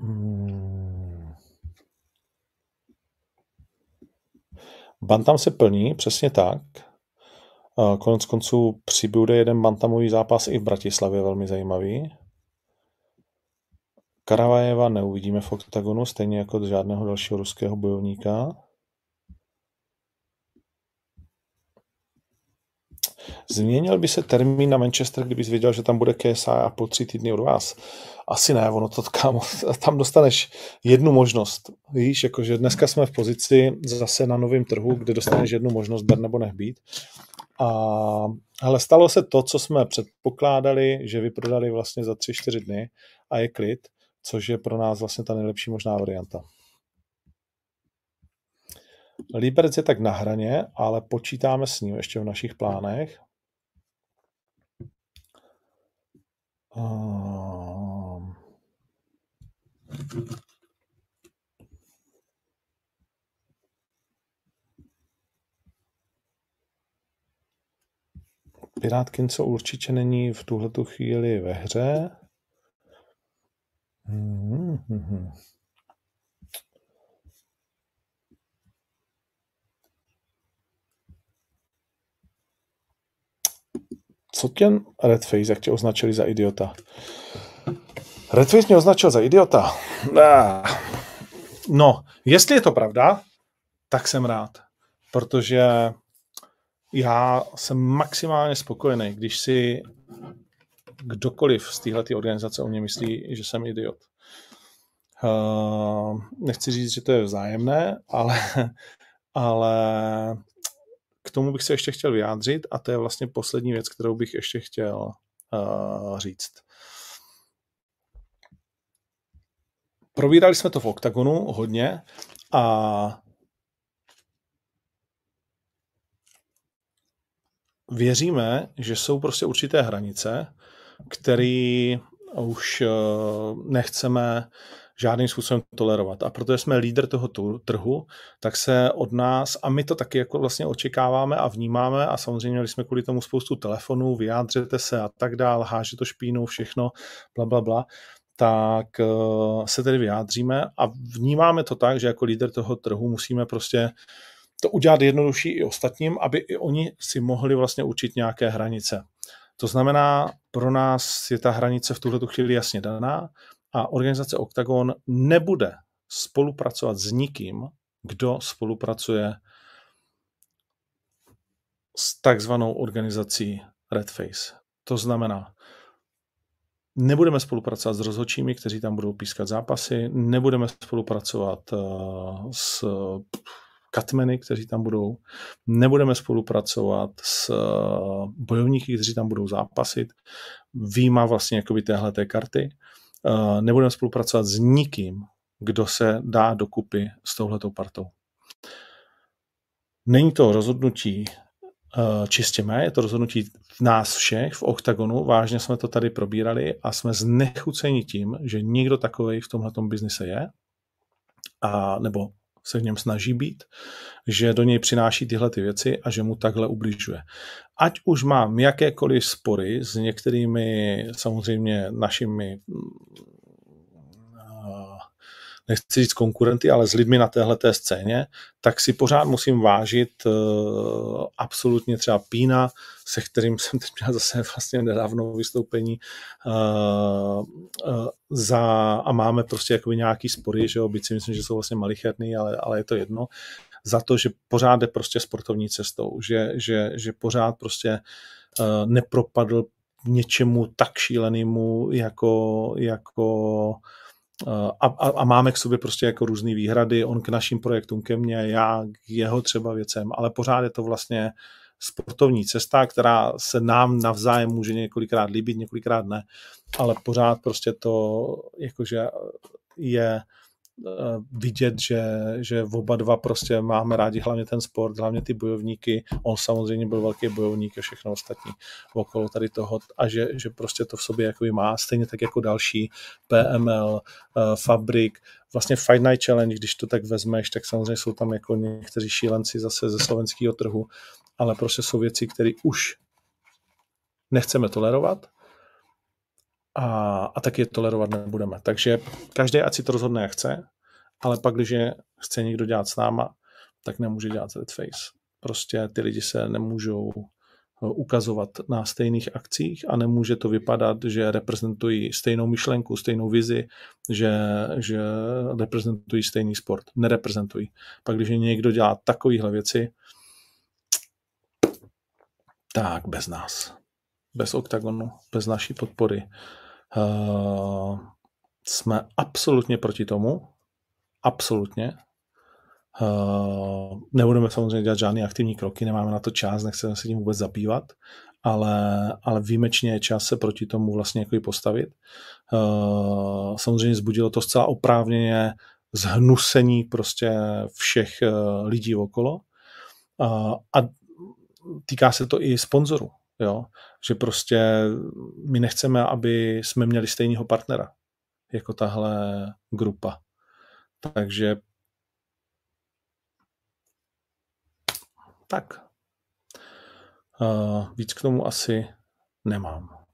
Hmm. 0.00 1.34
Bantam 5.02 5.38
se 5.38 5.50
plní, 5.50 5.94
přesně 5.94 6.30
tak. 6.30 6.62
Konec 8.00 8.26
konců 8.26 8.80
přibude 8.84 9.36
jeden 9.36 9.62
bantamový 9.62 10.08
zápas 10.08 10.48
i 10.48 10.58
v 10.58 10.62
Bratislavě, 10.62 11.22
velmi 11.22 11.46
zajímavý. 11.46 12.10
Karavajeva 14.24 14.88
neuvidíme 14.88 15.40
v 15.40 15.52
oktagonu, 15.52 16.06
stejně 16.06 16.38
jako 16.38 16.66
žádného 16.66 17.06
dalšího 17.06 17.38
ruského 17.38 17.76
bojovníka. 17.76 18.56
Změnil 23.50 23.98
by 23.98 24.08
se 24.08 24.22
termín 24.22 24.70
na 24.70 24.78
Manchester, 24.78 25.24
kdybys 25.24 25.48
věděl, 25.48 25.72
že 25.72 25.82
tam 25.82 25.98
bude 25.98 26.14
KSA 26.14 26.52
a 26.52 26.70
po 26.70 26.86
tři 26.86 27.06
týdny 27.06 27.32
od 27.32 27.40
vás? 27.40 27.76
Asi 28.28 28.54
ne, 28.54 28.70
ono 28.70 28.88
to 28.88 29.02
kámo, 29.02 29.40
tam 29.84 29.98
dostaneš 29.98 30.50
jednu 30.84 31.12
možnost. 31.12 31.70
Víš, 31.92 32.24
jakože 32.24 32.58
dneska 32.58 32.86
jsme 32.86 33.06
v 33.06 33.10
pozici 33.10 33.72
zase 33.86 34.26
na 34.26 34.36
novém 34.36 34.64
trhu, 34.64 34.94
kde 34.94 35.14
dostaneš 35.14 35.50
jednu 35.50 35.70
možnost, 35.70 36.02
ber 36.02 36.18
nebo 36.18 36.38
nehbít. 36.38 36.80
A 37.60 37.68
ale 38.62 38.80
stalo 38.80 39.08
se 39.08 39.22
to, 39.22 39.42
co 39.42 39.58
jsme 39.58 39.86
předpokládali, 39.86 40.98
že 41.02 41.20
vyprodali 41.20 41.70
vlastně 41.70 42.04
za 42.04 42.12
3-4 42.12 42.64
dny 42.64 42.90
a 43.30 43.38
je 43.38 43.48
klid, 43.48 43.78
což 44.22 44.48
je 44.48 44.58
pro 44.58 44.78
nás 44.78 45.00
vlastně 45.00 45.24
ta 45.24 45.34
nejlepší 45.34 45.70
možná 45.70 45.96
varianta. 45.96 46.42
Liberec 49.34 49.76
je 49.76 49.82
tak 49.82 50.00
na 50.00 50.10
hraně, 50.10 50.66
ale 50.74 51.00
počítáme 51.00 51.66
s 51.66 51.80
ním 51.80 51.96
ještě 51.96 52.20
v 52.20 52.24
našich 52.24 52.54
plánech. 52.54 53.20
Um... 56.76 58.34
Pirátkin, 68.80 69.28
co 69.28 69.44
určitě 69.44 69.92
není 69.92 70.32
v 70.32 70.44
tuhletu 70.44 70.84
chvíli 70.84 71.40
ve 71.40 71.52
hře. 71.52 72.10
Mm-hmm. 74.10 75.32
Co 84.32 84.48
tě 84.48 84.70
Redface, 85.02 85.52
jak 85.52 85.60
tě 85.60 85.70
označili 85.72 86.12
za 86.12 86.24
idiota? 86.24 86.72
Redface 88.32 88.66
mě 88.68 88.76
označil 88.76 89.10
za 89.10 89.20
idiota. 89.20 89.70
No, 91.68 92.04
jestli 92.24 92.54
je 92.54 92.60
to 92.60 92.72
pravda, 92.72 93.22
tak 93.88 94.08
jsem 94.08 94.24
rád, 94.24 94.58
protože 95.12 95.62
já 96.94 97.42
jsem 97.56 97.78
maximálně 97.78 98.56
spokojený, 98.56 99.14
když 99.14 99.38
si 99.38 99.82
kdokoliv 101.02 101.74
z 101.74 101.80
téhle 101.80 102.04
organizace 102.16 102.62
o 102.62 102.68
mě 102.68 102.80
myslí, 102.80 103.36
že 103.36 103.44
jsem 103.44 103.66
idiot. 103.66 103.96
Uh, 105.22 106.20
nechci 106.38 106.70
říct, 106.70 106.92
že 106.92 107.00
to 107.00 107.12
je 107.12 107.22
vzájemné, 107.22 107.98
ale, 108.08 108.40
ale 109.34 109.74
k 111.22 111.30
tomu 111.30 111.52
bych 111.52 111.62
se 111.62 111.72
ještě 111.72 111.92
chtěl 111.92 112.12
vyjádřit 112.12 112.66
a 112.70 112.78
to 112.78 112.90
je 112.90 112.96
vlastně 112.96 113.26
poslední 113.26 113.72
věc, 113.72 113.88
kterou 113.88 114.14
bych 114.14 114.34
ještě 114.34 114.60
chtěl 114.60 115.12
uh, 115.52 116.18
říct. 116.18 116.50
Probírali 120.14 120.54
jsme 120.54 120.70
to 120.70 120.80
v 120.80 120.86
OKTAGONu 120.86 121.52
hodně 121.52 122.02
a 122.52 123.22
věříme, 127.90 128.72
že 128.78 128.96
jsou 128.96 129.20
prostě 129.20 129.46
určité 129.46 129.82
hranice, 129.82 130.54
které 131.08 131.96
už 132.34 132.82
nechceme 133.68 134.48
žádným 135.00 135.28
způsobem 135.28 135.62
tolerovat. 135.76 136.22
A 136.22 136.30
protože 136.30 136.58
jsme 136.58 136.76
lídr 136.76 137.06
toho 137.06 137.28
trhu, 137.64 138.06
tak 138.40 138.56
se 138.56 138.90
od 138.92 139.12
nás, 139.12 139.56
a 139.62 139.70
my 139.70 139.84
to 139.84 139.94
taky 139.94 140.18
jako 140.18 140.38
vlastně 140.38 140.66
očekáváme 140.66 141.36
a 141.36 141.48
vnímáme 141.48 142.06
a 142.06 142.16
samozřejmě 142.16 142.50
měli 142.50 142.68
jsme 142.68 142.84
kvůli 142.84 143.02
tomu 143.02 143.20
spoustu 143.20 143.56
telefonů, 143.56 144.16
vyjádřete 144.16 144.78
se 144.78 145.00
a 145.00 145.08
tak 145.18 145.36
dál, 145.36 145.62
háže 145.62 145.96
to 145.96 146.04
špínu, 146.04 146.46
všechno, 146.46 146.90
bla, 147.36 147.46
bla, 147.46 147.60
bla, 147.60 147.86
tak 148.36 149.00
eh, 149.00 149.04
se 149.64 149.82
tedy 149.82 149.98
vyjádříme 149.98 150.64
a 150.78 150.86
vnímáme 151.16 151.64
to 151.64 151.74
tak, 151.74 152.00
že 152.00 152.06
jako 152.06 152.24
lídr 152.24 152.50
toho 152.50 152.76
trhu 152.76 153.08
musíme 153.08 153.46
prostě 153.46 153.90
to 154.62 154.70
udělat 154.70 155.00
jednodušší 155.00 155.48
i 155.48 155.64
ostatním, 155.64 156.18
aby 156.20 156.38
i 156.38 156.56
oni 156.56 156.92
si 157.00 157.20
mohli 157.20 157.54
vlastně 157.54 157.84
učit 157.84 158.16
nějaké 158.16 158.48
hranice. 158.48 159.02
To 159.60 159.66
znamená, 159.66 160.32
pro 160.50 160.70
nás 160.70 161.30
je 161.30 161.38
ta 161.38 161.50
hranice 161.50 161.94
v 161.94 162.00
tuhle 162.00 162.20
chvíli 162.26 162.54
jasně 162.54 162.80
daná 162.80 163.28
a 163.72 163.92
organizace 163.92 164.36
Octagon 164.36 164.94
nebude 165.06 165.72
spolupracovat 166.08 166.98
s 166.98 167.12
nikým, 167.12 167.68
kdo 168.02 168.38
spolupracuje 168.42 169.34
s 171.96 172.20
takzvanou 172.20 172.72
organizací 172.72 173.62
Redface. 173.92 174.54
To 174.84 174.96
znamená, 174.96 175.54
nebudeme 176.96 177.40
spolupracovat 177.40 177.94
s 177.94 178.00
rozhodčími, 178.00 178.54
kteří 178.54 178.80
tam 178.80 178.94
budou 178.94 179.12
pískat 179.12 179.48
zápasy, 179.48 180.08
nebudeme 180.08 180.68
spolupracovat 180.68 181.72
uh, 181.72 182.50
s 182.52 182.84
katmeny, 183.90 184.38
kteří 184.38 184.66
tam 184.66 184.82
budou, 184.82 185.16
nebudeme 185.66 186.14
spolupracovat 186.14 187.10
s 187.22 187.50
uh, 187.50 188.32
bojovníky, 188.36 188.94
kteří 188.94 189.14
tam 189.14 189.28
budou 189.28 189.48
zápasit, 189.48 190.08
výjima 190.74 191.26
vlastně 191.26 191.56
jakoby 191.56 191.82
téhle 191.82 192.12
té 192.12 192.26
karty. 192.26 192.68
Eh, 193.26 193.62
nebudeme 193.62 193.90
spolupracovat 193.90 194.42
s 194.46 194.58
nikým, 194.58 195.22
kdo 195.58 195.86
se 195.86 196.20
dá 196.24 196.54
dokupy 196.54 197.10
s 197.24 197.36
touhletou 197.36 197.70
partou. 197.70 198.06
Není 200.06 200.32
to 200.32 200.52
rozhodnutí 200.52 201.24
eh, 201.28 202.28
čistě 202.28 202.62
mé, 202.62 202.84
je 202.84 202.90
to 202.90 203.00
rozhodnutí 203.00 203.42
v 203.72 203.80
nás 203.80 204.16
všech, 204.16 204.52
v 204.52 204.62
OKTAGONu, 204.62 205.24
vážně 205.24 205.60
jsme 205.60 205.76
to 205.76 205.88
tady 205.88 206.10
probírali 206.10 206.80
a 206.82 206.92
jsme 206.92 207.14
znechuceni 207.14 208.04
tím, 208.04 208.38
že 208.42 208.62
někdo 208.62 208.98
takový 208.98 209.40
v 209.40 209.48
tomhle 209.48 209.72
biznise 209.80 210.26
je, 210.26 210.48
a, 211.60 211.98
nebo 211.98 212.28
se 212.64 212.78
v 212.78 212.82
něm 212.82 212.96
snaží 212.96 213.34
být, 213.34 213.64
že 214.26 214.54
do 214.54 214.62
něj 214.62 214.78
přináší 214.78 215.26
tyhle 215.26 215.50
ty 215.50 215.60
věci 215.60 215.98
a 215.98 216.10
že 216.10 216.22
mu 216.22 216.36
takhle 216.36 216.66
ubližuje. 216.66 217.18
Ať 217.80 218.00
už 218.04 218.22
mám 218.22 218.58
jakékoliv 218.58 219.24
spory 219.24 219.84
s 219.84 219.94
některými 219.94 221.06
samozřejmě 221.16 221.86
našimi 221.90 222.60
nechci 225.70 226.00
říct 226.00 226.12
konkurenty, 226.12 226.70
ale 226.70 226.86
s 226.86 226.94
lidmi 226.94 227.18
na 227.18 227.28
téhle 227.28 227.58
scéně, 227.70 228.26
tak 228.60 228.80
si 228.80 228.92
pořád 228.92 229.24
musím 229.24 229.60
vážit 229.60 230.10
uh, 230.26 231.26
absolutně 231.38 231.98
třeba 231.98 232.18
Pína, 232.18 232.70
se 233.06 233.20
kterým 233.20 233.58
jsem 233.58 233.78
teď 233.78 233.90
měl 234.00 234.12
zase 234.12 234.42
vlastně 234.56 234.82
nedávno 234.82 235.32
vystoupení 235.32 235.98
uh, 236.46 237.44
uh, 237.86 238.08
za, 238.30 238.62
a 239.04 239.12
máme 239.12 239.44
prostě 239.44 239.74
jakoby 239.74 239.96
nějaký 239.96 240.28
spory, 240.28 240.68
že 240.68 240.78
jo, 240.78 240.88
byť 240.88 241.06
si 241.06 241.14
myslím, 241.14 241.34
že 241.34 241.42
jsou 241.42 241.54
vlastně 241.54 241.76
malicherný, 241.76 242.36
ale, 242.36 242.56
ale 242.56 242.78
je 242.78 242.84
to 242.84 242.94
jedno, 242.94 243.26
za 243.84 244.00
to, 244.00 244.16
že 244.16 244.30
pořád 244.48 244.76
jde 244.76 244.86
prostě 244.86 245.20
sportovní 245.20 245.68
cestou, 245.68 246.20
že, 246.20 246.52
že, 246.54 246.90
že 246.94 247.12
pořád 247.12 247.58
prostě 247.58 248.00
uh, 248.58 248.66
nepropadl 248.86 249.64
něčemu 250.06 250.66
tak 250.76 250.98
šílenému 250.98 251.90
jako, 251.92 252.74
jako 252.78 253.74
a, 254.48 254.86
a, 254.86 255.08
a 255.08 255.24
máme 255.24 255.52
k 255.52 255.56
sobě 255.56 255.78
prostě 255.78 256.06
jako 256.06 256.26
různé 256.26 256.54
výhrady, 256.54 257.04
on 257.04 257.20
k 257.20 257.28
našim 257.28 257.58
projektům, 257.58 258.02
ke 258.02 258.16
mně, 258.16 258.34
já 258.34 258.84
k 259.06 259.10
jeho 259.10 259.42
třeba 259.42 259.74
věcem, 259.74 260.10
ale 260.14 260.30
pořád 260.30 260.60
je 260.62 260.70
to 260.70 260.82
vlastně 260.82 261.30
sportovní 261.80 262.44
cesta, 262.44 262.86
která 262.86 263.32
se 263.36 263.60
nám 263.60 263.98
navzájem 263.98 264.50
může 264.50 264.74
několikrát 264.74 265.30
líbit, 265.30 265.56
několikrát 265.56 266.06
ne, 266.06 266.22
ale 266.78 266.94
pořád 267.02 267.38
prostě 267.42 267.72
to 267.72 268.26
jakože 268.58 269.06
je 269.76 270.20
vidět, 271.32 271.80
že, 271.80 272.02
že 272.40 272.62
oba 272.62 272.96
dva 272.96 273.16
prostě 273.16 273.60
máme 273.60 273.96
rádi 273.96 274.20
hlavně 274.20 274.44
ten 274.46 274.60
sport, 274.60 274.98
hlavně 274.98 275.22
ty 275.22 275.34
bojovníky. 275.34 276.04
On 276.22 276.36
samozřejmě 276.36 276.86
byl 276.86 277.00
velký 277.00 277.28
bojovník 277.28 277.78
a 277.78 277.80
všechno 277.80 278.12
ostatní 278.12 278.52
okolo 278.94 279.28
tady 279.28 279.48
toho 279.48 279.78
a 279.98 280.08
že, 280.08 280.28
že 280.34 280.50
prostě 280.50 280.84
to 280.84 280.96
v 280.96 281.02
sobě 281.02 281.26
jako 281.26 281.44
má, 281.52 281.76
stejně 281.76 282.06
tak 282.06 282.22
jako 282.22 282.40
další 282.40 282.90
PML, 283.28 284.00
eh, 284.36 284.40
Fabrik, 284.56 285.18
vlastně 285.52 285.76
Fight 285.76 286.02
Night 286.02 286.24
Challenge, 286.24 286.54
když 286.54 286.74
to 286.74 286.86
tak 286.86 287.04
vezmeš, 287.04 287.50
tak 287.50 287.66
samozřejmě 287.66 287.96
jsou 287.96 288.12
tam 288.12 288.32
jako 288.32 288.56
někteří 288.56 289.08
šílenci 289.08 289.58
zase 289.58 289.90
ze 289.90 289.98
slovenského 289.98 290.54
trhu, 290.54 290.86
ale 291.38 291.54
prostě 291.54 291.82
jsou 291.82 291.98
věci, 291.98 292.26
které 292.26 292.50
už 292.62 292.96
nechceme 294.30 294.68
tolerovat 294.68 295.26
a, 296.74 297.24
a 297.24 297.40
taky 297.40 297.62
je 297.62 297.66
tolerovat 297.66 298.10
nebudeme. 298.10 298.60
Takže 298.62 298.98
každý 299.32 299.60
ať 299.60 299.74
si 299.74 299.82
to 299.82 299.92
rozhodne, 299.92 300.22
jak 300.22 300.32
chce, 300.32 300.64
ale 301.20 301.38
pak, 301.38 301.54
když 301.54 301.74
chce 302.20 302.42
někdo 302.42 302.66
dělat 302.66 302.88
s 302.88 302.96
náma, 302.96 303.34
tak 303.84 303.98
nemůže 303.98 304.28
dělat 304.28 304.50
red 304.56 304.72
face. 304.72 305.12
Prostě 305.40 305.88
ty 305.88 306.00
lidi 306.00 306.20
se 306.20 306.48
nemůžou 306.48 307.12
eh, 307.16 307.86
ukazovat 307.86 308.50
na 308.68 308.84
stejných 308.84 309.36
akcích 309.36 309.84
a 309.88 309.96
nemůže 309.96 310.36
to 310.36 310.48
vypadat, 310.48 311.04
že 311.04 311.30
reprezentují 311.30 312.12
stejnou 312.12 312.46
myšlenku, 312.46 312.96
stejnou 312.96 313.28
vizi, 313.28 313.68
že, 314.10 314.32
že 314.78 315.00
reprezentují 315.58 316.22
stejný 316.22 316.54
sport. 316.54 316.84
Nereprezentují. 316.96 317.70
Pak 318.04 318.16
když 318.16 318.28
někdo 318.28 318.70
dělá 318.70 319.00
takovéhle 319.04 319.50
věci, 319.50 319.92
tak 322.72 323.08
bez 323.08 323.28
nás. 323.28 323.79
Bez 324.34 324.54
oktagonu, 324.54 325.10
bez 325.32 325.46
naší 325.46 325.74
podpory 325.74 326.28
Uh, 326.96 327.98
jsme 328.66 329.08
absolutně 329.16 329.78
proti 329.78 330.04
tomu. 330.04 330.48
Absolutně. 331.22 331.92
Uh, 333.00 334.00
nebudeme 334.12 334.50
samozřejmě 334.50 334.82
dělat 334.82 334.98
žádné 334.98 335.22
aktivní 335.22 335.54
kroky, 335.54 335.84
nemáme 335.84 336.10
na 336.10 336.18
to 336.18 336.30
čas, 336.30 336.62
nechceme 336.62 336.96
se 336.96 337.08
tím 337.08 337.18
vůbec 337.18 337.38
zabývat, 337.38 337.92
ale, 338.42 339.06
ale 339.22 339.40
výjimečně 339.40 339.92
je 339.92 340.00
čas 340.00 340.24
se 340.24 340.36
proti 340.36 340.66
tomu 340.66 340.92
vlastně 340.92 341.20
jako 341.20 341.36
postavit. 341.44 341.88
Uh, 342.52 343.56
samozřejmě 343.56 343.94
zbudilo 343.94 344.30
to 344.30 344.40
zcela 344.40 344.66
oprávněně 344.66 345.54
zhnusení 345.92 346.84
prostě 346.84 347.32
všech 347.74 348.10
uh, 348.22 348.66
lidí 348.68 348.94
okolo 348.94 349.40
uh, 350.18 350.54
a 350.54 350.88
týká 351.86 352.12
se 352.12 352.26
to 352.26 352.42
i 352.42 352.58
sponzorů. 352.58 353.10
Jo? 353.40 353.64
Že 354.06 354.14
prostě 354.14 354.84
my 355.50 355.60
nechceme, 355.60 356.04
aby 356.04 356.58
jsme 356.58 356.86
měli 356.86 357.06
stejného 357.06 357.44
partnera 357.44 357.92
jako 358.52 358.72
tahle 358.72 359.46
grupa. 359.70 360.20
Takže 361.00 361.56
tak. 365.46 365.90
Uh, 367.40 367.94
víc 367.94 368.14
k 368.14 368.22
tomu 368.22 368.46
asi 368.46 368.88
nemám. 369.44 370.04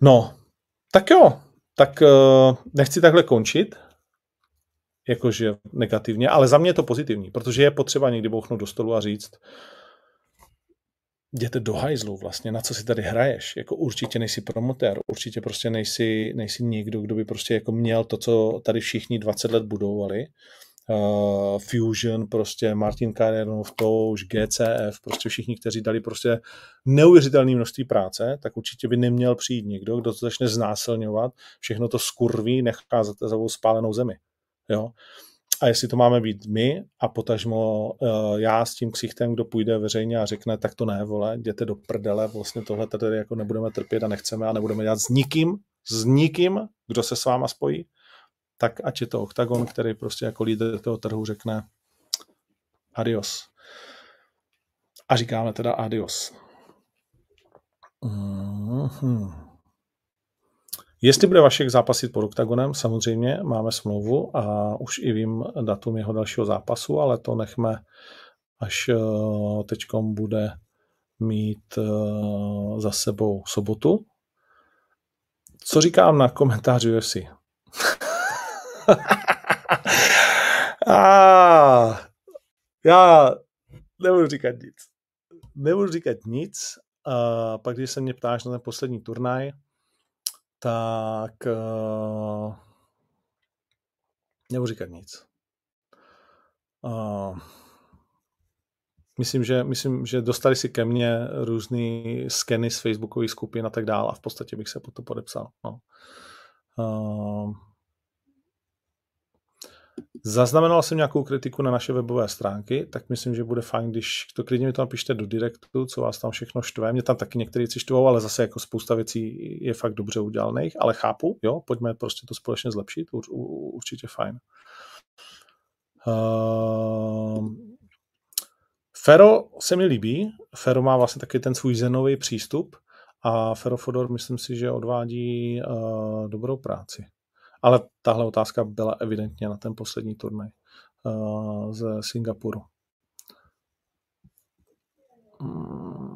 No, 0.00 0.38
tak 0.90 1.10
jo, 1.10 1.42
tak 1.74 2.00
uh, 2.02 2.56
nechci 2.74 3.00
takhle 3.00 3.22
končit, 3.22 3.76
jakože 5.08 5.54
negativně, 5.72 6.28
ale 6.28 6.48
za 6.48 6.58
mě 6.58 6.70
je 6.70 6.74
to 6.74 6.82
pozitivní, 6.82 7.30
protože 7.30 7.62
je 7.62 7.70
potřeba 7.70 8.10
někdy 8.10 8.28
bouchnout 8.28 8.60
do 8.60 8.66
stolu 8.66 8.94
a 8.94 9.00
říct, 9.00 9.30
jděte 11.32 11.60
do 11.60 11.72
hajzlu 11.72 12.16
vlastně, 12.16 12.52
na 12.52 12.60
co 12.60 12.74
si 12.74 12.84
tady 12.84 13.02
hraješ. 13.02 13.54
Jako 13.56 13.76
určitě 13.76 14.18
nejsi 14.18 14.40
promotér, 14.40 14.98
určitě 15.06 15.40
prostě 15.40 15.70
nejsi, 15.70 16.32
nejsi 16.36 16.64
někdo, 16.64 17.00
kdo 17.00 17.14
by 17.14 17.24
prostě 17.24 17.54
jako 17.54 17.72
měl 17.72 18.04
to, 18.04 18.16
co 18.16 18.60
tady 18.64 18.80
všichni 18.80 19.18
20 19.18 19.50
let 19.50 19.62
budovali. 19.62 20.26
Uh, 20.88 21.58
Fusion, 21.58 22.26
prostě 22.26 22.74
Martin 22.74 23.12
Karenov, 23.12 23.72
Touž, 23.72 24.24
GCF, 24.24 25.00
prostě 25.02 25.28
všichni, 25.28 25.56
kteří 25.56 25.80
dali 25.80 26.00
prostě 26.00 26.40
neuvěřitelné 26.84 27.54
množství 27.54 27.84
práce, 27.84 28.38
tak 28.42 28.56
určitě 28.56 28.88
by 28.88 28.96
neměl 28.96 29.34
přijít 29.34 29.66
někdo, 29.66 29.96
kdo 29.96 30.12
to 30.12 30.18
začne 30.18 30.48
znásilňovat, 30.48 31.32
všechno 31.60 31.88
to 31.88 31.98
skurví, 31.98 32.62
nechá 32.62 33.04
za 33.04 33.12
sebou 33.28 33.48
spálenou 33.48 33.92
zemi. 33.92 34.14
Jo? 34.68 34.90
A 35.62 35.66
jestli 35.66 35.88
to 35.88 35.96
máme 35.96 36.20
být 36.20 36.46
my 36.46 36.84
a 37.00 37.08
potažmo 37.08 37.92
uh, 37.92 38.40
já 38.40 38.64
s 38.64 38.74
tím 38.74 38.90
ksichtem, 38.90 39.34
kdo 39.34 39.44
půjde 39.44 39.78
veřejně 39.78 40.18
a 40.18 40.26
řekne, 40.26 40.58
tak 40.58 40.74
to 40.74 40.84
ne, 40.84 41.04
vole, 41.04 41.36
jděte 41.36 41.64
do 41.64 41.74
prdele, 41.74 42.28
vlastně 42.28 42.62
tohle 42.62 42.86
tady 42.86 43.16
jako 43.16 43.34
nebudeme 43.34 43.70
trpět 43.70 44.02
a 44.02 44.08
nechceme 44.08 44.46
a 44.46 44.52
nebudeme 44.52 44.82
dělat 44.82 44.98
s 44.98 45.08
nikým, 45.08 45.56
s 45.90 46.04
nikým, 46.04 46.60
kdo 46.86 47.02
se 47.02 47.16
s 47.16 47.24
váma 47.24 47.48
spojí, 47.48 47.86
tak 48.58 48.80
ať 48.84 49.00
je 49.00 49.06
to 49.06 49.22
Octagon, 49.22 49.66
který 49.66 49.94
prostě 49.94 50.24
jako 50.24 50.44
lídr 50.44 50.78
toho 50.78 50.98
trhu 50.98 51.24
řekne 51.24 51.62
adios. 52.94 53.44
A 55.08 55.16
říkáme 55.16 55.52
teda 55.52 55.72
adios. 55.72 56.32
Mm-hmm. 58.02 59.45
Jestli 61.02 61.26
bude 61.26 61.40
Vašek 61.40 61.70
zápasit 61.70 62.12
pod 62.12 62.24
OKTAGONem, 62.24 62.74
samozřejmě 62.74 63.38
máme 63.42 63.72
smlouvu 63.72 64.36
a 64.36 64.74
už 64.80 64.98
i 64.98 65.12
vím 65.12 65.44
datum 65.62 65.96
jeho 65.96 66.12
dalšího 66.12 66.46
zápasu, 66.46 67.00
ale 67.00 67.18
to 67.18 67.34
nechme, 67.34 67.76
až 68.60 68.88
uh, 68.88 69.62
teďkom 69.62 70.14
bude 70.14 70.50
mít 71.20 71.78
uh, 71.78 72.80
za 72.80 72.90
sebou 72.90 73.42
sobotu. 73.46 73.98
Co 75.64 75.80
říkám 75.80 76.18
na 76.18 76.28
komentáři 76.28 76.96
UFC? 76.96 77.16
ah, 80.86 82.00
já 82.84 83.34
nebudu 84.02 84.26
říkat 84.26 84.54
nic. 84.62 84.74
Nebudu 85.54 85.92
říkat 85.92 86.16
nic. 86.26 86.58
Uh, 87.06 87.62
pak, 87.62 87.76
když 87.76 87.90
se 87.90 88.00
mě 88.00 88.14
ptáš 88.14 88.44
na 88.44 88.50
ten 88.50 88.60
poslední 88.60 89.00
turnaj, 89.00 89.52
tak 90.58 91.32
uh, 91.46 92.54
nebudu 94.52 94.66
říkat 94.66 94.88
nic. 94.88 95.26
Uh, 96.82 97.38
myslím, 99.18 99.44
že, 99.44 99.64
myslím, 99.64 100.06
že 100.06 100.22
dostali 100.22 100.56
si 100.56 100.68
ke 100.68 100.84
mně 100.84 101.28
různé 101.44 101.78
skeny 102.28 102.70
z 102.70 102.80
facebookových 102.80 103.30
skupin 103.30 103.66
a 103.66 103.70
tak 103.70 103.84
dále 103.84 104.08
a 104.08 104.14
v 104.14 104.20
podstatě 104.20 104.56
bych 104.56 104.68
se 104.68 104.80
po 104.80 104.90
to 104.90 105.02
podepsal. 105.02 105.48
No. 105.64 105.78
Uh, 106.78 107.52
Zaznamenal 110.24 110.82
jsem 110.82 110.96
nějakou 110.96 111.24
kritiku 111.24 111.62
na 111.62 111.70
naše 111.70 111.92
webové 111.92 112.28
stránky, 112.28 112.86
tak 112.86 113.08
myslím, 113.08 113.34
že 113.34 113.44
bude 113.44 113.62
fajn, 113.62 113.90
když 113.90 114.26
to 114.34 114.44
klidně 114.44 114.66
mi 114.66 114.72
to 114.72 114.82
napište 114.82 115.14
do 115.14 115.26
direktu, 115.26 115.86
co 115.86 116.00
vás 116.00 116.18
tam 116.18 116.30
všechno 116.30 116.62
štve. 116.62 116.92
Mě 116.92 117.02
tam 117.02 117.16
taky 117.16 117.38
některé 117.38 117.60
věci 117.60 117.80
štvou, 117.80 118.06
ale 118.06 118.20
zase 118.20 118.42
jako 118.42 118.60
spousta 118.60 118.94
věcí 118.94 119.38
je 119.64 119.74
fakt 119.74 119.94
dobře 119.94 120.20
udělaných, 120.20 120.76
ale 120.80 120.94
chápu, 120.94 121.38
jo, 121.42 121.60
pojďme 121.60 121.94
prostě 121.94 122.26
to 122.28 122.34
společně 122.34 122.70
zlepšit, 122.70 123.08
ur, 123.12 123.24
určitě 123.74 124.06
fajn. 124.06 124.38
Uh, 126.06 127.48
Fero 129.04 129.44
se 129.60 129.76
mi 129.76 129.84
líbí, 129.84 130.30
Fero 130.56 130.82
má 130.82 130.96
vlastně 130.96 131.20
taky 131.20 131.40
ten 131.40 131.54
svůj 131.54 131.74
zenový 131.74 132.16
přístup 132.16 132.76
a 133.22 133.54
Fero 133.54 133.76
Fodor 133.76 134.12
myslím 134.12 134.38
si, 134.38 134.56
že 134.56 134.70
odvádí 134.70 135.62
uh, 135.62 136.28
dobrou 136.28 136.56
práci. 136.56 137.06
Ale 137.66 137.80
tahle 138.02 138.26
otázka 138.26 138.64
byla 138.64 138.96
evidentně 139.00 139.48
na 139.48 139.56
ten 139.56 139.74
poslední 139.76 140.14
turnaj 140.14 140.48
uh, 141.02 141.72
z 141.72 141.84
Singapuru. 142.00 142.62
Hmm. 145.40 146.06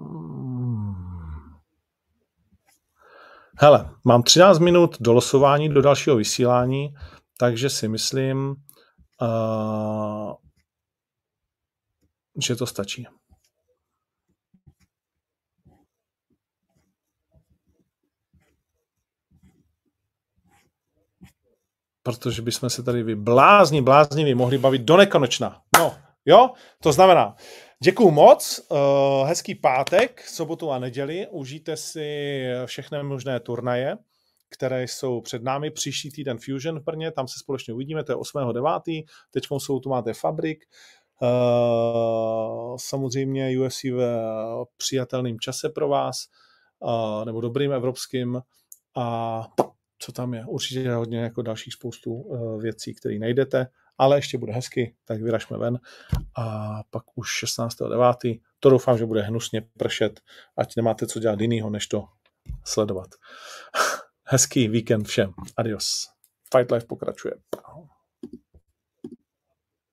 Hele, 3.59 3.91
mám 4.05 4.23
13 4.23 4.59
minut 4.59 4.97
do 5.01 5.13
losování, 5.13 5.69
do 5.69 5.83
dalšího 5.83 6.17
vysílání, 6.17 6.95
takže 7.39 7.71
si 7.71 7.89
myslím, 7.89 8.55
uh, 9.23 10.33
že 12.47 12.57
to 12.57 12.67
stačí. 12.67 13.07
Protože 22.03 22.43
bychom 22.43 22.71
se 22.71 22.83
tady 22.83 23.03
vy 23.03 23.15
blázni, 23.15 23.83
blázni, 23.83 24.35
mohli 24.35 24.59
bavit 24.59 24.83
do 24.83 24.97
nekonečna. 24.97 25.63
No, 25.79 25.95
jo, 26.25 26.51
to 26.83 26.93
znamená, 26.93 27.35
děkuju 27.83 28.11
moc, 28.11 28.61
uh, 28.69 29.29
hezký 29.29 29.55
pátek, 29.55 30.29
sobotu 30.29 30.71
a 30.71 30.79
neděli, 30.79 31.27
užijte 31.31 31.77
si 31.77 32.43
všechny 32.67 33.03
možné 33.03 33.41
turnaje, 33.41 33.97
které 34.51 34.83
jsou 34.83 35.21
před 35.21 35.43
námi. 35.43 35.71
Příští 35.71 36.11
týden 36.11 36.39
Fusion 36.39 36.81
v 36.81 36.85
Brně, 36.85 37.13
tam 37.13 37.29
se 37.29 37.39
společně 37.39 37.75
uvidíme, 37.75 38.05
to 38.05 38.13
je 38.13 38.17
8.9. 38.17 39.05
Teď 39.31 39.45
jsou 39.59 39.81
tu 39.81 39.89
máte 39.89 40.15
Fabrik, 40.15 40.65
uh, 41.23 42.77
samozřejmě 42.77 43.59
UFC 43.61 43.85
v 43.85 44.67
přijatelném 44.77 45.41
čase 45.41 45.69
pro 45.69 45.89
vás, 45.89 46.17
uh, 46.79 47.25
nebo 47.25 47.41
dobrým 47.41 47.73
evropským 47.73 48.41
a 48.97 49.47
co 50.03 50.13
tam 50.13 50.35
je. 50.35 50.45
Určitě 50.47 50.81
je 50.81 50.95
hodně 50.95 51.19
jako 51.19 51.43
dalších 51.43 51.75
spoustu 51.75 52.13
uh, 52.13 52.63
věcí, 52.63 52.95
které 52.95 53.19
najdete, 53.19 53.67
ale 53.99 54.19
ještě 54.19 54.39
bude 54.39 54.53
hezky, 54.53 54.95
tak 55.05 55.23
vyražme 55.23 55.59
ven. 55.59 55.79
A 56.37 56.69
pak 56.91 57.03
už 57.15 57.45
16.9. 57.45 58.41
To 58.61 58.71
doufám, 58.71 58.99
že 58.99 59.07
bude 59.07 59.23
hnusně 59.23 59.63
pršet, 59.77 60.21
ať 60.57 60.77
nemáte 60.77 61.07
co 61.07 61.21
dělat 61.21 61.41
jinýho, 61.41 61.71
než 61.71 61.87
to 61.87 62.05
sledovat. 62.65 63.09
Hezký 64.25 64.69
víkend 64.69 65.09
všem. 65.09 65.33
Adios. 65.57 66.09
Fight 66.55 66.71
Life 66.71 66.87
pokračuje. 66.87 67.35